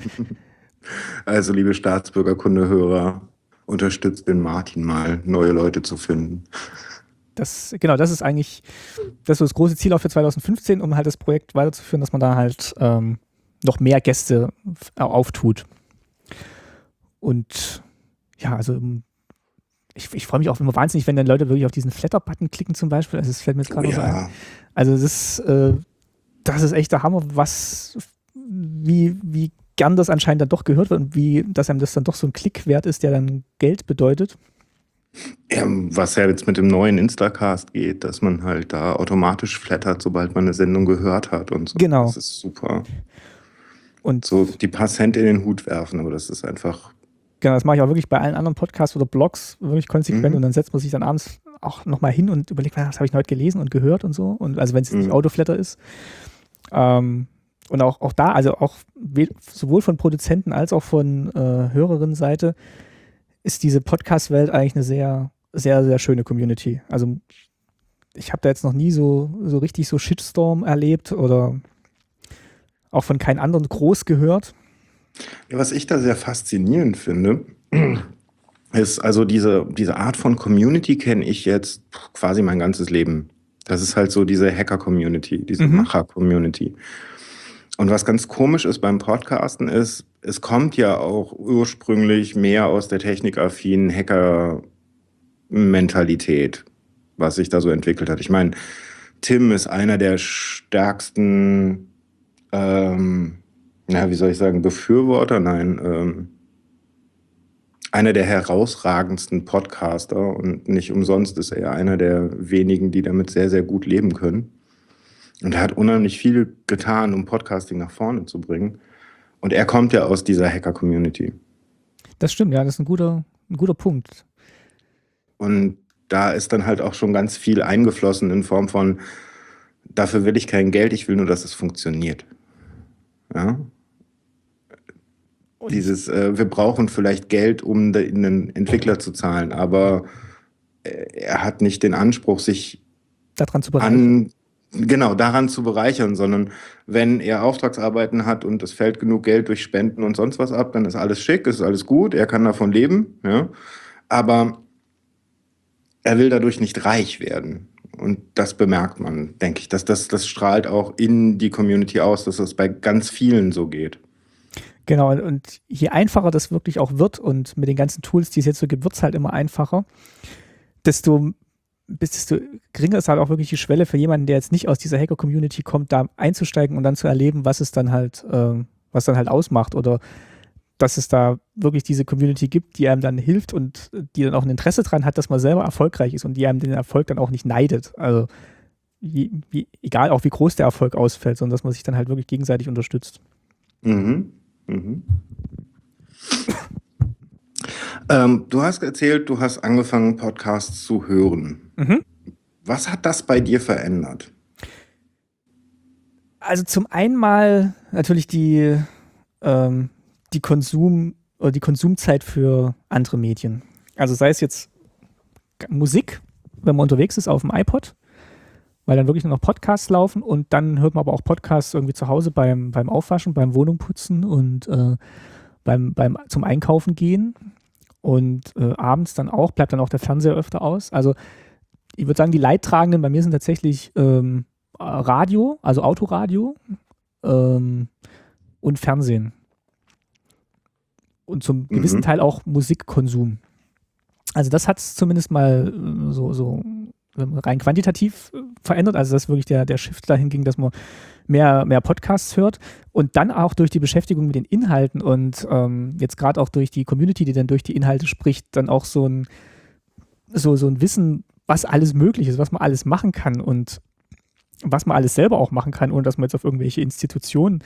[1.26, 3.22] also, liebe Staatsbürgerkundehörer,
[3.68, 6.46] unterstützt den Martin mal, neue Leute zu finden.
[7.40, 8.64] Das, genau, das ist eigentlich
[9.26, 12.20] das, ist das große Ziel auch für 2015, um halt das Projekt weiterzuführen, dass man
[12.20, 13.20] da halt ähm,
[13.64, 14.50] noch mehr Gäste
[14.98, 15.66] auftut.
[17.20, 17.84] Und
[18.38, 18.80] ja, also
[19.94, 22.76] ich, ich freue mich auch immer wahnsinnig, wenn dann Leute wirklich auf diesen Flatter-Button klicken
[22.76, 23.20] zum Beispiel.
[23.20, 24.04] Also das fällt mir jetzt gerade oh, ja.
[24.04, 24.30] ein.
[24.74, 25.74] Also das ist, äh,
[26.44, 27.98] das ist echt der Hammer, was,
[28.34, 32.04] wie, wie gern das anscheinend dann doch gehört wird und wie, dass einem das dann
[32.04, 34.38] doch so ein Klick wert ist, der dann Geld bedeutet.
[35.52, 40.02] Ja, was ja jetzt mit dem neuen Instacast geht, dass man halt da automatisch flattert,
[40.02, 41.78] sobald man eine Sendung gehört hat und so.
[41.78, 42.06] Genau.
[42.06, 42.84] Das ist super.
[44.04, 46.94] Und so die paar Cent in den Hut werfen, aber das ist einfach.
[47.40, 50.36] Genau, das mache ich auch wirklich bei allen anderen Podcasts oder Blogs wirklich konsequent mhm.
[50.36, 53.14] und dann setzt man sich dann abends auch nochmal hin und überlegt, was habe ich
[53.14, 54.30] heute gelesen und gehört und so.
[54.32, 55.00] Und also wenn es mhm.
[55.00, 55.78] nicht Autoflatter ist.
[56.72, 57.28] Ähm,
[57.70, 58.76] und auch, auch da, also auch
[59.40, 62.56] sowohl von Produzenten als auch von äh, Hörerinnenseite
[63.44, 66.82] ist diese Podcast-Welt eigentlich eine sehr, sehr, sehr schöne Community.
[66.90, 67.18] Also
[68.14, 71.60] ich habe da jetzt noch nie so, so richtig so Shitstorm erlebt oder
[72.92, 74.54] auch von keinem anderen groß gehört.
[75.50, 77.46] Ja, was ich da sehr faszinierend finde,
[78.74, 81.84] ist also diese, diese Art von Community kenne ich jetzt
[82.14, 83.30] quasi mein ganzes Leben.
[83.66, 85.78] Das ist halt so diese Hacker-Community, diese mhm.
[85.78, 86.76] Macher-Community.
[87.80, 92.90] Und was ganz komisch ist beim Podcasten ist, es kommt ja auch ursprünglich mehr aus
[92.90, 96.66] der technikaffinen Hacker-Mentalität,
[97.16, 98.20] was sich da so entwickelt hat.
[98.20, 98.52] Ich meine,
[99.22, 101.88] Tim ist einer der stärksten,
[102.52, 103.38] ähm,
[103.88, 106.28] na, wie soll ich sagen, Befürworter, nein, ähm,
[107.94, 113.50] einer der herausragendsten Podcaster und nicht umsonst ist er einer der wenigen, die damit sehr,
[113.50, 114.59] sehr gut leben können.
[115.44, 118.80] Und er hat unheimlich viel getan, um Podcasting nach vorne zu bringen.
[119.40, 121.34] Und er kommt ja aus dieser Hacker-Community.
[122.20, 124.26] Das stimmt, ja, das ist ein guter, ein guter Punkt.
[125.38, 125.78] Und
[126.10, 129.00] da ist dann halt auch schon ganz viel eingeflossen in Form von,
[129.86, 132.26] dafür will ich kein Geld, ich will nur, dass es funktioniert.
[133.34, 133.60] Ja.
[135.60, 140.06] Und Dieses, äh, wir brauchen vielleicht Geld, um einen Entwickler zu zahlen, aber
[140.84, 142.82] äh, er hat nicht den Anspruch, sich
[143.36, 144.32] daran zu bereichern.
[144.72, 146.52] Genau, daran zu bereichern, sondern
[146.86, 150.74] wenn er Auftragsarbeiten hat und es fällt genug Geld durch Spenden und sonst was ab,
[150.74, 153.50] dann ist alles schick, ist alles gut, er kann davon leben, ja.
[154.10, 154.62] Aber
[156.04, 157.68] er will dadurch nicht reich werden.
[157.98, 159.70] Und das bemerkt man, denke ich.
[159.70, 163.68] Das, das, das strahlt auch in die Community aus, dass es bei ganz vielen so
[163.68, 164.00] geht.
[164.86, 168.46] Genau, und je einfacher das wirklich auch wird und mit den ganzen Tools, die es
[168.46, 169.86] jetzt so gibt, wird es halt immer einfacher,
[170.86, 171.34] desto
[171.90, 172.38] desto
[172.74, 175.64] geringer ist halt auch wirklich die Schwelle für jemanden, der jetzt nicht aus dieser Hacker-Community
[175.64, 179.28] kommt, da einzusteigen und dann zu erleben, was es dann halt, äh, was dann halt
[179.28, 180.00] ausmacht oder
[180.78, 184.44] dass es da wirklich diese Community gibt, die einem dann hilft und die dann auch
[184.44, 187.20] ein Interesse daran hat, dass man selber erfolgreich ist und die einem den Erfolg dann
[187.20, 187.92] auch nicht neidet.
[187.98, 188.28] Also
[189.02, 192.08] wie, wie, egal auch wie groß der Erfolg ausfällt, sondern dass man sich dann halt
[192.08, 193.20] wirklich gegenseitig unterstützt.
[193.82, 194.32] Mhm.
[194.68, 195.04] Mhm.
[198.10, 201.72] Ähm, du hast erzählt, du hast angefangen, Podcasts zu hören.
[201.76, 202.02] Mhm.
[202.66, 204.32] Was hat das bei dir verändert?
[206.40, 208.78] Also zum einen mal natürlich die,
[209.42, 209.90] ähm,
[210.34, 213.64] die Konsum oder die Konsumzeit für andere Medien.
[213.96, 214.70] Also sei es jetzt
[215.68, 216.22] Musik,
[216.62, 217.96] wenn man unterwegs ist auf dem iPod,
[218.86, 221.94] weil dann wirklich nur noch Podcasts laufen und dann hört man aber auch Podcasts irgendwie
[221.94, 224.96] zu Hause beim, beim Aufwaschen, beim Wohnungputzen und äh,
[225.64, 227.36] beim, beim zum Einkaufen gehen.
[228.02, 230.92] Und äh, abends dann auch, bleibt dann auch der Fernseher öfter aus.
[230.94, 231.16] Also
[231.96, 234.46] ich würde sagen, die Leidtragenden bei mir sind tatsächlich ähm,
[234.80, 236.56] Radio, also Autoradio
[237.24, 237.90] ähm,
[238.62, 239.34] und Fernsehen.
[241.26, 241.68] Und zum mhm.
[241.68, 243.40] gewissen Teil auch Musikkonsum.
[244.34, 246.62] Also das hat es zumindest mal äh, so, so
[247.18, 248.96] rein quantitativ äh, verändert.
[248.96, 250.72] Also dass wirklich der, der Shift dahin ging, dass man
[251.30, 252.60] mehr, mehr Podcasts hört
[252.92, 256.72] und dann auch durch die Beschäftigung mit den Inhalten und ähm, jetzt gerade auch durch
[256.72, 259.28] die Community, die dann durch die Inhalte spricht, dann auch so ein,
[260.28, 263.82] so, so ein Wissen, was alles möglich ist, was man alles machen kann und
[264.64, 267.64] was man alles selber auch machen kann, ohne dass man jetzt auf irgendwelche Institutionen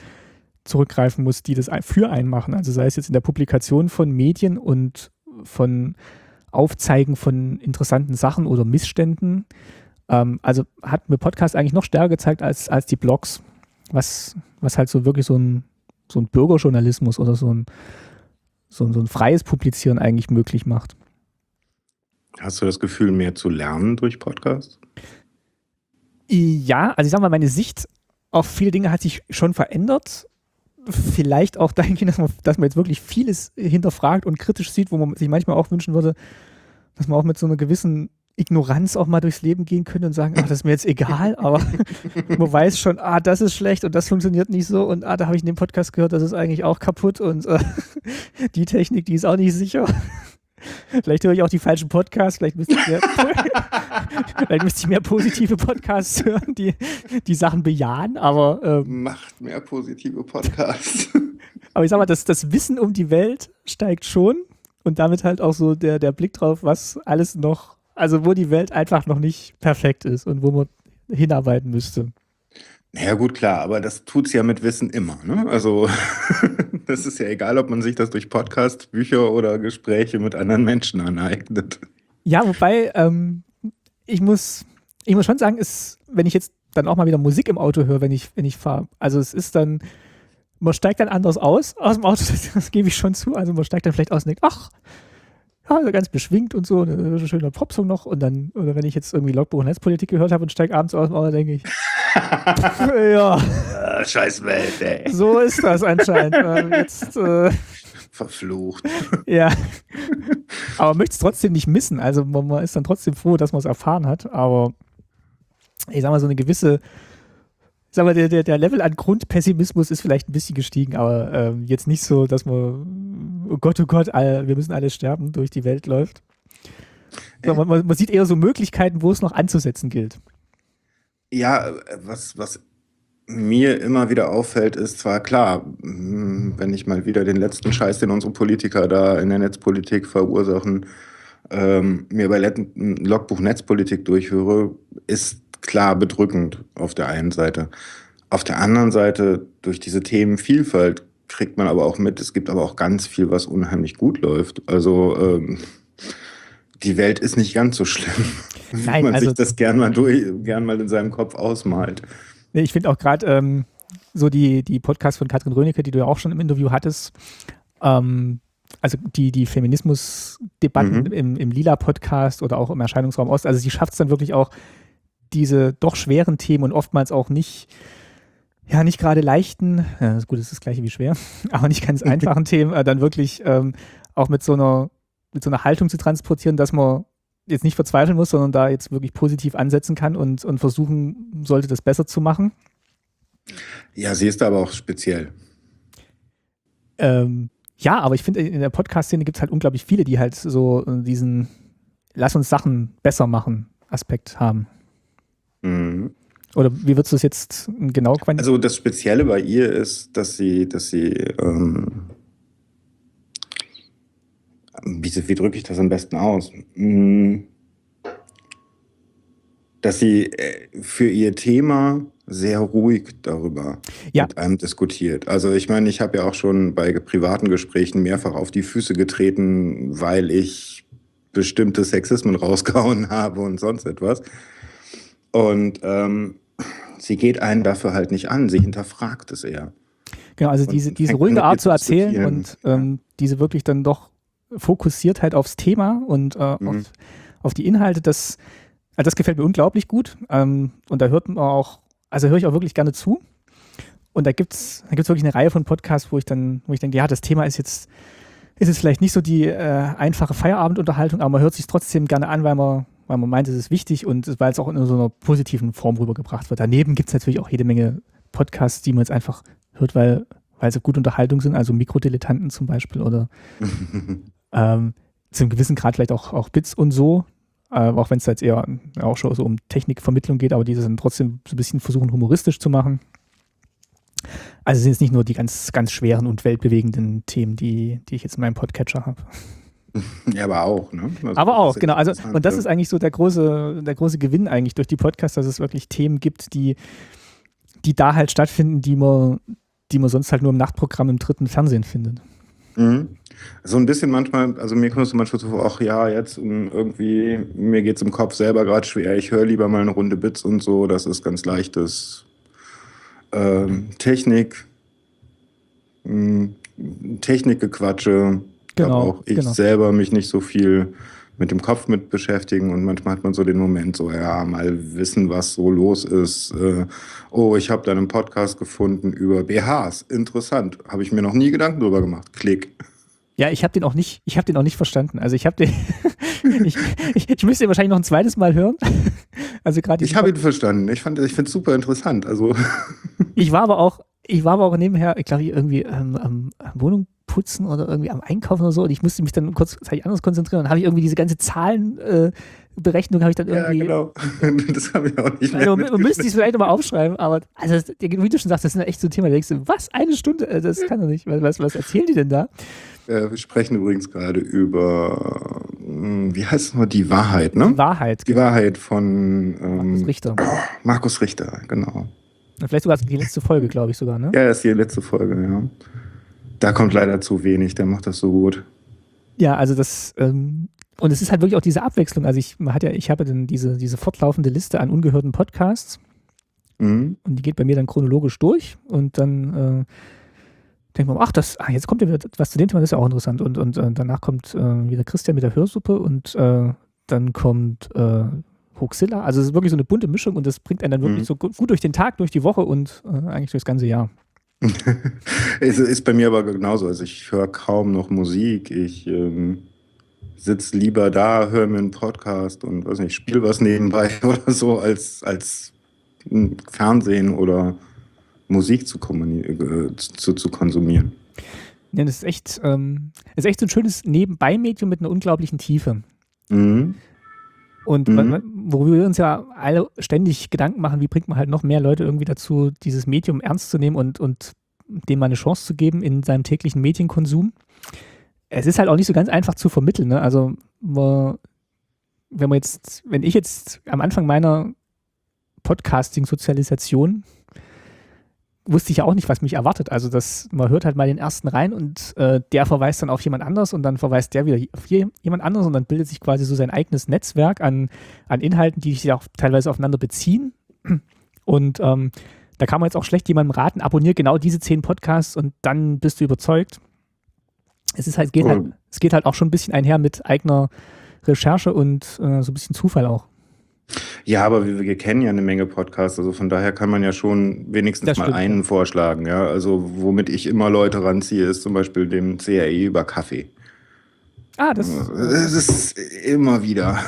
[0.64, 2.54] zurückgreifen muss, die das für einen machen.
[2.54, 5.10] Also sei es jetzt in der Publikation von Medien und
[5.42, 5.96] von
[6.52, 9.46] Aufzeigen von interessanten Sachen oder Missständen.
[10.08, 13.42] Ähm, also hat mir Podcast eigentlich noch stärker gezeigt als, als die Blogs
[13.90, 15.64] was, was halt so wirklich so ein,
[16.10, 17.66] so ein Bürgerjournalismus oder so ein,
[18.68, 20.96] so, ein, so ein freies Publizieren eigentlich möglich macht.
[22.40, 24.78] Hast du das Gefühl, mehr zu lernen durch Podcasts?
[26.28, 27.88] Ja, also ich sag mal, meine Sicht
[28.30, 30.26] auf viele Dinge hat sich schon verändert.
[30.88, 34.96] Vielleicht auch dahingehend, dass man, dass man jetzt wirklich vieles hinterfragt und kritisch sieht, wo
[34.96, 36.14] man sich manchmal auch wünschen würde,
[36.96, 40.12] dass man auch mit so einer gewissen Ignoranz auch mal durchs Leben gehen könnte und
[40.12, 41.60] sagen, ach, das ist mir jetzt egal, aber
[42.38, 45.26] man weiß schon, ah, das ist schlecht und das funktioniert nicht so und ah, da
[45.26, 47.58] habe ich in dem Podcast gehört, das ist eigentlich auch kaputt und äh,
[48.54, 49.86] die Technik, die ist auch nicht sicher.
[51.02, 53.00] Vielleicht höre ich auch die falschen Podcasts, vielleicht müsste ich mehr,
[54.38, 56.74] vielleicht müsste ich mehr positive Podcasts hören, die
[57.26, 58.60] die Sachen bejahen, aber.
[58.62, 61.10] Ähm, Macht mehr positive Podcasts.
[61.74, 64.36] aber ich sag mal, das, das Wissen um die Welt steigt schon
[64.84, 68.50] und damit halt auch so der, der Blick drauf, was alles noch, also wo die
[68.50, 70.68] Welt einfach noch nicht perfekt ist und wo man
[71.08, 72.08] hinarbeiten müsste.
[72.96, 75.18] Ja gut, klar, aber das tut es ja mit Wissen immer.
[75.24, 75.46] Ne?
[75.48, 75.88] Also
[76.86, 80.64] das ist ja egal, ob man sich das durch Podcasts, Bücher oder Gespräche mit anderen
[80.64, 81.80] Menschen aneignet.
[82.22, 83.42] Ja, wobei ähm,
[84.06, 84.64] ich muss,
[85.04, 87.84] ich muss schon sagen, ist, wenn ich jetzt dann auch mal wieder Musik im Auto
[87.84, 88.88] höre, wenn ich, wenn ich fahre.
[88.98, 89.80] Also es ist dann,
[90.60, 93.34] man steigt dann anders aus aus dem Auto, das, das gebe ich schon zu.
[93.34, 94.70] Also man steigt dann vielleicht aus und denkt, ach,
[95.68, 98.06] ja, also ganz beschwingt und so, ein schöner Popsong noch.
[98.06, 100.94] Und dann, oder wenn ich jetzt irgendwie Logbuch und Netzpolitik gehört habe und steige abends
[100.94, 101.62] aus dem Auto, denke ich,
[102.14, 103.38] ja.
[103.74, 105.10] Ah, scheiß Welt, ey.
[105.10, 106.36] So ist das anscheinend.
[106.36, 107.50] Ähm, jetzt, äh,
[108.10, 108.84] Verflucht.
[109.26, 109.50] Ja.
[110.78, 111.98] Aber man möchte es trotzdem nicht missen.
[111.98, 114.32] Also man, man ist dann trotzdem froh, dass man es erfahren hat.
[114.32, 114.72] Aber
[115.90, 116.80] ich sag mal, so eine gewisse,
[117.94, 121.64] sag mal, der, der, der Level an Grundpessimismus ist vielleicht ein bisschen gestiegen, aber ähm,
[121.66, 125.50] jetzt nicht so, dass man, oh Gott, oh Gott, all, wir müssen alle sterben, durch
[125.50, 126.20] die Welt läuft.
[127.46, 130.18] Man, man, man sieht eher so Möglichkeiten, wo es noch anzusetzen gilt.
[131.32, 131.72] Ja,
[132.02, 132.60] was, was
[133.26, 138.00] mir immer wieder auffällt, ist zwar klar, hm, wenn ich mal wieder den letzten Scheiß,
[138.00, 140.86] den unsere Politiker da in der Netzpolitik verursachen,
[141.50, 144.74] ähm, mir bei Logbuch Netzpolitik durchhöre,
[145.06, 147.68] ist klar bedrückend auf der einen Seite.
[148.30, 152.62] Auf der anderen Seite, durch diese Themenvielfalt kriegt man aber auch mit, es gibt aber
[152.62, 154.62] auch ganz viel, was unheimlich gut läuft.
[154.66, 155.58] Also ähm,
[156.82, 158.26] die Welt ist nicht ganz so schlimm,
[158.72, 162.02] Nein, wie man also, sich das gern mal, durch, gern mal in seinem Kopf ausmalt.
[162.52, 163.64] Ich finde auch gerade ähm,
[164.12, 167.12] so die, die Podcasts von Katrin Rönecke, die du ja auch schon im Interview hattest,
[167.82, 168.40] ähm,
[168.80, 171.12] also die, die Feminismus-Debatten mhm.
[171.12, 174.50] im, im Lila-Podcast oder auch im Erscheinungsraum Ost, also sie schafft es dann wirklich auch,
[175.34, 177.68] diese doch schweren Themen und oftmals auch nicht,
[178.66, 181.16] ja, nicht gerade leichten, ja, gut, das ist das gleiche wie schwer,
[181.50, 183.74] aber nicht ganz einfachen Themen, äh, dann wirklich ähm,
[184.14, 184.90] auch mit so einer,
[185.32, 187.04] mit so einer Haltung zu transportieren, dass man
[187.46, 191.68] jetzt nicht verzweifeln muss, sondern da jetzt wirklich positiv ansetzen kann und, und versuchen sollte,
[191.68, 192.52] das besser zu machen.
[193.94, 195.32] Ja, sie ist aber auch speziell.
[196.96, 200.34] Ähm, ja, aber ich finde, in der Podcast-Szene gibt es halt unglaublich viele, die halt
[200.34, 201.48] so diesen
[202.14, 204.68] Lass uns Sachen besser machen Aspekt haben.
[205.64, 206.10] Mhm.
[206.54, 208.38] Oder wie würdest du es jetzt genau quantifizieren?
[208.38, 211.08] Also das Spezielle bei ihr ist, dass sie, dass sie
[211.42, 211.86] ähm,
[214.84, 216.52] wie, wie drücke ich das am besten aus?
[216.74, 217.44] Hm.
[219.80, 223.80] Dass sie äh, für ihr Thema sehr ruhig darüber
[224.12, 224.24] ja.
[224.24, 225.28] mit einem diskutiert.
[225.28, 228.94] Also ich meine, ich habe ja auch schon bei privaten Gesprächen mehrfach auf die Füße
[228.94, 230.86] getreten, weil ich
[231.32, 234.22] bestimmte Sexismen rausgehauen habe und sonst etwas.
[235.34, 236.36] Und ähm,
[236.98, 239.72] sie geht einen dafür halt nicht an, sie hinterfragt es eher.
[240.36, 244.10] Genau, also diese, diese ruhige Art zu erzählen und ähm, diese wirklich dann doch
[244.56, 246.68] fokussiert halt aufs Thema und äh, mhm.
[246.68, 246.76] auf,
[247.42, 248.00] auf, die Inhalte.
[248.00, 248.38] Das,
[248.94, 250.16] also das gefällt mir unglaublich gut.
[250.30, 251.80] Ähm, und da hört man auch,
[252.10, 253.20] also höre ich auch wirklich gerne zu.
[254.12, 256.74] Und da gibt es da gibt's wirklich eine Reihe von Podcasts, wo ich dann, wo
[256.74, 257.88] ich denke, ja, das Thema ist jetzt,
[258.60, 262.28] ist jetzt vielleicht nicht so die äh, einfache Feierabendunterhaltung, aber man hört sich trotzdem gerne
[262.28, 264.94] an, weil man, weil man meint, es ist wichtig und weil es auch in so
[264.94, 266.60] einer positiven Form rübergebracht wird.
[266.60, 268.02] Daneben gibt es natürlich auch jede Menge
[268.32, 270.26] Podcasts, die man jetzt einfach hört, weil,
[270.58, 273.28] weil sie gut Unterhaltung sind, also Mikrodilettanten zum Beispiel oder
[274.54, 274.94] Ähm,
[275.32, 277.24] zu einem gewissen Grad vielleicht auch, auch Bits und so,
[277.72, 278.64] äh, auch wenn es jetzt eher
[279.00, 282.60] auch schon so um Technikvermittlung geht, aber diese sind trotzdem so ein bisschen versuchen, humoristisch
[282.60, 283.00] zu machen.
[284.64, 288.22] Also sind es nicht nur die ganz, ganz schweren und weltbewegenden Themen, die, die ich
[288.22, 289.20] jetzt in meinem Podcatcher habe.
[290.32, 291.10] Ja, aber auch, ne?
[291.22, 291.94] Also aber auch, genau.
[291.94, 295.36] Also, und das ist eigentlich so der große, der große Gewinn eigentlich durch die Podcasts,
[295.36, 296.76] dass es wirklich Themen gibt, die,
[297.84, 299.40] die da halt stattfinden, die man,
[299.92, 302.20] die man sonst halt nur im Nachtprogramm im dritten Fernsehen findet.
[302.76, 303.10] Mhm.
[303.62, 307.38] So ein bisschen manchmal, also mir kommt es manchmal so vor, ach ja, jetzt irgendwie,
[307.54, 310.44] mir geht es im Kopf selber gerade schwer, ich höre lieber mal eine Runde Bits
[310.44, 312.24] und so, das ist ganz leichtes.
[313.32, 314.66] Ähm, Technik,
[316.04, 316.54] hm,
[317.20, 318.40] Technikgequatsche,
[318.74, 319.52] genau, auch ich genau.
[319.52, 320.94] selber mich nicht so viel
[321.36, 324.94] mit dem Kopf mit beschäftigen und manchmal hat man so den Moment, so ja, mal
[324.94, 326.52] wissen, was so los ist.
[326.52, 326.86] Äh,
[327.30, 330.02] oh, ich habe da einen Podcast gefunden über BHs.
[330.02, 330.78] Interessant.
[330.86, 332.32] Habe ich mir noch nie Gedanken drüber gemacht.
[332.32, 332.70] Klick.
[333.36, 335.18] Ja, ich habe den auch nicht, ich habe den auch nicht verstanden.
[335.18, 335.74] Also ich habe den,
[336.64, 336.76] ich,
[337.14, 338.76] ich, ich, müsste ihn wahrscheinlich noch ein zweites Mal hören.
[339.66, 340.04] Also gerade.
[340.04, 340.90] Ich habe ihn verstanden.
[340.90, 342.26] Ich fand, ich finde es super interessant.
[342.26, 342.54] Also.
[343.34, 347.06] Ich war aber auch, ich war aber auch nebenher, ich glaube irgendwie ähm, am Wohnung
[347.26, 350.64] putzen oder irgendwie am Einkaufen oder so und ich musste mich dann kurz anders konzentrieren
[350.64, 353.78] und habe ich irgendwie diese ganze Zahlenberechnung äh, habe ich dann irgendwie.
[353.78, 354.12] Ja, genau.
[354.72, 355.60] Das habe ich auch nicht mehr.
[355.60, 358.80] Also, man müsste es vielleicht nochmal aufschreiben, aber also, wie du schon sagst, das ist
[358.86, 359.28] echt so ein Thema.
[359.28, 359.88] Da denkst du, was?
[359.92, 360.48] Eine Stunde?
[360.48, 361.26] Äh, das kann doch nicht.
[361.26, 362.48] Was, was erzählen die denn da?
[363.06, 367.70] Äh, wir sprechen übrigens gerade über, hm, wie heißt es mal, die Wahrheit, ne?
[367.72, 368.22] Die Wahrheit.
[368.26, 368.44] Die genau.
[368.44, 370.36] Wahrheit von ähm, Markus Richter.
[370.82, 372.06] Markus Richter, genau.
[372.58, 374.30] Vielleicht sogar die letzte Folge, glaube ich sogar, ne?
[374.34, 375.62] Ja, das ist die letzte Folge, ja.
[376.60, 378.64] Da kommt leider zu wenig, der macht das so gut.
[379.36, 380.68] Ja, also das, ähm,
[381.00, 382.24] und es ist halt wirklich auch diese Abwechslung.
[382.24, 385.98] Also ich, man hat ja, ich habe dann diese, diese fortlaufende Liste an ungehörten Podcasts.
[386.78, 387.16] Mhm.
[387.24, 389.84] Und die geht bei mir dann chronologisch durch und dann äh,
[390.96, 392.92] denkt man, ach, das, ah, jetzt kommt ja wieder was zu dem Thema, das ist
[392.92, 393.40] ja auch interessant.
[393.40, 396.72] Und, und äh, danach kommt äh, wieder Christian mit der Hörsuppe und äh,
[397.06, 398.24] dann kommt äh,
[398.80, 399.22] Hoaxilla.
[399.22, 401.24] Also es ist wirklich so eine bunte Mischung und das bringt einen dann wirklich mhm.
[401.24, 404.10] so gut, gut durch den Tag, durch die Woche und äh, eigentlich durchs ganze Jahr.
[405.60, 406.86] es ist bei mir aber genauso.
[406.86, 408.70] Also ich höre kaum noch Musik.
[408.70, 409.58] Ich ähm,
[410.36, 414.78] sitze lieber da, höre mir einen Podcast und weiß nicht, spiele was nebenbei oder so,
[414.78, 415.72] als, als
[416.70, 417.74] Fernsehen oder
[418.48, 421.12] Musik zu, äh, zu, zu konsumieren.
[421.92, 425.58] Ja, das ist echt, ähm, das ist echt so ein schönes Nebenbei-Medium mit einer unglaublichen
[425.58, 426.02] Tiefe.
[426.48, 426.96] Mhm.
[427.84, 428.42] Und mhm.
[428.66, 432.04] worüber wir uns ja alle ständig Gedanken machen, wie bringt man halt noch mehr Leute
[432.04, 434.52] irgendwie dazu, dieses Medium ernst zu nehmen und, und
[434.86, 437.52] dem mal eine Chance zu geben in seinem täglichen Medienkonsum.
[438.48, 440.08] Es ist halt auch nicht so ganz einfach zu vermitteln.
[440.08, 440.20] Ne?
[440.20, 444.72] Also, wenn man jetzt, wenn ich jetzt am Anfang meiner
[445.62, 447.24] Podcasting-Sozialisation
[448.66, 449.92] wusste ich ja auch nicht, was mich erwartet.
[449.92, 453.20] Also das, man hört halt mal den ersten rein und äh, der verweist dann auf
[453.20, 456.44] jemand anders und dann verweist der wieder auf jemand anders und dann bildet sich quasi
[456.44, 457.90] so sein eigenes Netzwerk an,
[458.26, 460.54] an Inhalten, die sich auch teilweise aufeinander beziehen.
[461.46, 462.10] Und ähm,
[462.56, 465.98] da kann man jetzt auch schlecht jemandem raten, abonniere genau diese zehn Podcasts und dann
[465.98, 466.80] bist du überzeugt.
[467.96, 470.70] Es ist halt, geht halt, es geht halt auch schon ein bisschen einher mit eigener
[471.24, 473.26] Recherche und äh, so ein bisschen Zufall auch.
[474.24, 477.12] Ja, aber wir, wir, kennen ja eine Menge Podcasts, also von daher kann man ja
[477.12, 479.26] schon wenigstens mal einen vorschlagen.
[479.26, 483.48] Ja, also womit ich immer Leute ranziehe, ist zum Beispiel dem CRE über Kaffee.
[484.56, 486.98] Ah, das, das ist immer wieder.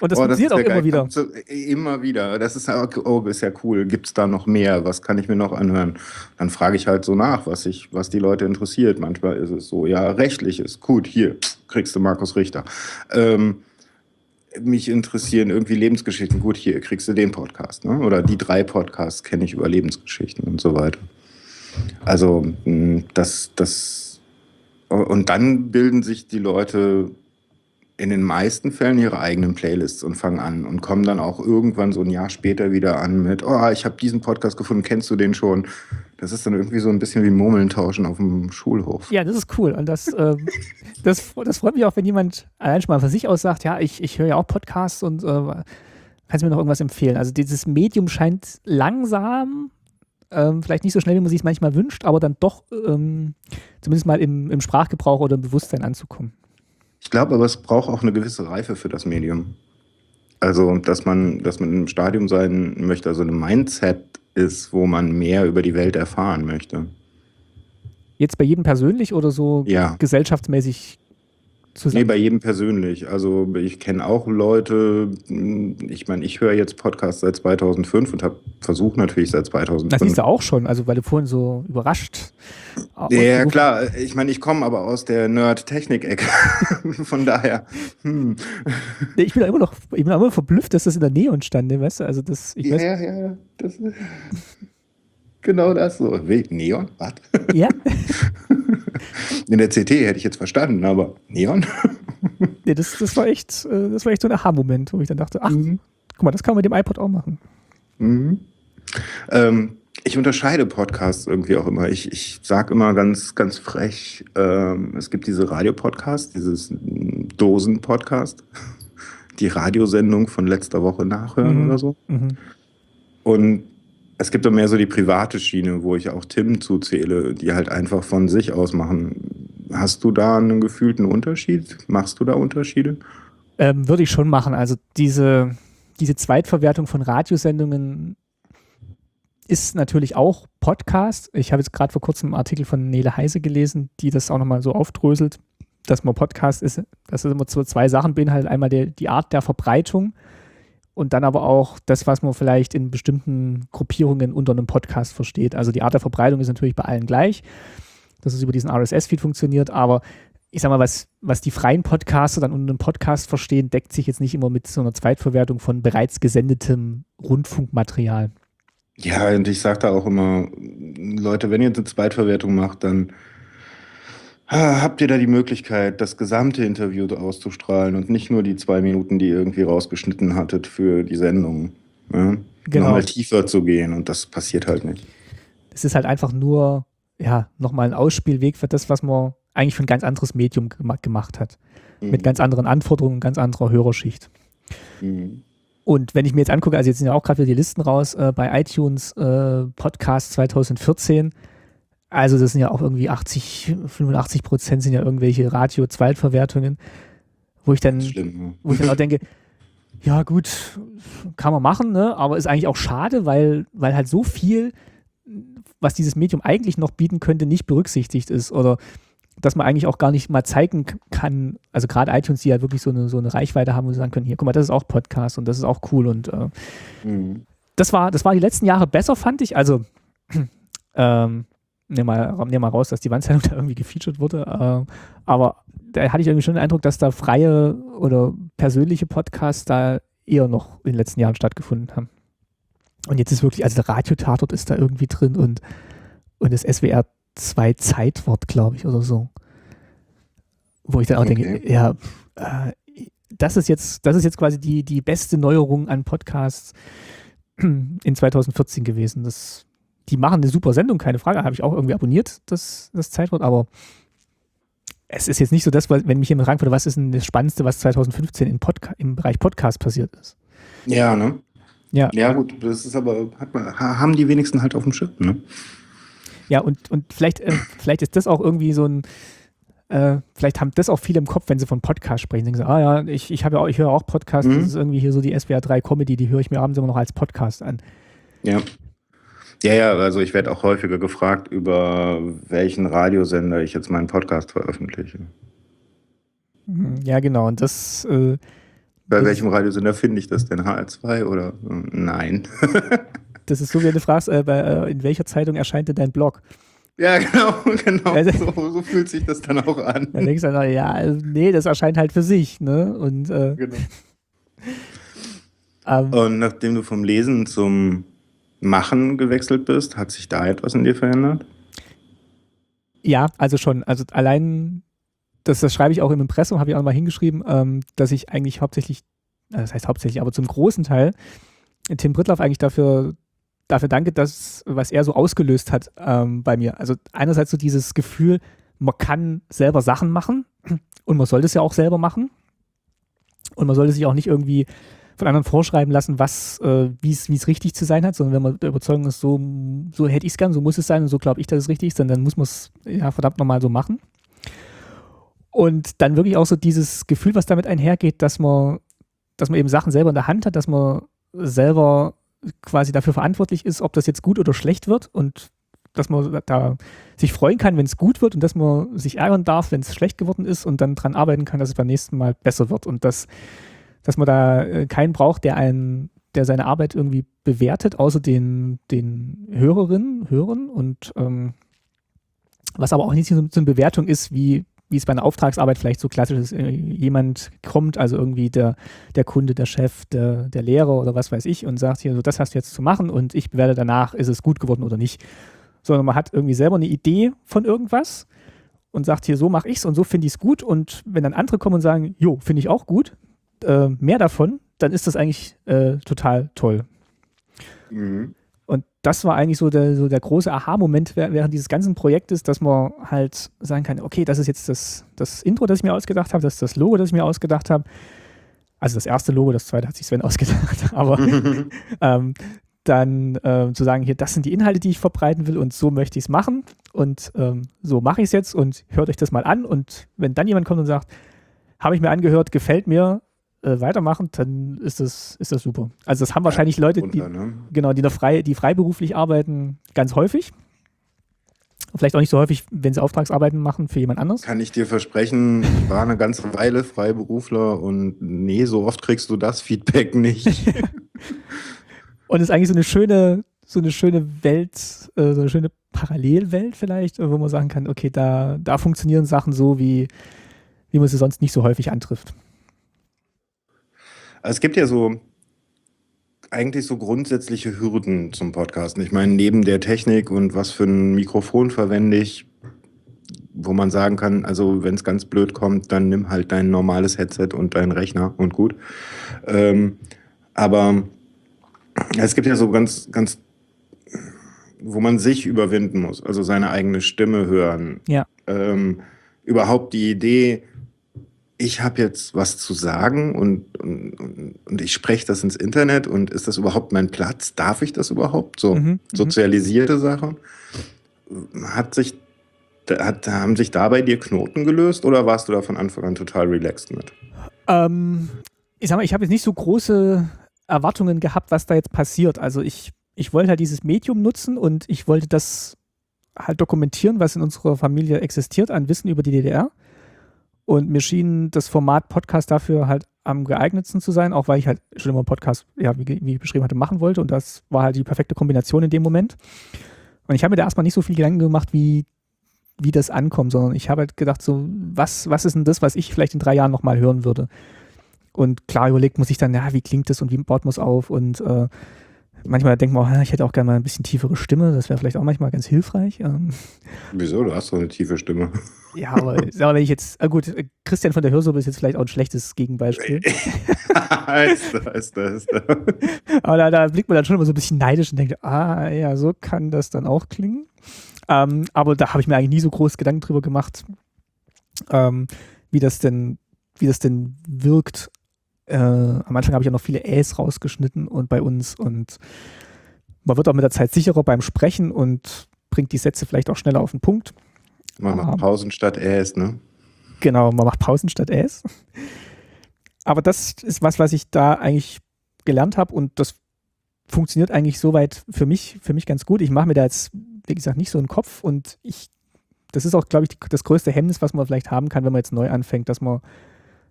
[0.00, 1.06] Und das oh, funktioniert das auch immer wieder.
[1.08, 2.38] So, immer wieder.
[2.38, 3.84] Das ist, oh, ist ja cool.
[3.84, 4.84] Gibt es da noch mehr?
[4.84, 5.94] Was kann ich mir noch anhören?
[6.38, 8.98] Dann frage ich halt so nach, was, ich, was die Leute interessiert.
[8.98, 11.06] Manchmal ist es so, ja, rechtlich ist gut.
[11.06, 11.36] Hier
[11.68, 12.64] kriegst du Markus Richter.
[13.12, 13.62] Ähm,
[14.60, 16.40] mich interessieren irgendwie Lebensgeschichten.
[16.40, 17.84] Gut, hier kriegst du den Podcast.
[17.84, 17.98] Ne?
[17.98, 20.98] Oder die drei Podcasts kenne ich über Lebensgeschichten und so weiter.
[22.04, 22.46] Also
[23.14, 24.20] das, das
[24.88, 27.10] und dann bilden sich die Leute
[27.96, 31.92] in den meisten Fällen ihre eigenen Playlists und fangen an und kommen dann auch irgendwann
[31.92, 35.16] so ein Jahr später wieder an mit, oh, ich habe diesen Podcast gefunden, kennst du
[35.16, 35.68] den schon?
[36.22, 39.10] Das ist dann irgendwie so ein bisschen wie Murmeln tauschen auf dem Schulhof.
[39.10, 40.36] Ja, das ist cool und das, äh,
[41.02, 43.80] das, das freut mich auch, wenn jemand allein schon mal von sich aus sagt, ja,
[43.80, 47.16] ich, ich höre ja auch Podcasts und äh, kannst du mir noch irgendwas empfehlen?
[47.16, 49.72] Also dieses Medium scheint langsam
[50.30, 53.34] ähm, vielleicht nicht so schnell, wie man sich es manchmal wünscht, aber dann doch ähm,
[53.80, 56.34] zumindest mal im, im Sprachgebrauch oder im Bewusstsein anzukommen.
[57.00, 59.56] Ich glaube aber, es braucht auch eine gewisse Reife für das Medium.
[60.42, 64.02] Also, dass man, dass man im Stadium sein möchte, also ein Mindset
[64.34, 66.86] ist, wo man mehr über die Welt erfahren möchte.
[68.18, 69.94] Jetzt bei jedem persönlich oder so ja.
[70.00, 70.98] gesellschaftsmäßig
[71.74, 72.02] zusammen?
[72.02, 73.08] Nee, bei jedem persönlich.
[73.08, 78.36] Also ich kenne auch Leute, ich meine, ich höre jetzt Podcasts seit 2005 und habe
[78.60, 79.90] versucht natürlich seit 2005.
[79.90, 82.32] Das siehst du auch schon, also weil du vorhin so überrascht.
[83.10, 83.94] Ja, klar.
[83.96, 86.24] Ich meine, ich komme aber aus der Nerd-Technik-Ecke.
[87.04, 87.66] Von daher.
[88.02, 88.36] Hm.
[89.16, 92.00] Ich bin immer noch, ich bin immer verblüfft, dass das in der Nähe stand, weißt
[92.00, 92.04] du?
[92.04, 93.36] Also das, ich ja, weiß, ja, ja.
[93.58, 93.74] Das,
[95.42, 96.18] genau das so.
[96.50, 96.88] Neon?
[96.98, 97.14] Was?
[97.52, 97.68] Ja.
[99.48, 101.66] In der CT hätte ich jetzt verstanden, aber Neon?
[102.64, 105.16] nee, das, das, war echt, äh, das war echt so ein Aha-Moment, wo ich dann
[105.16, 105.78] dachte, ach, mhm.
[106.16, 107.38] guck mal, das kann man mit dem iPod auch machen.
[107.98, 108.40] Mhm.
[109.30, 111.88] Ähm, ich unterscheide Podcasts irgendwie auch immer.
[111.88, 116.72] Ich, ich sage immer ganz, ganz frech, ähm, es gibt diese Radiopodcast, dieses
[117.36, 118.42] Dosen-Podcast,
[119.38, 121.66] die Radiosendung von letzter Woche nachhören mhm.
[121.66, 121.96] oder so.
[122.08, 122.28] Mhm.
[123.22, 123.64] Und
[124.18, 127.68] es gibt doch mehr so die private Schiene, wo ich auch Tim zuzähle, die halt
[127.68, 129.56] einfach von sich aus machen.
[129.72, 131.78] Hast du da einen gefühlten Unterschied?
[131.88, 132.98] Machst du da Unterschiede?
[133.58, 134.54] Ähm, würde ich schon machen.
[134.54, 135.56] Also diese,
[135.98, 138.16] diese Zweitverwertung von Radiosendungen
[139.48, 141.30] ist natürlich auch Podcast.
[141.32, 144.38] Ich habe jetzt gerade vor kurzem einen Artikel von Nele Heise gelesen, die das auch
[144.38, 145.40] nochmal so aufdröselt,
[145.86, 148.50] dass man Podcast ist, dass es immer so zwei Sachen beinhaltet.
[148.50, 150.14] Einmal der, die Art der Verbreitung
[150.94, 155.54] und dann aber auch das, was man vielleicht in bestimmten Gruppierungen unter einem Podcast versteht.
[155.54, 157.42] Also die Art der Verbreitung ist natürlich bei allen gleich,
[158.20, 160.02] dass es über diesen RSS-Feed funktioniert, aber
[160.54, 164.06] ich sag mal, was, was die freien Podcaster dann unter einem Podcast verstehen, deckt sich
[164.06, 168.30] jetzt nicht immer mit so einer Zweitverwertung von bereits gesendetem Rundfunkmaterial.
[168.98, 173.12] Ja, und ich sage da auch immer, Leute, wenn ihr eine Zweitverwertung macht, dann
[174.48, 179.18] habt ihr da die Möglichkeit, das gesamte Interview auszustrahlen und nicht nur die zwei Minuten,
[179.18, 181.72] die ihr irgendwie rausgeschnitten hattet für die Sendung.
[182.12, 182.36] Ja?
[182.64, 182.86] Genau.
[182.86, 185.06] Nochmal tiefer zu gehen und das passiert halt nicht.
[185.74, 186.86] Es ist halt einfach nur,
[187.18, 190.68] ja, nochmal ein Ausspielweg für das, was man eigentlich für ein ganz anderes Medium
[191.00, 191.58] gemacht hat.
[192.00, 192.10] Mhm.
[192.10, 194.30] Mit ganz anderen Anforderungen, ganz anderer Hörerschicht.
[195.00, 195.42] Mhm.
[195.84, 197.80] Und wenn ich mir jetzt angucke, also jetzt sind ja auch gerade wieder die Listen
[197.80, 201.32] raus äh, bei iTunes äh, Podcast 2014.
[202.12, 206.76] Also das sind ja auch irgendwie 80, 85 Prozent sind ja irgendwelche Radio-Zweitverwertungen,
[207.64, 209.18] wo ich dann, schlimm, wo ich dann auch denke,
[210.02, 210.78] ja gut,
[211.36, 212.16] kann man machen, ne?
[212.16, 214.72] aber ist eigentlich auch schade, weil, weil halt so viel,
[215.80, 218.76] was dieses Medium eigentlich noch bieten könnte, nicht berücksichtigt ist oder
[219.40, 222.82] dass man eigentlich auch gar nicht mal zeigen kann, also gerade iTunes, die ja wirklich
[222.82, 224.70] so eine, so eine Reichweite haben, wo sie sagen können, hier, guck mal, das ist
[224.70, 226.48] auch Podcast und das ist auch cool und äh,
[227.04, 227.46] mhm.
[227.74, 229.56] das, war, das war die letzten Jahre besser, fand ich.
[229.56, 229.80] Also,
[230.94, 231.46] ähm,
[231.92, 234.92] nehmen mal, nehm mal raus, dass die Wandzeitung da irgendwie gefeatured wurde, äh,
[235.26, 240.00] aber da hatte ich irgendwie schon den Eindruck, dass da freie oder persönliche Podcasts da
[240.24, 242.08] eher noch in den letzten Jahren stattgefunden haben.
[243.08, 245.60] Und jetzt ist wirklich, also der Radiotatort ist da irgendwie drin und,
[246.38, 247.04] und das SWR
[247.34, 249.28] zwei Zeitwort, glaube ich, oder so.
[250.84, 251.34] Wo ich dann auch okay.
[251.34, 251.94] denke, ja,
[252.36, 252.72] äh,
[253.30, 256.72] das ist jetzt, das ist jetzt quasi die, die beste Neuerung an Podcasts
[257.56, 259.24] in 2014 gewesen.
[259.24, 259.66] Das,
[260.08, 261.42] die machen eine super Sendung, keine Frage.
[261.44, 263.66] Habe ich auch irgendwie abonniert, das, das Zeitwort, aber
[265.08, 267.24] es ist jetzt nicht so das, wenn mich jemand fragen würde, was ist denn das
[267.26, 270.36] Spannendste, was 2015 im, Podca im Bereich Podcast passiert ist.
[270.86, 271.38] Ja, ne?
[271.92, 272.08] Ja.
[272.12, 275.36] Ja, gut, das ist aber, man, haben die wenigsten halt auf dem Schirm, ne?
[276.48, 279.02] Ja, und, und vielleicht, äh, vielleicht ist das auch irgendwie so ein,
[279.90, 282.46] äh, vielleicht haben das auch viele im Kopf, wenn sie von Podcast sprechen.
[282.46, 284.60] Denken sie, ah ja, ich, ich, ja auch, ich höre auch Podcasts, mhm.
[284.60, 286.86] das ist irgendwie hier so die SWR 3 Comedy, die höre ich mir abends immer
[286.86, 287.78] noch als Podcast an.
[288.42, 288.60] Ja.
[289.62, 294.52] Ja, ja, also ich werde auch häufiger gefragt, über welchen Radiosender ich jetzt meinen Podcast
[294.52, 295.20] veröffentliche.
[296.66, 297.46] Mhm, ja, genau.
[297.46, 298.04] Und das.
[298.06, 298.38] Äh,
[299.06, 300.62] Bei welchem Radiosender finde ich das denn?
[300.62, 301.48] HR2 oder?
[301.48, 302.48] Äh, nein.
[303.46, 306.12] Das ist so, wie du fragst, äh, bei, äh, in welcher Zeitung erscheint denn dein
[306.12, 306.42] Blog?
[306.96, 308.12] Ja, genau, genau.
[308.12, 310.06] Also, so, so, fühlt sich das dann auch an.
[310.12, 312.96] Dann denkst du dann, ja, also, nee, das erscheint halt für sich, ne?
[312.96, 313.76] Und, äh, genau.
[315.86, 318.04] ähm, Und nachdem du vom Lesen zum
[318.62, 321.44] Machen gewechselt bist, hat sich da etwas in dir verändert?
[323.02, 323.82] Ja, also schon.
[323.84, 324.82] Also allein,
[325.44, 328.30] das, das schreibe ich auch im Impressum, habe ich auch mal hingeschrieben, ähm, dass ich
[328.30, 329.00] eigentlich hauptsächlich,
[329.52, 331.12] äh, das heißt hauptsächlich, aber zum großen Teil
[331.96, 333.16] Tim Brittlaff eigentlich dafür
[333.72, 336.78] dafür danke, dass, was er so ausgelöst hat ähm, bei mir.
[336.78, 338.38] Also einerseits so dieses Gefühl,
[338.78, 340.46] man kann selber Sachen machen
[341.04, 342.30] und man sollte es ja auch selber machen.
[343.54, 344.66] Und man sollte sich auch nicht irgendwie
[345.16, 348.60] von anderen vorschreiben lassen, was, äh, wie es richtig zu sein hat, sondern wenn man
[348.60, 349.40] der Überzeugung ist, so,
[349.92, 351.68] so hätte ich es gern, so muss es sein und so glaube ich, dass es
[351.68, 354.00] richtig ist, dann, dann muss man es ja verdammt nochmal so machen.
[355.50, 358.78] Und dann wirklich auch so dieses Gefühl, was damit einhergeht, dass man,
[359.36, 361.02] dass man eben Sachen selber in der Hand hat, dass man
[361.34, 362.14] selber
[362.62, 365.50] quasi dafür verantwortlich ist, ob das jetzt gut oder schlecht wird und
[365.92, 366.76] dass man da
[367.16, 369.94] sich freuen kann, wenn es gut wird und dass man sich ärgern darf, wenn es
[369.94, 372.86] schlecht geworden ist und dann dran arbeiten kann, dass es beim nächsten Mal besser wird
[372.86, 373.26] und dass,
[374.02, 378.78] dass man da äh, keinen braucht, der einen, der seine Arbeit irgendwie bewertet, außer den,
[378.90, 380.68] den Hörerinnen, Hörern.
[380.68, 381.54] Und ähm,
[382.74, 385.98] was aber auch nicht so eine Bewertung ist, wie wie es bei einer Auftragsarbeit vielleicht
[385.98, 388.76] so klassisch ist, äh, jemand kommt, also irgendwie der,
[389.16, 392.22] der Kunde, der Chef, der, der Lehrer oder was weiß ich und sagt hier, so
[392.22, 394.96] das hast du jetzt zu machen und ich bewerte danach, ist es gut geworden oder
[394.96, 395.24] nicht.
[395.82, 398.28] Sondern man hat irgendwie selber eine Idee von irgendwas
[398.92, 400.62] und sagt hier, so mache ich es und so finde ich es gut.
[400.62, 403.16] Und wenn dann andere kommen und sagen, jo, finde ich auch gut,
[403.64, 406.84] äh, mehr davon, dann ist das eigentlich äh, total toll.
[407.90, 408.34] Mhm.
[408.66, 412.60] Und das war eigentlich so der, so der große Aha-Moment während dieses ganzen Projektes, dass
[412.60, 416.32] man halt sagen kann, okay, das ist jetzt das, das Intro, das ich mir ausgedacht
[416.32, 417.84] habe, das ist das Logo, das ich mir ausgedacht habe.
[418.78, 421.18] Also das erste Logo, das zweite hat sich Sven ausgedacht, aber
[422.00, 422.34] ähm,
[422.84, 425.90] dann äh, zu sagen, hier, das sind die Inhalte, die ich verbreiten will und so
[425.90, 429.30] möchte ich es machen und ähm, so mache ich es jetzt und hört euch das
[429.30, 431.10] mal an und wenn dann jemand kommt und sagt,
[431.78, 433.22] habe ich mir angehört, gefällt mir,
[433.62, 435.90] äh, weitermachen, dann ist das, ist das super.
[436.04, 437.54] Also das haben wahrscheinlich Leute, die, runter, ne?
[437.72, 440.52] genau, die, frei, die freiberuflich arbeiten, ganz häufig.
[441.94, 444.42] Vielleicht auch nicht so häufig, wenn sie Auftragsarbeiten machen für jemand anderes.
[444.42, 449.28] Kann ich dir versprechen, ich war eine ganze Weile Freiberufler und nee, so oft kriegst
[449.28, 450.46] du das Feedback nicht.
[452.28, 455.70] und es ist eigentlich so eine schöne, so eine schöne Welt, äh, so eine schöne
[455.92, 460.08] Parallelwelt vielleicht, wo man sagen kann, okay, da, da funktionieren Sachen so, wie,
[460.90, 462.34] wie man sie sonst nicht so häufig antrifft.
[464.42, 465.20] Also es gibt ja so
[466.50, 469.02] eigentlich so grundsätzliche Hürden zum Podcasten.
[469.02, 472.46] Ich meine, neben der Technik und was für ein Mikrofon verwende ich,
[473.54, 477.16] wo man sagen kann, also wenn es ganz blöd kommt, dann nimm halt dein normales
[477.16, 478.74] Headset und deinen Rechner und gut.
[479.46, 479.98] Ähm,
[480.54, 481.04] aber
[482.18, 483.38] es gibt ja so ganz, ganz,
[484.80, 488.00] wo man sich überwinden muss, also seine eigene Stimme hören.
[488.08, 488.26] Ja.
[488.46, 489.00] Ähm,
[489.44, 490.64] überhaupt die Idee,
[491.62, 496.30] ich habe jetzt was zu sagen und, und, und ich spreche das ins Internet und
[496.30, 497.54] ist das überhaupt mein Platz?
[497.54, 498.58] Darf ich das überhaupt?
[498.58, 499.00] So mhm, mhm.
[499.12, 500.38] sozialisierte Sachen.
[501.62, 502.14] Hat sich,
[502.90, 506.14] hat, haben sich da bei dir Knoten gelöst oder warst du da von Anfang an
[506.16, 507.12] total relaxed mit?
[507.68, 508.28] Ähm,
[508.80, 510.28] ich sag mal, ich habe jetzt nicht so große
[510.66, 512.40] Erwartungen gehabt, was da jetzt passiert.
[512.40, 515.76] Also ich, ich wollte halt dieses Medium nutzen und ich wollte das
[516.36, 519.70] halt dokumentieren, was in unserer Familie existiert an Wissen über die DDR.
[520.72, 524.66] Und mir schien das Format Podcast dafür halt am geeignetsten zu sein, auch weil ich
[524.66, 527.20] halt schon immer einen Podcast, ja, wie, wie ich beschrieben hatte, machen wollte.
[527.20, 529.36] Und das war halt die perfekte Kombination in dem Moment.
[530.28, 532.06] Und ich habe mir da erstmal nicht so viel Gedanken gemacht, wie,
[532.80, 535.94] wie das ankommt, sondern ich habe halt gedacht, so, was, was ist denn das, was
[535.94, 537.48] ich vielleicht in drei Jahren nochmal hören würde?
[538.32, 540.78] Und klar überlegt muss ich dann, ja, wie klingt das und wie baut man es
[540.78, 541.10] auf?
[541.10, 541.68] Und äh,
[542.44, 544.98] manchmal denkt man, auch, ich hätte auch gerne mal ein bisschen tiefere Stimme, das wäre
[544.98, 546.20] vielleicht auch manchmal ganz hilfreich.
[546.20, 546.50] Ähm.
[547.12, 547.42] Wieso?
[547.44, 548.50] Du hast doch eine tiefe Stimme.
[548.94, 550.54] Ja, aber, aber wenn ich jetzt, ah gut,
[550.84, 553.20] Christian von der Hörsuppe ist jetzt vielleicht auch ein schlechtes Gegenbeispiel.
[553.24, 555.62] ist da, ist da, ist da.
[556.42, 558.90] Aber da, da, blickt man dann schon immer so ein bisschen neidisch und denkt, ah,
[558.90, 560.66] ja, so kann das dann auch klingen.
[561.26, 563.84] Ähm, aber da habe ich mir eigentlich nie so groß Gedanken drüber gemacht,
[564.90, 565.26] ähm,
[565.70, 566.36] wie das denn,
[566.78, 568.10] wie das denn wirkt.
[568.72, 572.16] Äh, am Anfang habe ich ja noch viele Äs rausgeschnitten und bei uns und
[573.22, 576.56] man wird auch mit der Zeit sicherer beim Sprechen und bringt die Sätze vielleicht auch
[576.56, 577.34] schneller auf den Punkt.
[577.98, 579.58] Man macht Pausen statt Äs, ne?
[580.20, 581.62] Genau, man macht Pausen statt Äs.
[583.04, 585.00] Aber das ist was, was ich da eigentlich
[585.44, 586.36] gelernt habe und das
[587.06, 589.42] funktioniert eigentlich soweit für mich, für mich ganz gut.
[589.42, 590.12] Ich mache mir da jetzt,
[590.46, 592.08] wie gesagt, nicht so einen Kopf und ich,
[592.72, 595.12] das ist auch, glaube ich, die, das größte Hemmnis, was man vielleicht haben kann, wenn
[595.12, 596.22] man jetzt neu anfängt, dass man,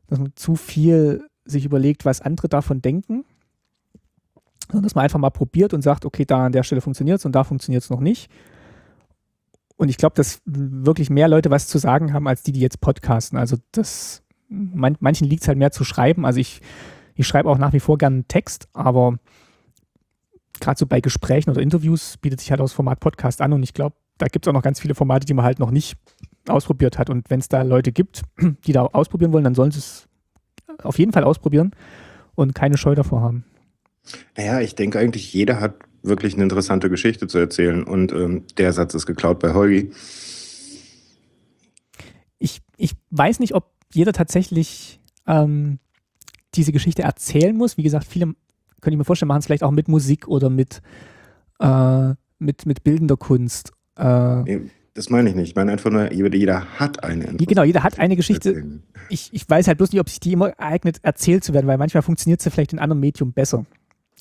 [0.06, 3.26] dass man zu viel sich überlegt, was andere davon denken,
[4.68, 7.26] sondern dass man einfach mal probiert und sagt, okay, da an der Stelle funktioniert es
[7.26, 8.32] und da funktioniert es noch nicht
[9.82, 12.82] und ich glaube, dass wirklich mehr Leute was zu sagen haben, als die, die jetzt
[12.82, 13.40] podcasten.
[13.40, 16.24] Also das, man, manchen liegt es halt mehr zu schreiben.
[16.24, 16.62] Also ich,
[17.16, 19.18] ich schreibe auch nach wie vor gerne Text, aber
[20.60, 23.64] gerade so bei Gesprächen oder Interviews bietet sich halt auch das Format Podcast an und
[23.64, 25.98] ich glaube, da gibt es auch noch ganz viele Formate, die man halt noch nicht
[26.48, 27.10] ausprobiert hat.
[27.10, 28.22] Und wenn es da Leute gibt,
[28.68, 30.08] die da ausprobieren wollen, dann sollen sie es
[30.84, 31.72] auf jeden Fall ausprobieren
[32.36, 33.46] und keine Scheu davor haben.
[34.38, 37.84] Naja, ich denke eigentlich, jeder hat wirklich eine interessante Geschichte zu erzählen.
[37.84, 39.92] Und ähm, der Satz ist geklaut bei Holgi.
[42.40, 45.80] Ich, ich weiß nicht, ob jeder tatsächlich ähm,
[46.56, 47.78] diese Geschichte erzählen muss.
[47.78, 48.26] Wie gesagt, viele,
[48.82, 50.82] könnte ich mir vorstellen, machen es vielleicht auch mit Musik oder mit,
[51.60, 53.74] äh, mit, mit bildender Kunst.
[53.98, 54.62] Äh, nee,
[54.94, 55.50] das meine ich nicht.
[55.50, 57.36] Ich meine einfach nur, jeder hat eine.
[57.38, 58.82] Genau, jeder hat eine Geschichte.
[59.10, 61.78] Ich, ich weiß halt bloß nicht, ob sich die immer eignet, erzählt zu werden, weil
[61.78, 63.66] manchmal funktioniert sie vielleicht in einem anderen Medium besser.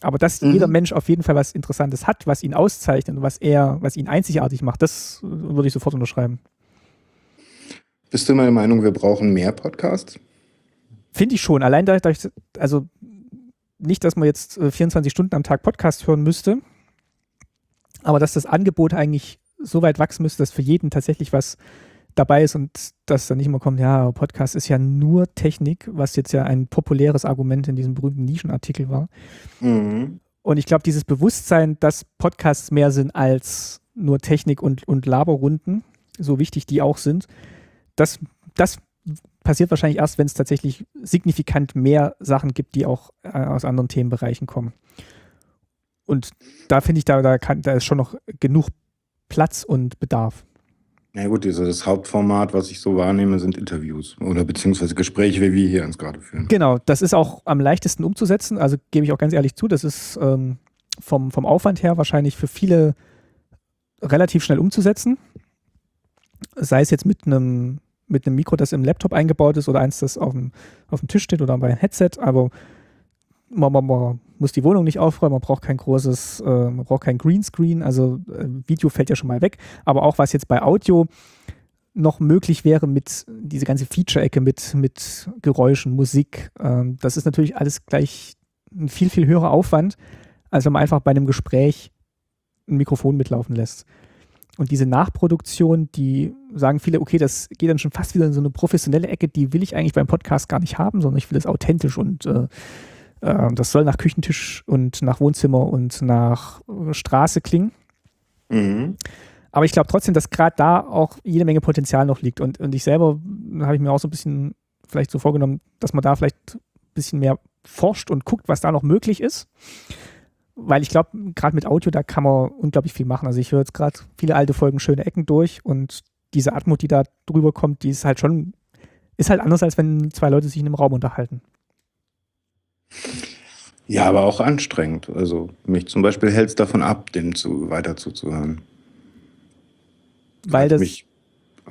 [0.01, 0.52] Aber dass mhm.
[0.52, 3.97] jeder Mensch auf jeden Fall was Interessantes hat, was ihn auszeichnet und was er, was
[3.97, 6.38] ihn einzigartig macht, das würde ich sofort unterschreiben.
[8.10, 10.18] Bist du meiner Meinung, wir brauchen mehr Podcasts?
[11.12, 11.62] Finde ich schon.
[11.62, 12.28] Allein dadurch,
[12.59, 12.86] also
[13.78, 16.59] nicht, dass man jetzt 24 äh, Stunden am Tag Podcast hören müsste,
[18.02, 21.56] aber dass das Angebot eigentlich so weit wachsen müsste, dass für jeden tatsächlich was
[22.14, 22.70] dabei ist und
[23.06, 26.66] dass dann nicht immer kommt, ja, Podcast ist ja nur Technik, was jetzt ja ein
[26.66, 29.08] populäres Argument in diesem berühmten Nischenartikel war.
[29.60, 30.20] Mhm.
[30.42, 35.84] Und ich glaube, dieses Bewusstsein, dass Podcasts mehr sind als nur Technik und, und Laberrunden,
[36.18, 37.26] so wichtig die auch sind,
[37.96, 38.18] das,
[38.54, 38.78] das
[39.44, 43.88] passiert wahrscheinlich erst, wenn es tatsächlich signifikant mehr Sachen gibt, die auch äh, aus anderen
[43.88, 44.72] Themenbereichen kommen.
[46.06, 46.30] Und
[46.68, 48.68] da finde ich, da, da, kann, da ist schon noch genug
[49.31, 50.44] Platz und Bedarf.
[51.15, 55.52] Ja gut, also das Hauptformat, was ich so wahrnehme, sind Interviews oder beziehungsweise Gespräche, wie
[55.52, 56.47] wir hier uns gerade führen.
[56.48, 58.59] Genau, das ist auch am leichtesten umzusetzen.
[58.59, 60.59] Also gebe ich auch ganz ehrlich zu, das ist ähm,
[61.01, 62.94] vom, vom Aufwand her wahrscheinlich für viele
[64.02, 65.19] relativ schnell umzusetzen.
[66.55, 67.81] Sei es jetzt mit einem
[68.11, 70.51] mit einem Mikro, das im Laptop eingebaut ist oder eins, das auf dem,
[70.89, 72.51] auf dem Tisch steht oder bei einem Headset, aber
[73.51, 77.02] man, man, man muss die Wohnung nicht aufräumen, man braucht kein großes, äh, man braucht
[77.02, 80.62] kein Greenscreen, also äh, Video fällt ja schon mal weg, aber auch was jetzt bei
[80.62, 81.06] Audio
[81.93, 87.56] noch möglich wäre mit diese ganze Feature-Ecke mit, mit Geräuschen, Musik, ähm, das ist natürlich
[87.56, 88.35] alles gleich
[88.72, 89.97] ein viel, viel höherer Aufwand,
[90.51, 91.90] als wenn man einfach bei einem Gespräch
[92.68, 93.85] ein Mikrofon mitlaufen lässt.
[94.59, 98.40] Und diese Nachproduktion, die sagen viele, okay, das geht dann schon fast wieder in so
[98.40, 101.39] eine professionelle Ecke, die will ich eigentlich beim Podcast gar nicht haben, sondern ich will
[101.39, 102.47] es authentisch und äh,
[103.20, 107.72] das soll nach Küchentisch und nach Wohnzimmer und nach äh, Straße klingen.
[108.48, 108.97] Mhm.
[109.52, 112.40] Aber ich glaube trotzdem, dass gerade da auch jede Menge Potenzial noch liegt.
[112.40, 113.18] Und, und ich selber
[113.60, 114.55] habe ich mir auch so ein bisschen
[114.88, 116.60] vielleicht so vorgenommen, dass man da vielleicht ein
[116.94, 119.48] bisschen mehr forscht und guckt, was da noch möglich ist
[120.62, 123.26] weil ich glaube, gerade mit Audio, da kann man unglaublich viel machen.
[123.26, 126.01] Also ich höre jetzt gerade viele alte Folgen Schöne Ecken durch und
[126.34, 128.52] diese Atmo, die da drüber kommt, die ist halt schon,
[129.16, 131.42] ist halt anders, als wenn zwei Leute sich in einem Raum unterhalten.
[133.86, 135.10] Ja, aber auch anstrengend.
[135.10, 138.60] Also mich zum Beispiel hält es davon ab, dem zu, weiter zuzuhören.
[140.46, 141.04] Weil das mich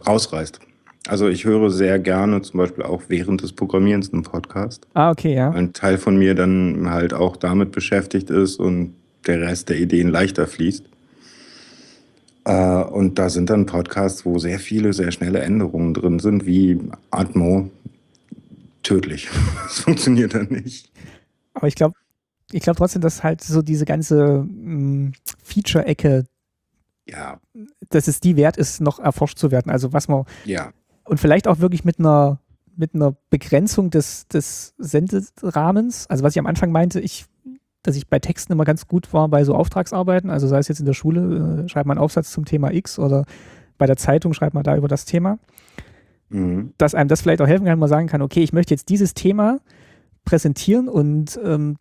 [0.05, 0.59] rausreißt.
[1.07, 4.85] Also ich höre sehr gerne zum Beispiel auch während des Programmierens einen Podcast.
[4.93, 5.49] Ah, okay, ja.
[5.51, 8.93] Ein Teil von mir dann halt auch damit beschäftigt ist und
[9.25, 10.83] der Rest der Ideen leichter fließt.
[12.45, 16.79] Äh, und da sind dann Podcasts, wo sehr viele, sehr schnelle Änderungen drin sind, wie
[17.11, 17.69] Atmo.
[18.89, 19.29] Tödlich.
[19.63, 20.91] Das funktioniert dann nicht.
[21.53, 21.95] Aber ich glaube,
[22.51, 25.13] ich glaube trotzdem, dass halt so diese ganze mm,
[25.43, 26.25] Feature-Ecke,
[27.07, 27.39] ja.
[27.89, 29.71] dass es die wert ist, noch erforscht zu werden.
[29.71, 30.73] Also was man, ja
[31.09, 32.39] und vielleicht auch wirklich mit einer,
[32.75, 36.07] mit einer Begrenzung des, des Senderahmens.
[36.07, 37.25] Also was ich am Anfang meinte, ich,
[37.81, 40.79] dass ich bei Texten immer ganz gut war bei so Auftragsarbeiten, also sei es jetzt
[40.79, 43.25] in der Schule, äh, schreibt man einen Aufsatz zum Thema X oder
[43.77, 45.39] bei der Zeitung schreibt man da über das Thema.
[46.29, 46.73] Mhm.
[46.77, 48.89] Dass einem das vielleicht auch helfen kann, wenn man sagen kann, okay, ich möchte jetzt
[48.89, 49.59] dieses Thema
[50.25, 51.77] präsentieren und ähm,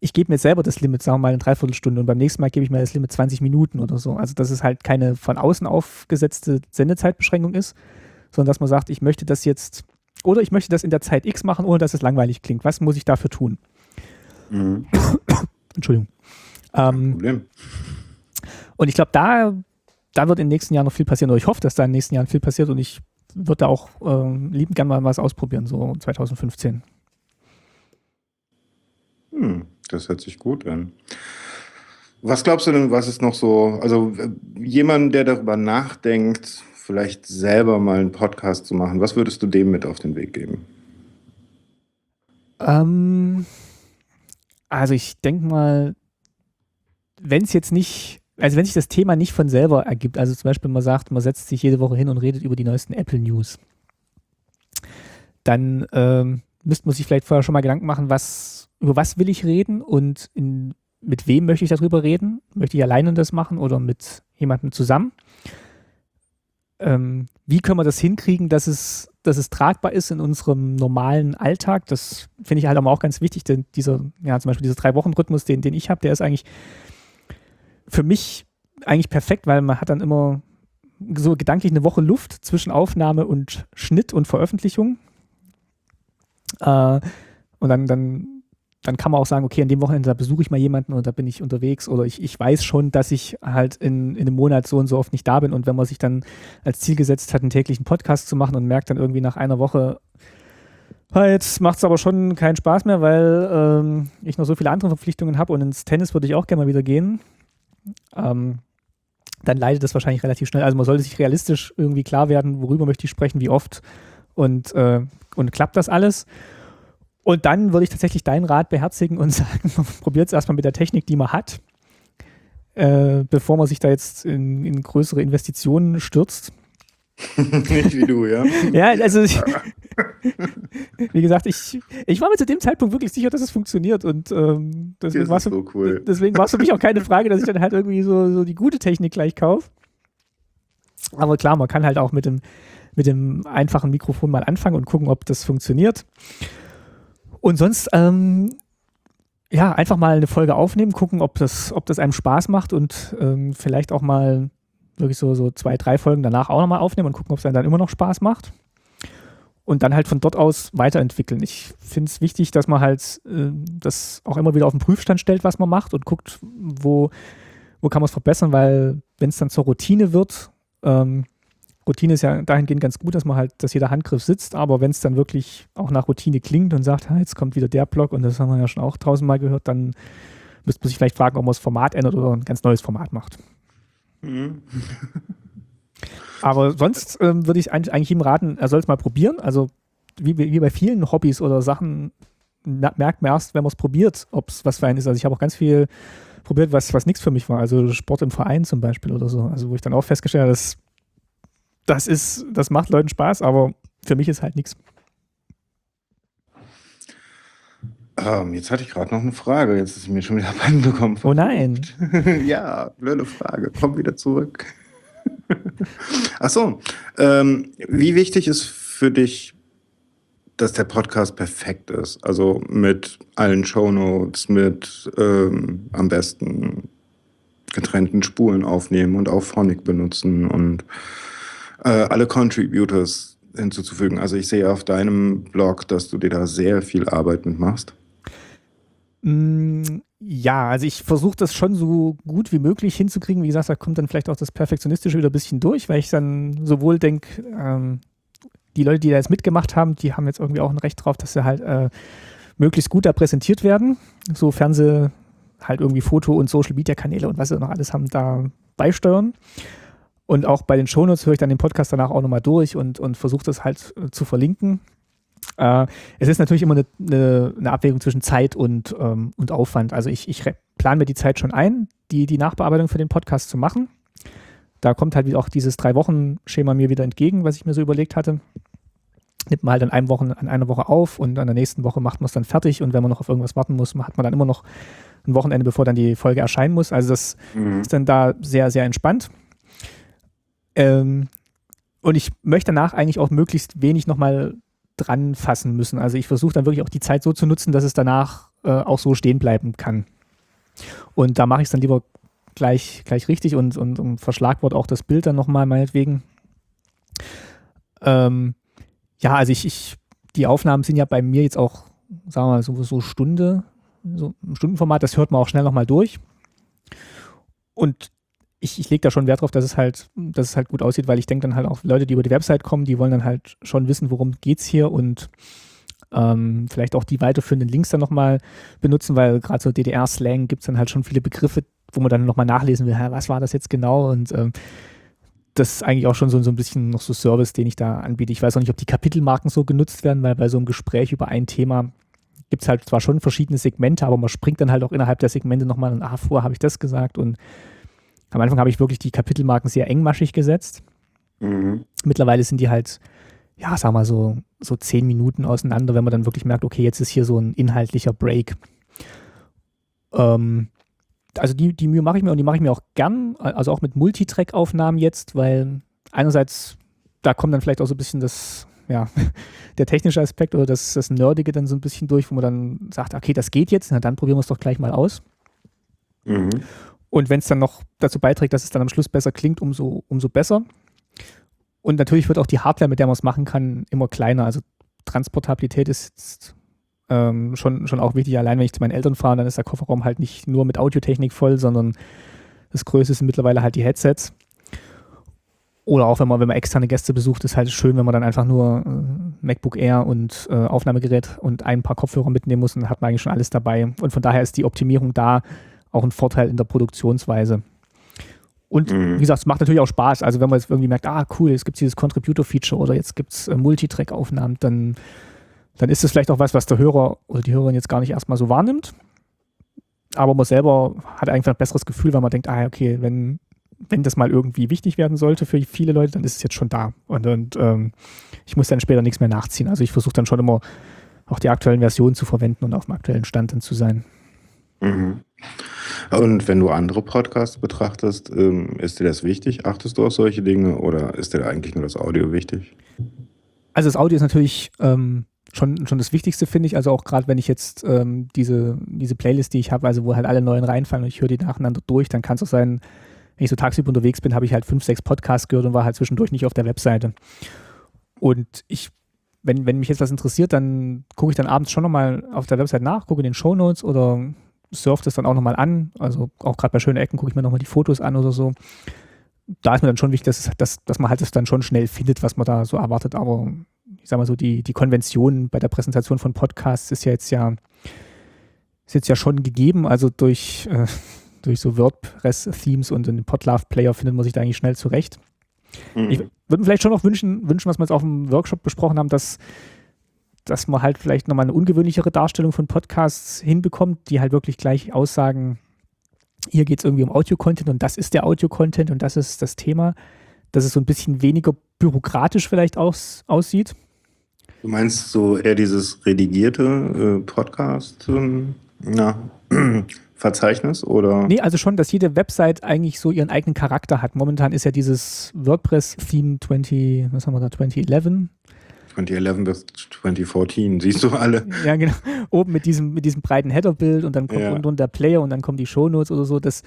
[0.00, 2.50] ich gebe mir selber das Limit, sagen wir mal, eine Dreiviertelstunde und beim nächsten Mal
[2.50, 4.16] gebe ich mir das Limit 20 Minuten oder so.
[4.16, 7.74] Also dass es halt keine von außen aufgesetzte Sendezeitbeschränkung ist,
[8.30, 9.84] sondern dass man sagt, ich möchte das jetzt
[10.24, 12.64] oder ich möchte das in der Zeit X machen, ohne dass es langweilig klingt.
[12.64, 13.58] Was muss ich dafür tun?
[14.50, 14.86] Mhm.
[15.74, 16.08] Entschuldigung.
[16.74, 17.42] Ähm, Problem.
[18.76, 19.54] Und ich glaube, da,
[20.14, 21.88] da wird in den nächsten Jahren noch viel passieren, oder ich hoffe, dass da in
[21.88, 23.00] den nächsten Jahren viel passiert und ich
[23.36, 26.82] würde da auch äh, liebend gerne mal was ausprobieren, so 2015.
[29.32, 30.92] Hm, das hört sich gut an.
[32.22, 37.26] Was glaubst du denn, was ist noch so, also äh, jemand, der darüber nachdenkt, vielleicht
[37.26, 40.64] selber mal einen Podcast zu machen, was würdest du dem mit auf den Weg geben?
[42.58, 43.44] Ähm,
[44.68, 45.94] also ich denke mal,
[47.20, 50.48] wenn es jetzt nicht, also wenn sich das Thema nicht von selber ergibt, also zum
[50.48, 53.18] Beispiel man sagt, man setzt sich jede Woche hin und redet über die neuesten Apple
[53.18, 53.58] News,
[55.44, 59.28] dann ähm, müsste man sich vielleicht vorher schon mal Gedanken machen, was, über was will
[59.28, 62.42] ich reden und in, mit wem möchte ich darüber reden?
[62.54, 65.12] Möchte ich alleine das machen oder mit jemandem zusammen?
[66.78, 71.34] ähm, wie können wir das hinkriegen, dass es, dass es tragbar ist in unserem normalen
[71.34, 71.86] Alltag?
[71.86, 75.62] Das finde ich halt auch ganz wichtig, denn dieser, ja, zum Beispiel dieser Drei-Wochen-Rhythmus, den,
[75.62, 76.44] den ich habe, der ist eigentlich
[77.88, 78.46] für mich
[78.84, 80.40] eigentlich perfekt, weil man hat dann immer
[81.14, 84.98] so gedanklich eine Woche Luft zwischen Aufnahme und Schnitt und Veröffentlichung.
[86.60, 87.00] Äh,
[87.58, 88.36] und dann, dann
[88.86, 91.06] dann kann man auch sagen, okay, an dem Wochenende, da besuche ich mal jemanden und
[91.06, 94.36] da bin ich unterwegs oder ich, ich weiß schon, dass ich halt in, in einem
[94.36, 96.24] Monat so und so oft nicht da bin und wenn man sich dann
[96.64, 99.58] als Ziel gesetzt hat, einen täglichen Podcast zu machen und merkt dann irgendwie nach einer
[99.58, 100.00] Woche,
[101.14, 104.90] jetzt macht es aber schon keinen Spaß mehr, weil ähm, ich noch so viele andere
[104.90, 107.20] Verpflichtungen habe und ins Tennis würde ich auch gerne mal wieder gehen,
[108.14, 108.58] ähm,
[109.44, 110.62] dann leidet das wahrscheinlich relativ schnell.
[110.62, 113.82] Also man sollte sich realistisch irgendwie klar werden, worüber möchte ich sprechen, wie oft
[114.34, 115.00] und, äh,
[115.34, 116.26] und klappt das alles.
[117.22, 120.72] Und dann würde ich tatsächlich deinen Rat beherzigen und sagen, probiert es erstmal mit der
[120.72, 121.60] Technik, die man hat,
[122.74, 126.52] äh, bevor man sich da jetzt in, in größere Investitionen stürzt.
[127.36, 128.44] Nicht wie du, ja.
[128.72, 129.40] ja, also ich,
[131.12, 134.30] wie gesagt, ich, ich war mir zu dem Zeitpunkt wirklich sicher, dass es funktioniert und
[134.30, 136.02] ähm, deswegen war es so cool.
[136.50, 139.12] für mich auch keine Frage, dass ich dann halt irgendwie so, so die gute Technik
[139.12, 139.70] gleich kaufe.
[141.16, 142.40] Aber klar, man kann halt auch mit dem,
[142.94, 146.04] mit dem einfachen Mikrofon mal anfangen und gucken, ob das funktioniert.
[147.40, 148.56] Und sonst, ähm,
[149.50, 153.16] ja, einfach mal eine Folge aufnehmen, gucken, ob das, ob das einem Spaß macht und
[153.20, 154.50] ähm, vielleicht auch mal
[154.96, 157.54] wirklich so, so zwei, drei Folgen danach auch nochmal aufnehmen und gucken, ob es einem
[157.54, 158.52] dann immer noch Spaß macht.
[159.66, 161.42] Und dann halt von dort aus weiterentwickeln.
[161.42, 165.20] Ich finde es wichtig, dass man halt äh, das auch immer wieder auf den Prüfstand
[165.20, 167.10] stellt, was man macht und guckt, wo,
[167.80, 170.50] wo kann man es verbessern, weil wenn es dann zur Routine wird,
[170.82, 171.24] ähm,
[171.86, 174.90] Routine ist ja dahingehend ganz gut, dass man halt, dass jeder Handgriff sitzt, aber wenn
[174.90, 178.22] es dann wirklich auch nach Routine klingt und sagt, jetzt kommt wieder der Block und
[178.22, 179.94] das haben wir ja schon auch tausendmal gehört, dann
[180.64, 183.12] müsste man sich vielleicht fragen, ob man das Format ändert oder ein ganz neues Format
[183.12, 183.38] macht.
[184.22, 184.62] Mhm.
[186.42, 189.40] aber sonst ähm, würde ich eigentlich ihm raten, er soll es mal probieren.
[189.40, 189.68] Also
[190.18, 192.12] wie, wie bei vielen Hobbys oder Sachen
[192.64, 195.06] merkt man erst, wenn man es probiert, ob es was für einen ist.
[195.06, 195.86] Also ich habe auch ganz viel
[196.44, 197.60] probiert, was, was nichts für mich war.
[197.60, 199.42] Also Sport im Verein zum Beispiel oder so.
[199.42, 200.76] Also wo ich dann auch festgestellt habe, das,
[201.86, 203.72] das ist, das macht Leuten Spaß, aber
[204.04, 204.76] für mich ist halt nichts.
[208.18, 209.76] Ähm, jetzt hatte ich gerade noch eine Frage.
[209.76, 210.52] Jetzt ist sie mir schon wieder
[210.82, 211.18] bekommen.
[211.22, 211.80] Oh nein.
[212.46, 213.70] ja, blöde Frage.
[213.78, 214.64] Komm wieder zurück.
[216.40, 216.80] Ach so.
[217.18, 219.56] Ähm, wie wichtig ist für dich
[220.56, 222.22] dass der Podcast perfekt ist.
[222.24, 226.88] Also mit allen Shownotes, mit ähm, am besten
[227.72, 230.84] getrennten Spuren aufnehmen und auch Phonic benutzen und
[231.84, 234.18] äh, alle Contributors hinzuzufügen.
[234.18, 237.94] Also ich sehe auf deinem Blog, dass du dir da sehr viel Arbeit mitmachst.
[239.22, 239.82] Mm,
[240.20, 243.42] ja, also ich versuche das schon so gut wie möglich hinzukriegen.
[243.42, 246.08] Wie gesagt, da kommt dann vielleicht auch das Perfektionistische wieder ein bisschen durch, weil ich
[246.08, 248.00] dann sowohl denke, ähm,
[248.76, 251.16] die Leute, die da jetzt mitgemacht haben, die haben jetzt irgendwie auch ein Recht drauf,
[251.16, 251.90] dass sie halt äh,
[252.56, 253.96] möglichst gut da präsentiert werden,
[254.32, 255.10] sofern sie
[255.60, 258.44] halt irgendwie Foto- und Social-Media-Kanäle und was sie noch alles haben, da
[258.76, 259.34] beisteuern.
[260.26, 262.98] Und auch bei den Shownotes höre ich dann den Podcast danach auch nochmal durch und,
[262.98, 264.80] und versuche das halt äh, zu verlinken.
[265.56, 265.86] Äh,
[266.18, 269.92] es ist natürlich immer eine, eine, eine Abwägung zwischen Zeit und, ähm, und Aufwand.
[269.92, 270.44] Also ich, ich
[270.78, 273.88] plane mir die Zeit schon ein, die, die Nachbearbeitung für den Podcast zu machen.
[274.80, 278.40] Da kommt halt auch dieses Drei-Wochen-Schema mir wieder entgegen, was ich mir so überlegt hatte
[279.50, 282.00] nimmt man halt an, einem Wochen, an einer Woche auf und an der nächsten Woche
[282.00, 284.24] macht man es dann fertig und wenn man noch auf irgendwas warten muss, hat man
[284.24, 284.64] dann immer noch
[285.26, 286.92] ein Wochenende, bevor dann die Folge erscheinen muss.
[286.92, 287.80] Also das mhm.
[287.80, 289.30] ist dann da sehr, sehr entspannt.
[290.74, 291.28] Ähm,
[292.00, 294.54] und ich möchte danach eigentlich auch möglichst wenig nochmal
[294.96, 295.98] dran fassen müssen.
[295.98, 298.70] Also ich versuche dann wirklich auch die Zeit so zu nutzen, dass es danach äh,
[298.70, 300.06] auch so stehen bleiben kann.
[301.14, 302.02] Und da mache ich es dann lieber
[302.54, 306.22] gleich, gleich richtig und, und, und verschlagwort auch das Bild dann nochmal meinetwegen.
[308.02, 308.54] Ähm,
[309.20, 309.96] ja, also ich, ich,
[310.34, 311.84] die Aufnahmen sind ja bei mir jetzt auch,
[312.28, 313.64] sagen wir mal, so, so Stunde,
[314.14, 316.18] so ein Stundenformat, das hört man auch schnell nochmal durch.
[317.74, 318.10] Und
[318.60, 321.08] ich, ich lege da schon Wert drauf, dass es halt, dass es halt gut aussieht,
[321.08, 323.24] weil ich denke dann halt auch Leute, die über die Website kommen, die wollen dann
[323.24, 325.28] halt schon wissen, worum es hier und
[326.12, 328.38] ähm, vielleicht auch die weiterführenden Links dann nochmal
[328.80, 332.24] benutzen, weil gerade so DDR-Slang gibt es dann halt schon viele Begriffe, wo man dann
[332.24, 334.52] nochmal nachlesen will, was war das jetzt genau und ähm,
[335.54, 338.00] das ist eigentlich auch schon so, so ein bisschen noch so Service, den ich da
[338.00, 338.30] anbiete.
[338.30, 341.12] Ich weiß auch nicht, ob die Kapitelmarken so genutzt werden, weil bei so einem Gespräch
[341.12, 341.92] über ein Thema
[342.50, 345.30] gibt es halt zwar schon verschiedene Segmente, aber man springt dann halt auch innerhalb der
[345.30, 347.16] Segmente nochmal und, ah, vorher habe ich das gesagt.
[347.18, 347.38] Und
[348.30, 350.82] am Anfang habe ich wirklich die Kapitelmarken sehr engmaschig gesetzt.
[351.40, 351.84] Mhm.
[352.04, 353.00] Mittlerweile sind die halt,
[353.56, 357.00] ja, sag mal so, so zehn Minuten auseinander, wenn man dann wirklich merkt, okay, jetzt
[357.00, 358.56] ist hier so ein inhaltlicher Break.
[360.12, 360.68] Ähm,
[361.38, 363.72] also die, die Mühe mache ich mir und die mache ich mir auch gern, also
[363.72, 365.82] auch mit Multitrack-Aufnahmen jetzt, weil
[366.12, 366.76] einerseits,
[367.22, 369.08] da kommt dann vielleicht auch so ein bisschen das, ja,
[369.78, 372.90] der technische Aspekt oder das, das Nerdige dann so ein bisschen durch, wo man dann
[372.92, 375.22] sagt, okay, das geht jetzt, na dann probieren wir es doch gleich mal aus.
[376.24, 376.50] Mhm.
[377.16, 380.04] Und wenn es dann noch dazu beiträgt, dass es dann am Schluss besser klingt, umso,
[380.08, 380.60] umso besser.
[381.80, 384.44] Und natürlich wird auch die Hardware, mit der man es machen kann, immer kleiner.
[384.44, 384.60] Also
[385.06, 386.54] Transportabilität ist
[387.08, 388.36] ähm, schon, schon auch wichtig.
[388.36, 390.76] Allein wenn ich zu meinen Eltern fahre, dann ist der Kofferraum halt nicht nur mit
[390.76, 391.96] Audiotechnik voll, sondern
[392.70, 394.34] das Größte sind mittlerweile halt die Headsets.
[395.86, 398.24] Oder auch wenn man, wenn man externe Gäste besucht, ist halt schön, wenn man dann
[398.24, 402.82] einfach nur äh, MacBook Air und äh, Aufnahmegerät und ein paar Kopfhörer mitnehmen muss und
[402.82, 403.94] dann hat man eigentlich schon alles dabei.
[404.02, 405.40] Und von daher ist die Optimierung da
[405.96, 407.62] auch ein Vorteil in der Produktionsweise.
[408.68, 409.16] Und mhm.
[409.16, 410.22] wie gesagt, es macht natürlich auch Spaß.
[410.22, 413.16] Also wenn man jetzt irgendwie merkt, ah cool, jetzt gibt es dieses Contributor-Feature oder jetzt
[413.16, 414.96] gibt es äh, Multitrack-Aufnahmen, dann
[415.78, 418.10] dann ist es vielleicht auch was, was der Hörer oder die Hörerin jetzt gar nicht
[418.10, 418.94] erstmal so wahrnimmt.
[420.14, 423.38] Aber man selber hat einfach ein besseres Gefühl, weil man denkt, ah, okay, wenn,
[423.88, 426.68] wenn das mal irgendwie wichtig werden sollte für viele Leute, dann ist es jetzt schon
[426.68, 426.94] da.
[427.06, 427.92] Und, und ähm,
[428.46, 429.68] ich muss dann später nichts mehr nachziehen.
[429.68, 430.60] Also ich versuche dann schon immer
[431.26, 434.04] auch die aktuellen Versionen zu verwenden und auf dem aktuellen Stand dann zu sein.
[434.80, 435.20] Mhm.
[436.10, 439.66] Und wenn du andere Podcasts betrachtest, ähm, ist dir das wichtig?
[439.66, 442.76] Achtest du auf solche Dinge oder ist dir eigentlich nur das Audio wichtig?
[443.74, 446.76] Also das Audio ist natürlich ähm, schon, schon das Wichtigste, finde ich.
[446.76, 450.14] Also auch gerade wenn ich jetzt ähm, diese, diese Playlist, die ich habe, also wo
[450.14, 452.80] halt alle neuen reinfallen und ich höre die nacheinander durch, dann kann es auch sein,
[453.36, 455.84] wenn ich so tagsüber unterwegs bin, habe ich halt fünf, sechs Podcasts gehört und war
[455.84, 457.12] halt zwischendurch nicht auf der Webseite.
[458.18, 458.90] Und ich,
[459.42, 462.58] wenn, wenn mich jetzt was interessiert, dann gucke ich dann abends schon nochmal auf der
[462.58, 464.32] Website nach, gucke in den Show Notes oder
[464.72, 465.92] surfe das dann auch nochmal an.
[465.98, 468.52] Also auch gerade bei schönen Ecken gucke ich mir nochmal die Fotos an oder so.
[469.62, 471.86] da ist mir dann schon wichtig, dass, dass, dass man halt das dann schon schnell
[471.86, 473.14] findet, was man da so erwartet.
[473.14, 473.52] Aber
[474.02, 477.30] ich sag mal so, die, die Konvention bei der Präsentation von Podcasts ist ja jetzt
[477.30, 477.54] ja,
[478.86, 479.86] ist jetzt ja schon gegeben.
[479.86, 480.86] Also durch, äh,
[481.42, 485.18] durch so WordPress-Themes und den Podlove-Player findet man sich da eigentlich schnell zurecht.
[485.94, 486.10] Mhm.
[486.10, 488.98] Ich würde mir vielleicht schon noch wünschen, wünschen, was wir jetzt auf dem Workshop besprochen
[488.98, 489.38] haben, dass,
[490.46, 494.94] dass man halt vielleicht nochmal eine ungewöhnlichere Darstellung von Podcasts hinbekommt, die halt wirklich gleich
[494.94, 495.58] aussagen,
[496.48, 499.56] hier geht es irgendwie um Audio-Content und das ist der Audio-Content und das ist das
[499.56, 499.94] Thema,
[500.52, 503.74] dass es so ein bisschen weniger bürokratisch vielleicht aus, aussieht.
[504.62, 508.54] Du meinst so eher dieses redigierte äh, Podcast, ähm,
[510.84, 511.26] oder?
[511.26, 514.16] Nee, also schon, dass jede Website eigentlich so ihren eigenen Charakter hat.
[514.16, 518.28] Momentan ist ja dieses WordPress-Theme 20, was haben wir da, 2011
[518.96, 519.66] 2011 bis
[520.02, 521.46] 2014, siehst du alle?
[521.64, 521.92] Ja, genau.
[522.30, 524.52] Oben mit diesem, mit diesem breiten Header-Bild und dann kommt ja.
[524.52, 526.40] unten der Player und dann kommen die Shownotes oder so.
[526.40, 526.62] Das,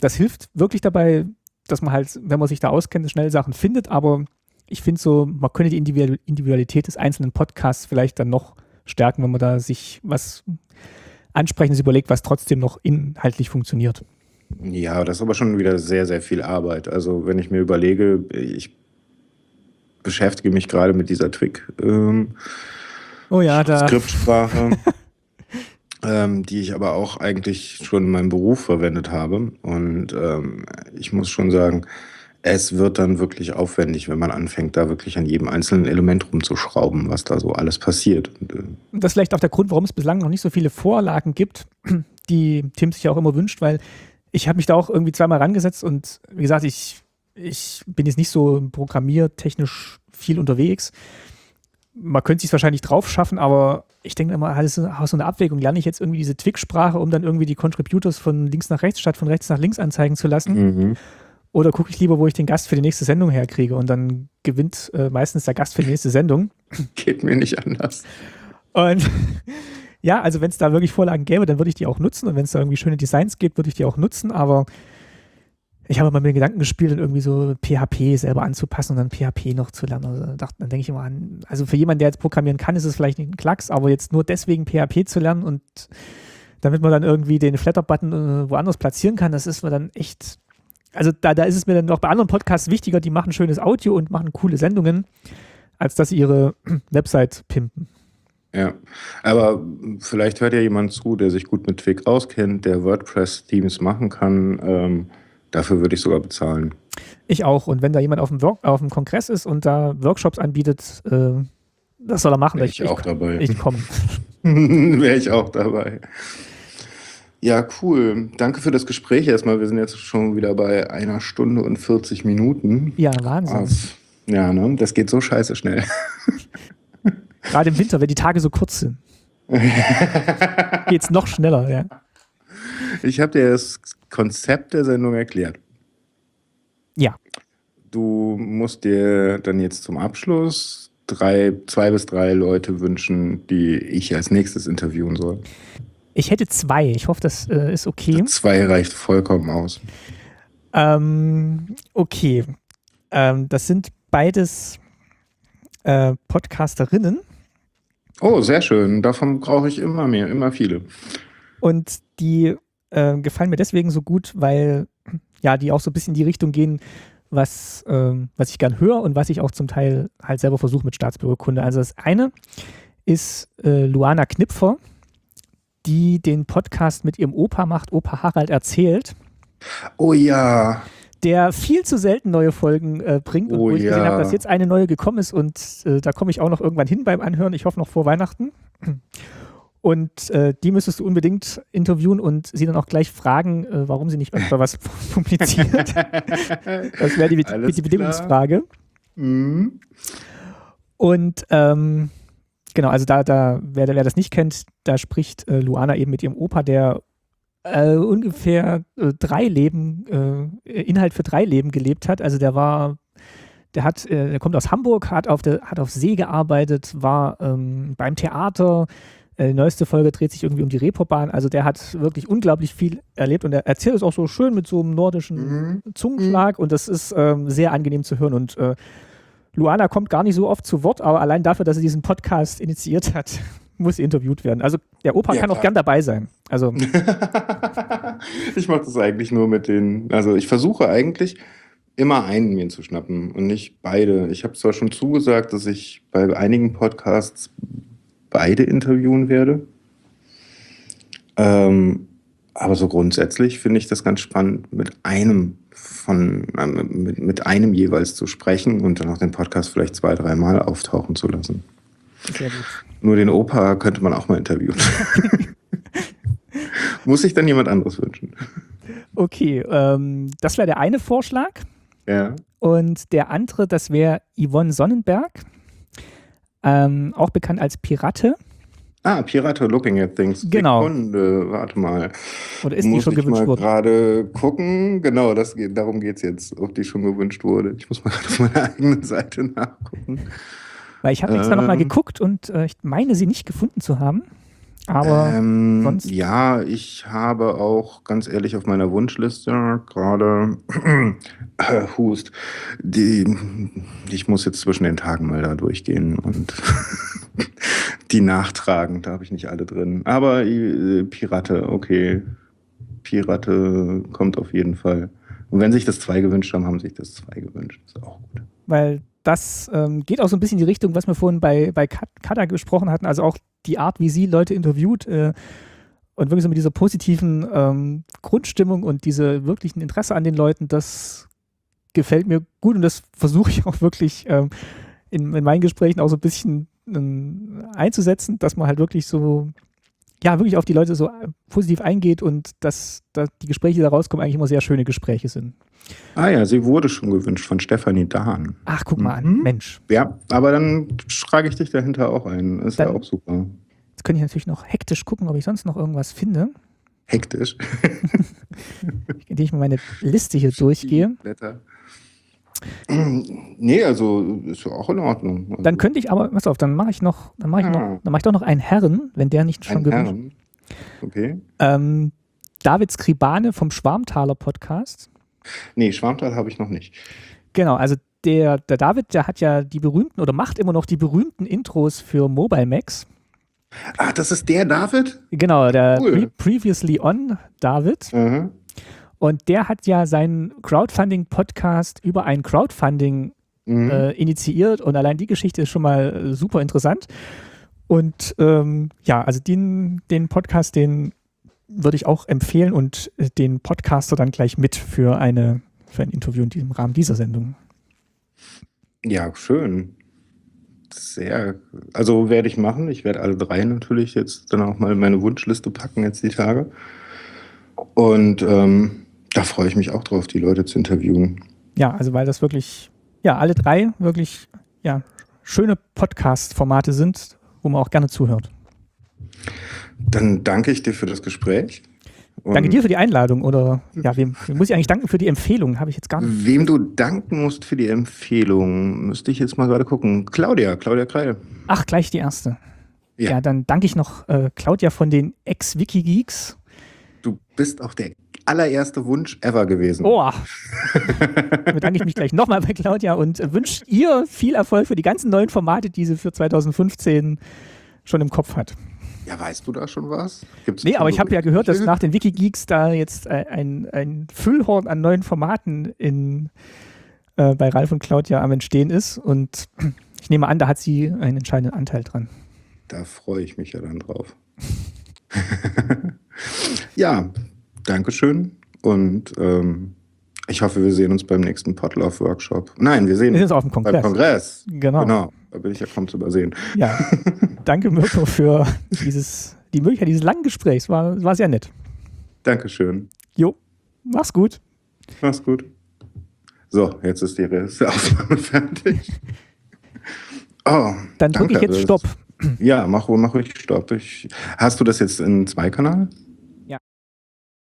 [0.00, 1.26] das hilft wirklich dabei,
[1.68, 3.88] dass man halt, wenn man sich da auskennt, schnell Sachen findet.
[3.88, 4.24] Aber
[4.68, 8.54] ich finde so, man könnte die Individualität des einzelnen Podcasts vielleicht dann noch
[8.84, 10.44] stärken, wenn man da sich was
[11.32, 14.04] Ansprechendes überlegt, was trotzdem noch inhaltlich funktioniert.
[14.60, 16.88] Ja, das ist aber schon wieder sehr, sehr viel Arbeit.
[16.88, 18.76] Also wenn ich mir überlege, ich
[20.02, 21.66] beschäftige mich gerade mit dieser Trick.
[21.82, 22.32] Ähm,
[23.30, 23.86] oh ja, da.
[23.86, 24.70] Skriptsprache.
[26.04, 29.52] ähm, die ich aber auch eigentlich schon in meinem Beruf verwendet habe.
[29.62, 30.66] Und ähm,
[30.96, 31.86] ich muss schon sagen,
[32.42, 37.08] es wird dann wirklich aufwendig, wenn man anfängt, da wirklich an jedem einzelnen Element rumzuschrauben,
[37.08, 38.30] was da so alles passiert.
[38.42, 41.34] Äh das ist vielleicht auch der Grund, warum es bislang noch nicht so viele Vorlagen
[41.34, 41.66] gibt,
[42.28, 43.78] die Tim sich ja auch immer wünscht, weil
[44.32, 47.01] ich habe mich da auch irgendwie zweimal rangesetzt und wie gesagt, ich
[47.34, 50.92] ich bin jetzt nicht so programmiertechnisch viel unterwegs.
[51.94, 55.58] Man könnte sich wahrscheinlich drauf schaffen, aber ich denke immer, halt so eine Abwägung.
[55.58, 59.00] Lerne ich jetzt irgendwie diese Twig-Sprache, um dann irgendwie die Contributors von links nach rechts
[59.00, 60.54] statt von rechts nach links anzeigen zu lassen?
[60.54, 60.96] Mhm.
[61.52, 64.30] Oder gucke ich lieber, wo ich den Gast für die nächste Sendung herkriege und dann
[64.42, 66.50] gewinnt äh, meistens der Gast für die nächste Sendung.
[66.94, 68.04] Geht mir nicht anders.
[68.72, 69.08] Und
[70.00, 72.36] ja, also wenn es da wirklich Vorlagen gäbe, dann würde ich die auch nutzen und
[72.36, 74.64] wenn es da irgendwie schöne Designs gibt, würde ich die auch nutzen, aber
[75.88, 79.54] ich habe mal mit den Gedanken gespielt, irgendwie so PHP selber anzupassen und dann PHP
[79.54, 80.06] noch zu lernen.
[80.06, 82.84] Also dachte, dann denke ich immer an, also für jemanden, der jetzt programmieren kann, ist
[82.84, 85.62] es vielleicht nicht ein Klacks, aber jetzt nur deswegen PHP zu lernen und
[86.60, 90.38] damit man dann irgendwie den Flatter-Button äh, woanders platzieren kann, das ist mir dann echt,
[90.94, 93.58] also da, da ist es mir dann auch bei anderen Podcasts wichtiger, die machen schönes
[93.58, 95.06] Audio und machen coole Sendungen,
[95.78, 96.54] als dass sie ihre
[96.90, 97.88] Website pimpen.
[98.54, 98.74] Ja,
[99.22, 99.64] aber
[99.98, 104.60] vielleicht hört ja jemand zu, der sich gut mit Twig auskennt, der WordPress-Themes machen kann.
[104.62, 105.06] Ähm
[105.52, 106.74] Dafür würde ich sogar bezahlen.
[107.28, 107.68] Ich auch.
[107.68, 111.02] Und wenn da jemand auf dem, Work auf dem Kongress ist und da Workshops anbietet,
[111.04, 111.44] äh,
[111.98, 112.58] das soll er machen.
[112.58, 113.38] Wäre ich, ich, auch dabei.
[113.38, 113.78] Ich komme.
[114.42, 116.00] Wäre ich auch dabei.
[117.40, 118.30] Ja, cool.
[118.38, 119.60] Danke für das Gespräch erstmal.
[119.60, 122.92] Wir sind jetzt schon wieder bei einer Stunde und 40 Minuten.
[122.96, 123.56] Ja, Wahnsinn.
[123.56, 123.88] Also,
[124.26, 124.76] ja, ne?
[124.76, 125.84] Das geht so scheiße schnell.
[127.42, 128.96] Gerade im Winter, wenn die Tage so kurz sind.
[130.88, 131.84] geht es noch schneller, ja.
[133.02, 133.80] Ich habe dir das
[134.12, 135.58] Konzept der Sendung erklärt.
[136.94, 137.16] Ja.
[137.90, 144.14] Du musst dir dann jetzt zum Abschluss drei, zwei bis drei Leute wünschen, die ich
[144.14, 145.40] als nächstes interviewen soll.
[146.14, 146.86] Ich hätte zwei.
[146.90, 148.22] Ich hoffe, das äh, ist okay.
[148.26, 149.80] Zwei reicht vollkommen aus.
[150.74, 152.44] Ähm, okay.
[153.10, 154.78] Ähm, das sind beides
[155.84, 157.20] äh, Podcasterinnen.
[158.20, 159.02] Oh, sehr schön.
[159.02, 160.82] Davon brauche ich immer mehr, immer viele.
[161.60, 162.56] Und die
[162.92, 164.86] äh, gefallen mir deswegen so gut, weil
[165.42, 166.80] ja, die auch so ein bisschen in die Richtung gehen,
[167.30, 170.84] was, ähm, was ich gern höre und was ich auch zum Teil halt selber versuche
[170.84, 171.62] mit Staatsbürgerkunde.
[171.62, 172.30] Also das eine
[173.06, 174.76] ist äh, Luana Knipfer,
[175.86, 179.16] die den Podcast mit ihrem Opa macht, Opa Harald erzählt.
[179.96, 180.82] Oh ja.
[181.24, 183.90] Der viel zu selten neue Folgen äh, bringt und oh wo ich ja.
[183.90, 186.60] gesehen habe, dass jetzt eine neue gekommen ist und äh, da komme ich auch noch
[186.60, 187.52] irgendwann hin beim Anhören.
[187.54, 188.52] Ich hoffe noch vor Weihnachten.
[189.82, 194.10] Und äh, die müsstest du unbedingt interviewen und sie dann auch gleich fragen, äh, warum
[194.10, 194.78] sie nicht öfter was
[195.12, 195.94] publiziert.
[195.94, 198.62] das wäre die, die Bedingungsfrage.
[199.16, 199.80] Mhm.
[200.96, 202.10] Und ähm,
[202.74, 206.22] genau, also da, da wer, wer das nicht kennt, da spricht äh, Luana eben mit
[206.22, 207.02] ihrem Opa, der
[207.64, 212.22] äh, ungefähr äh, drei Leben, äh, Inhalt für drei Leben gelebt hat.
[212.22, 212.98] Also der war
[213.74, 217.94] der hat, der kommt aus Hamburg, hat auf, der, hat auf See gearbeitet, war ähm,
[217.96, 218.86] beim Theater,
[219.38, 221.30] die neueste Folge dreht sich irgendwie um die Reeperbahn.
[221.30, 224.66] Also der hat wirklich unglaublich viel erlebt und er erzählt es auch so schön mit
[224.66, 225.82] so einem nordischen mhm.
[225.94, 228.34] Zungenschlag und das ist ähm, sehr angenehm zu hören.
[228.34, 228.74] Und äh,
[229.54, 232.60] Luana kommt gar nicht so oft zu Wort, aber allein dafür, dass sie diesen Podcast
[232.60, 233.40] initiiert hat,
[233.78, 234.60] muss sie interviewt werden.
[234.60, 235.58] Also der Opa ja, kann klar.
[235.58, 236.28] auch gern dabei sein.
[236.50, 236.74] Also
[238.56, 241.38] ich mache das eigentlich nur mit den, also ich versuche eigentlich
[241.96, 244.28] immer einen mir zu schnappen und nicht beide.
[244.28, 247.50] Ich habe zwar schon zugesagt, dass ich bei einigen Podcasts
[248.32, 249.66] beide interviewen werde.
[251.36, 252.08] Ähm,
[252.54, 257.74] aber so grundsätzlich finde ich das ganz spannend, mit einem von äh, mit, mit einem
[257.74, 261.64] jeweils zu sprechen und dann auch den Podcast vielleicht zwei, dreimal auftauchen zu lassen.
[262.32, 262.84] Sehr gut.
[263.00, 264.76] Nur den Opa könnte man auch mal interviewen.
[267.04, 268.36] Muss sich dann jemand anderes wünschen.
[269.14, 271.50] Okay, ähm, das wäre der eine Vorschlag.
[272.06, 272.36] Ja.
[272.58, 275.32] Und der andere, das wäre Yvonne Sonnenberg,
[276.62, 278.34] ähm, auch bekannt als Pirate.
[279.04, 280.46] Ah, Pirate Looking at Things.
[280.48, 280.82] Genau.
[280.82, 282.12] Sekunde, warte mal.
[282.62, 283.58] Oder ist muss die schon gewünscht worden?
[283.58, 285.02] Ich mal gerade gucken.
[285.02, 287.74] Genau, das geht, darum geht es jetzt, ob die schon gewünscht wurde.
[287.76, 290.20] Ich muss mal gerade auf meiner eigenen Seite nachgucken.
[291.02, 293.98] Weil ich habe extra ähm, nochmal geguckt und äh, ich meine, sie nicht gefunden zu
[293.98, 294.22] haben.
[294.86, 296.10] Aber ähm, sonst.
[296.10, 300.58] Ja, ich habe auch ganz ehrlich auf meiner Wunschliste gerade
[301.58, 302.32] äh, Hust.
[302.82, 303.24] Die,
[304.10, 306.54] ich muss jetzt zwischen den Tagen mal da durchgehen und
[308.10, 309.02] die nachtragen.
[309.02, 310.02] Da habe ich nicht alle drin.
[310.04, 312.22] Aber äh, Pirate, okay.
[313.04, 315.10] Pirate kommt auf jeden Fall.
[315.50, 317.80] Und wenn sich das zwei gewünscht haben, haben sich das zwei gewünscht.
[317.86, 318.42] Ist auch gut.
[318.66, 321.70] Weil das ähm, geht auch so ein bisschen in die Richtung, was wir vorhin bei,
[321.72, 323.06] bei Kada gesprochen hatten.
[323.06, 323.36] Also auch
[323.66, 325.32] die Art, wie sie Leute interviewt äh,
[326.14, 330.68] und wirklich so mit dieser positiven ähm, Grundstimmung und diese wirklichen Interesse an den Leuten,
[330.68, 331.28] das
[331.94, 334.50] gefällt mir gut und das versuche ich auch wirklich ähm,
[335.10, 339.50] in, in, meinen Gesprächen auch so ein bisschen ähm, einzusetzen, dass man halt wirklich so,
[340.22, 343.80] ja, wirklich auf die Leute so äh, positiv eingeht und dass, dass die Gespräche, die
[343.80, 345.54] da rauskommen, eigentlich immer sehr schöne Gespräche sind.
[346.14, 348.54] Ah ja, sie wurde schon gewünscht von Stefanie Dahn.
[348.64, 349.28] Ach, guck mal mhm.
[349.28, 349.80] an, Mensch.
[349.90, 352.60] Ja, aber dann schrage ich dich dahinter auch ein.
[352.60, 353.46] Ist dann, ja auch super.
[353.90, 356.48] Jetzt könnte ich natürlich noch hektisch gucken, ob ich sonst noch irgendwas finde.
[357.06, 357.56] Hektisch?
[359.26, 361.16] Indem ich mal meine Liste hier durchgehe.
[361.22, 361.60] Blätter.
[362.88, 365.46] Nee, also ist ja auch in Ordnung.
[365.50, 367.70] Also dann könnte ich aber, pass auf, dann mache ich noch, dann mache ich ah.
[367.70, 369.84] noch, dann mache ich doch noch einen Herren, wenn der nicht schon.
[369.84, 370.32] Herren.
[371.00, 371.40] Okay.
[371.58, 372.12] Ähm,
[372.62, 375.10] David Skribane vom Schwarmtaler Podcast.
[375.74, 376.94] Nee, Schwarmtal habe ich noch nicht.
[377.52, 380.96] Genau, also der, der David, der hat ja die berühmten oder macht immer noch die
[380.96, 383.06] berühmten Intros für Mobile Max.
[383.96, 385.20] Ah, das ist der David?
[385.30, 386.12] Genau, der cool.
[386.12, 388.12] Pre Previously On David.
[388.12, 388.50] Mhm.
[389.22, 393.32] Und der hat ja seinen Crowdfunding-Podcast über ein Crowdfunding
[393.66, 393.88] mhm.
[393.88, 397.06] äh, initiiert und allein die Geschichte ist schon mal super interessant.
[397.86, 401.14] Und ähm, ja, also den, den Podcast, den
[401.68, 406.10] würde ich auch empfehlen und äh, den Podcaster dann gleich mit für, eine, für ein
[406.10, 407.54] Interview in diesem Rahmen dieser Sendung.
[409.04, 409.94] Ja, schön.
[410.92, 411.60] Sehr.
[411.92, 412.88] Also werde ich machen.
[412.88, 416.30] Ich werde alle drei natürlich jetzt dann auch mal in meine Wunschliste packen, jetzt die
[416.30, 416.72] Tage.
[417.94, 419.01] Und ähm,
[419.34, 421.44] da freue ich mich auch drauf, die Leute zu interviewen.
[421.76, 422.90] Ja, also weil das wirklich,
[423.22, 424.48] ja, alle drei wirklich,
[424.82, 425.02] ja,
[425.42, 428.50] schöne Podcast-Formate sind, wo man auch gerne zuhört.
[429.98, 431.82] Dann danke ich dir für das Gespräch.
[432.44, 435.28] danke dir für die Einladung oder ja, wem, wem, muss ich eigentlich danken für die
[435.28, 435.80] Empfehlung?
[435.80, 436.44] Habe ich jetzt gar nicht.
[436.44, 440.26] Wem du danken musst für die Empfehlung, müsste ich jetzt mal gerade gucken.
[440.26, 441.36] Claudia, Claudia Kreil.
[441.68, 442.58] Ach, gleich die erste.
[443.16, 446.58] Ja, ja dann danke ich noch äh, Claudia von den Ex-Wikigeeks.
[447.22, 448.12] Du bist auch der
[448.52, 450.04] allererste Wunsch ever gewesen.
[450.04, 450.30] Oh,
[451.64, 455.30] bedanke ich mich gleich nochmal bei Claudia und wünsche ihr viel Erfolg für die ganzen
[455.30, 457.38] neuen Formate, die sie für 2015
[458.04, 458.74] schon im Kopf hat.
[459.24, 460.44] Ja, weißt du da schon was?
[460.66, 463.88] Gibt's nee, aber ich habe ja gehört, dass nach den Wikigeeks da jetzt äh, ein,
[463.90, 466.50] ein Füllhorn an neuen Formaten in,
[467.36, 469.16] äh, bei Ralf und Claudia am Entstehen ist.
[469.16, 469.68] Und
[470.20, 472.28] ich nehme an, da hat sie einen entscheidenden Anteil dran.
[472.88, 474.36] Da freue ich mich ja dann drauf.
[476.96, 477.30] ja,
[477.86, 478.56] Dankeschön.
[478.82, 479.94] Und ähm,
[480.48, 482.72] ich hoffe, wir sehen uns beim nächsten Podlove-Workshop.
[482.78, 483.92] Nein, wir sehen uns auf dem Kongress.
[483.92, 484.64] Beim Kongress.
[484.68, 485.02] Genau.
[485.02, 485.32] genau.
[485.50, 486.54] Da bin ich ja kaum zu übersehen.
[486.76, 486.98] Ja.
[487.64, 488.66] Danke, Mirko, für
[489.04, 490.88] dieses, die Möglichkeit dieses langen Gesprächs.
[490.88, 491.70] War, war sehr nett.
[492.42, 493.08] Dankeschön.
[493.36, 493.56] Jo,
[494.02, 494.60] mach's gut.
[495.20, 495.64] Mach's gut.
[496.70, 499.12] So, jetzt ist die Aufnahme fertig.
[500.64, 502.02] Oh, Dann drücke ich jetzt Stopp.
[502.60, 503.90] Ja, mach, mach ruhig Stopp.
[503.90, 504.28] Ich,
[504.58, 506.08] hast du das jetzt in Zweikanal?